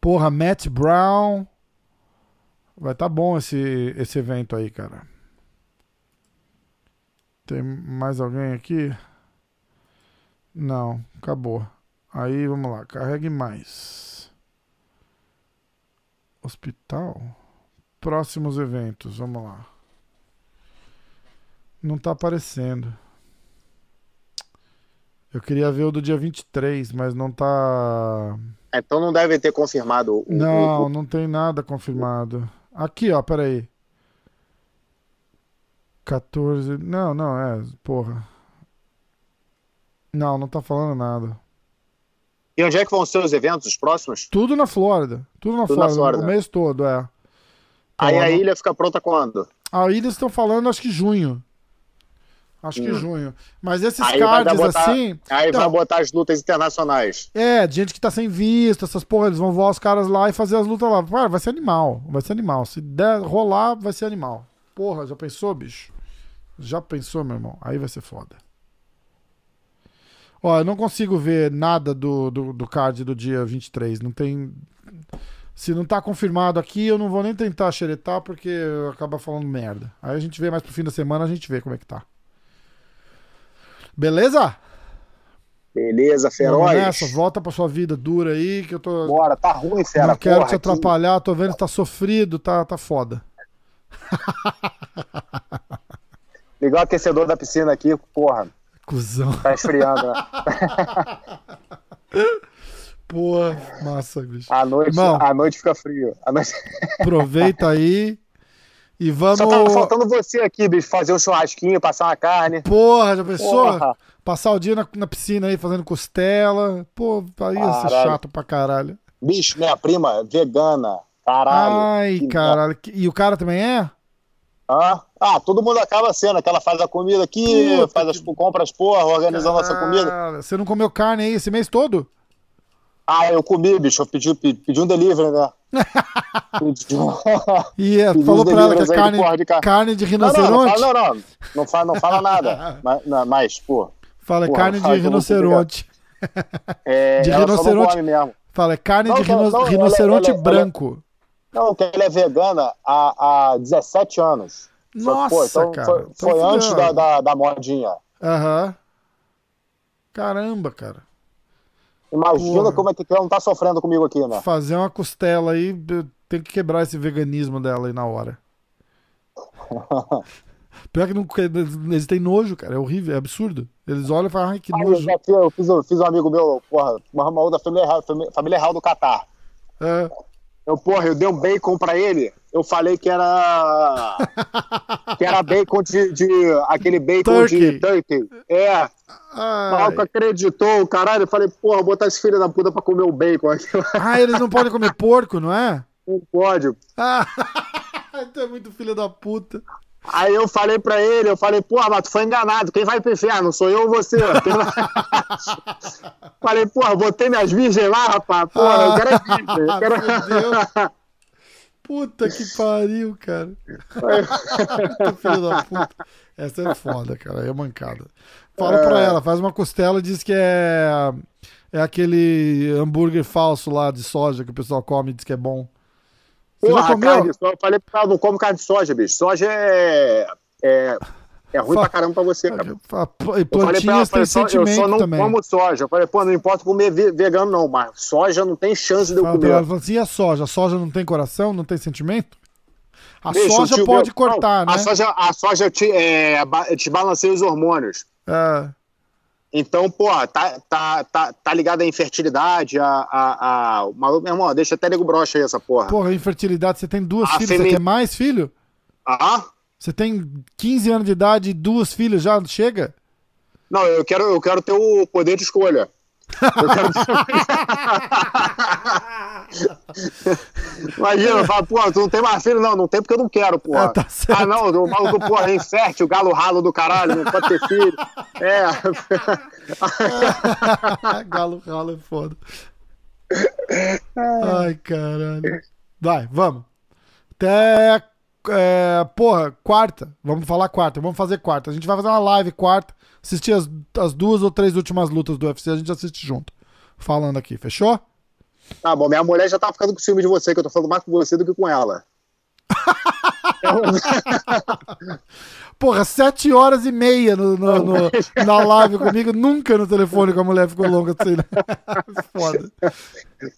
[0.00, 1.46] Porra, Matt Brown.
[2.76, 5.06] Vai tá bom esse, esse evento aí, cara.
[7.44, 8.96] Tem mais alguém aqui?
[10.54, 11.66] Não, acabou.
[12.12, 14.30] Aí vamos lá, carregue mais.
[16.42, 17.20] Hospital.
[18.00, 19.66] Próximos eventos, vamos lá.
[21.82, 22.92] Não tá aparecendo.
[25.32, 28.36] Eu queria ver o do dia 23, mas não tá.
[28.74, 30.26] Então não deve ter confirmado o.
[30.28, 32.48] Não, o- não tem nada confirmado.
[32.74, 33.68] Aqui, ó, peraí.
[36.04, 36.76] 14.
[36.78, 37.62] Não, não, é.
[37.84, 38.26] Porra.
[40.12, 41.38] Não, não tá falando nada.
[42.56, 44.28] E onde é que vão ser os eventos, os próximos?
[44.30, 45.26] Tudo na Flórida.
[45.40, 45.94] Tudo na Tudo na Flórida.
[45.94, 46.22] Flórida.
[46.22, 47.08] O mês todo, é.
[47.96, 49.48] Aí Então, a não- ilha fica pronta quando?
[49.72, 51.42] Aí eles estão falando, acho que junho.
[52.62, 52.94] Acho que Hum.
[52.94, 53.34] junho.
[53.62, 55.18] Mas esses Aí vai cards botar- assim.
[55.30, 55.70] Aí vai Não.
[55.70, 57.30] botar as lutas internacionais.
[57.32, 60.28] É, de gente que tá sem visto, essas porra, eles vão voar os caras lá
[60.28, 61.02] e fazer as lutas lá.
[61.02, 62.02] Cara, vai ser animal.
[62.06, 62.66] Vai ser animal.
[62.66, 64.44] Se der rolar, vai ser animal.
[64.74, 65.90] Porra, já pensou, bicho?
[66.58, 67.56] Já pensou, meu irmão?
[67.62, 68.36] Aí vai ser foda.
[70.42, 74.00] Ó, eu não consigo ver nada do, do, do card do dia 23.
[74.00, 74.52] Não tem.
[75.54, 78.50] Se não tá confirmado aqui, eu não vou nem tentar xeretar porque
[78.90, 79.92] acaba falando merda.
[80.00, 81.86] Aí a gente vê mais pro fim da semana, a gente vê como é que
[81.86, 82.02] tá.
[83.94, 84.56] Beleza?
[85.74, 86.72] Beleza, feroz.
[86.72, 89.06] nessa, volta pra sua vida dura aí, que eu tô.
[89.06, 90.08] Bora, tá ruim, fera.
[90.08, 90.68] não quero porra, te aqui.
[90.68, 93.22] atrapalhar, tô vendo que tá sofrido, tá, tá foda.
[96.60, 98.48] Ligar o aquecedor da piscina aqui, porra,
[98.90, 99.32] Cusão.
[99.34, 100.26] tá esfriando, né?
[103.06, 104.52] Porra, massa, bicho.
[104.52, 105.16] À noite, Irmão.
[105.20, 106.12] à noite fica frio.
[106.32, 106.52] Noite...
[107.00, 108.18] Aproveita aí
[108.98, 109.38] e vamos.
[109.38, 112.62] Só tava faltando você aqui, bicho, fazer um churrasquinho, passar uma carne.
[112.62, 113.72] Porra, já pensou?
[113.72, 113.96] Porra.
[114.24, 116.84] Passar o dia na, na piscina aí fazendo costela.
[116.94, 118.98] Pô, aí ia ser chato pra caralho.
[119.22, 120.98] Bicho, minha prima, vegana.
[121.24, 121.76] Caralho.
[121.76, 122.76] Ai, caralho.
[122.92, 123.90] E o cara também é?
[124.70, 125.00] Hã?
[125.20, 128.70] Ah, todo mundo acaba sendo, que ela faz a comida aqui, Puta faz as compras,
[128.70, 130.40] porra, organizando a nossa comida.
[130.40, 132.06] Você não comeu carne aí esse mês todo?
[133.04, 135.48] Ah, eu comi, bicho, eu pedi, pedi, pedi um delivery, né?
[136.58, 136.86] Pedi
[137.78, 139.62] E é, Pedi falou pra ela que é de carne, porra de carne.
[139.62, 140.80] carne de Não, não, não rinoceronte?
[140.80, 141.22] não, não,
[141.56, 142.78] não fala, não fala nada.
[142.84, 143.90] mas, não, mas, pô,
[144.20, 145.86] Fala, é Porra, carne de fala que rinoceronte.
[146.84, 147.96] é, De rinoceronte.
[148.52, 151.02] Fala, é carne Não, de rino- ela- rinoceronte ela- ela- branco.
[151.52, 154.68] Não, que ela é vegana há, há 17 anos.
[154.92, 155.86] Que, pô, Nossa, então cara.
[156.14, 157.94] Foi, foi antes da, da, da modinha.
[158.22, 158.74] Aham.
[160.12, 161.02] Caramba, cara.
[162.12, 162.72] Imagina Porra.
[162.74, 164.40] como é que ela não tá sofrendo comigo aqui, né?
[164.40, 165.72] Fazer uma costela aí,
[166.28, 168.36] tem que quebrar esse veganismo dela aí na hora.
[170.92, 171.26] Pior que não,
[171.92, 172.74] eles têm nojo, cara.
[172.74, 173.68] É horrível, é absurdo.
[173.86, 175.06] Eles olham e falam, ai, que nojo.
[175.28, 177.24] eu, fiz, eu fiz um amigo meu, porra, uma
[177.86, 179.26] real, família- família real do Catar.
[179.80, 180.10] É.
[180.70, 182.32] Eu, porra, eu dei um bacon pra ele.
[182.52, 184.16] Eu falei que era.
[185.18, 186.12] que era bacon de.
[186.12, 186.28] de
[186.68, 187.58] aquele bacon Turkey.
[187.58, 188.28] de turkey.
[188.48, 188.84] É.
[188.84, 188.88] O
[189.34, 189.70] Ai.
[189.72, 191.24] maluco acreditou, caralho.
[191.24, 193.66] Eu falei, porra, botar esse filho da puta pra comer o bacon aqui.
[194.00, 195.84] Ah, eles não podem comer porco, não é?
[196.06, 196.68] Não pode.
[196.96, 197.26] Ah,
[198.32, 199.60] tu é muito filho da puta.
[200.02, 202.72] Aí eu falei pra ele, eu falei, porra, mas tu foi enganado.
[202.72, 203.52] Quem vai pro inferno?
[203.52, 204.16] Sou eu ou você?
[204.18, 204.40] Vai-
[206.40, 208.48] falei, porra, botei minhas virgens lá, rapaz.
[208.52, 209.66] Porra, eu quero é virgem.
[209.66, 210.90] Eu quero...
[211.82, 213.50] Puta que pariu, cara.
[215.20, 215.88] Filho da puta.
[216.36, 217.40] Essa é foda, cara.
[217.40, 218.06] É mancada.
[218.56, 221.12] Fala pra ela, faz uma costela e diz que é.
[221.72, 225.36] É aquele hambúrguer falso lá de soja que o pessoal come e diz que é
[225.36, 225.66] bom.
[226.60, 227.10] Você já Porra, comeu?
[227.10, 229.14] carne, só eu falei ela, não come carne de soja, bicho.
[229.14, 230.26] Soja é.
[230.62, 230.98] É,
[231.54, 232.76] é ruim Fa- pra caramba pra você, cara.
[232.86, 235.18] Fa- E Eu falei pra ela, plantinhas falei, só- eu só não também.
[235.18, 235.84] como soja.
[235.84, 239.18] Eu falei, pô, não importa comer ve- vegano, não, mas soja não tem chance de
[239.18, 239.50] eu Fala comer.
[239.52, 240.44] ela, fala assim, e a soja?
[240.44, 242.36] A soja não tem coração, não tem sentimento?
[243.24, 244.78] A Bicho, soja pode meu- cortar, não, né?
[244.78, 246.42] A soja, a soja te, é,
[246.76, 248.04] te balanceia os hormônios.
[248.26, 248.68] É.
[249.52, 253.92] Então, pô, tá, tá, tá, tá ligado à infertilidade, a, a, a...
[253.96, 255.88] Maluco, meu irmão, deixa até nego broxa aí essa porra.
[255.88, 258.50] Porra, infertilidade, você tem duas A filhas, você quer mais filho?
[259.04, 259.44] Ah?
[259.76, 262.94] Você tem 15 anos de idade e duas filhas já chega?
[263.68, 265.88] Não, eu quero, eu quero ter o poder de escolha.
[266.40, 266.90] Eu quero...
[270.96, 272.60] Imagina, fala, pô, tu não tem mais filho?
[272.60, 273.86] Não, não tem porque eu não quero, porra.
[273.86, 277.48] Ah, tá ah, não, o maluco, porra, é infértil, galo ralo do caralho, não pode
[277.48, 277.92] ter filho.
[278.40, 278.62] É.
[281.28, 282.36] Galo ralo é foda.
[284.16, 285.60] Ai, caralho.
[286.00, 286.64] Vai, vamos.
[287.32, 288.02] Até
[288.48, 290.12] é, porra, quarta.
[290.24, 291.00] Vamos falar quarta.
[291.00, 291.70] Vamos fazer quarta.
[291.70, 292.94] A gente vai fazer uma live quarta.
[293.22, 293.68] Assistir as,
[293.98, 295.70] as duas ou três últimas lutas do UFC.
[295.70, 296.52] A gente assiste junto.
[296.96, 297.98] Falando aqui, fechou?
[298.82, 300.88] Tá bom, minha mulher já tá ficando com ciúme de você, que eu tô falando
[300.88, 302.04] mais com você do que com ela.
[305.78, 308.10] Porra, sete horas e meia no, no- no-
[308.46, 309.32] na live comigo.
[309.32, 311.44] Nunca no telefone com a mulher ficou longa assim, né?
[312.32, 312.70] Foda.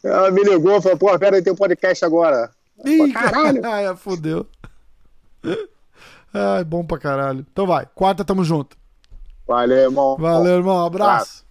[0.05, 2.51] Ela me ligou e falou, pô, pera aí, tem um podcast agora.
[2.85, 3.61] Ih, caralho.
[3.67, 4.47] Ai, fodeu.
[6.35, 7.47] Ai, bom pra caralho.
[7.53, 8.77] Então vai, quarta tamo junto.
[9.47, 10.17] Valeu, irmão.
[10.17, 10.85] Valeu, irmão.
[10.85, 11.42] Abraço.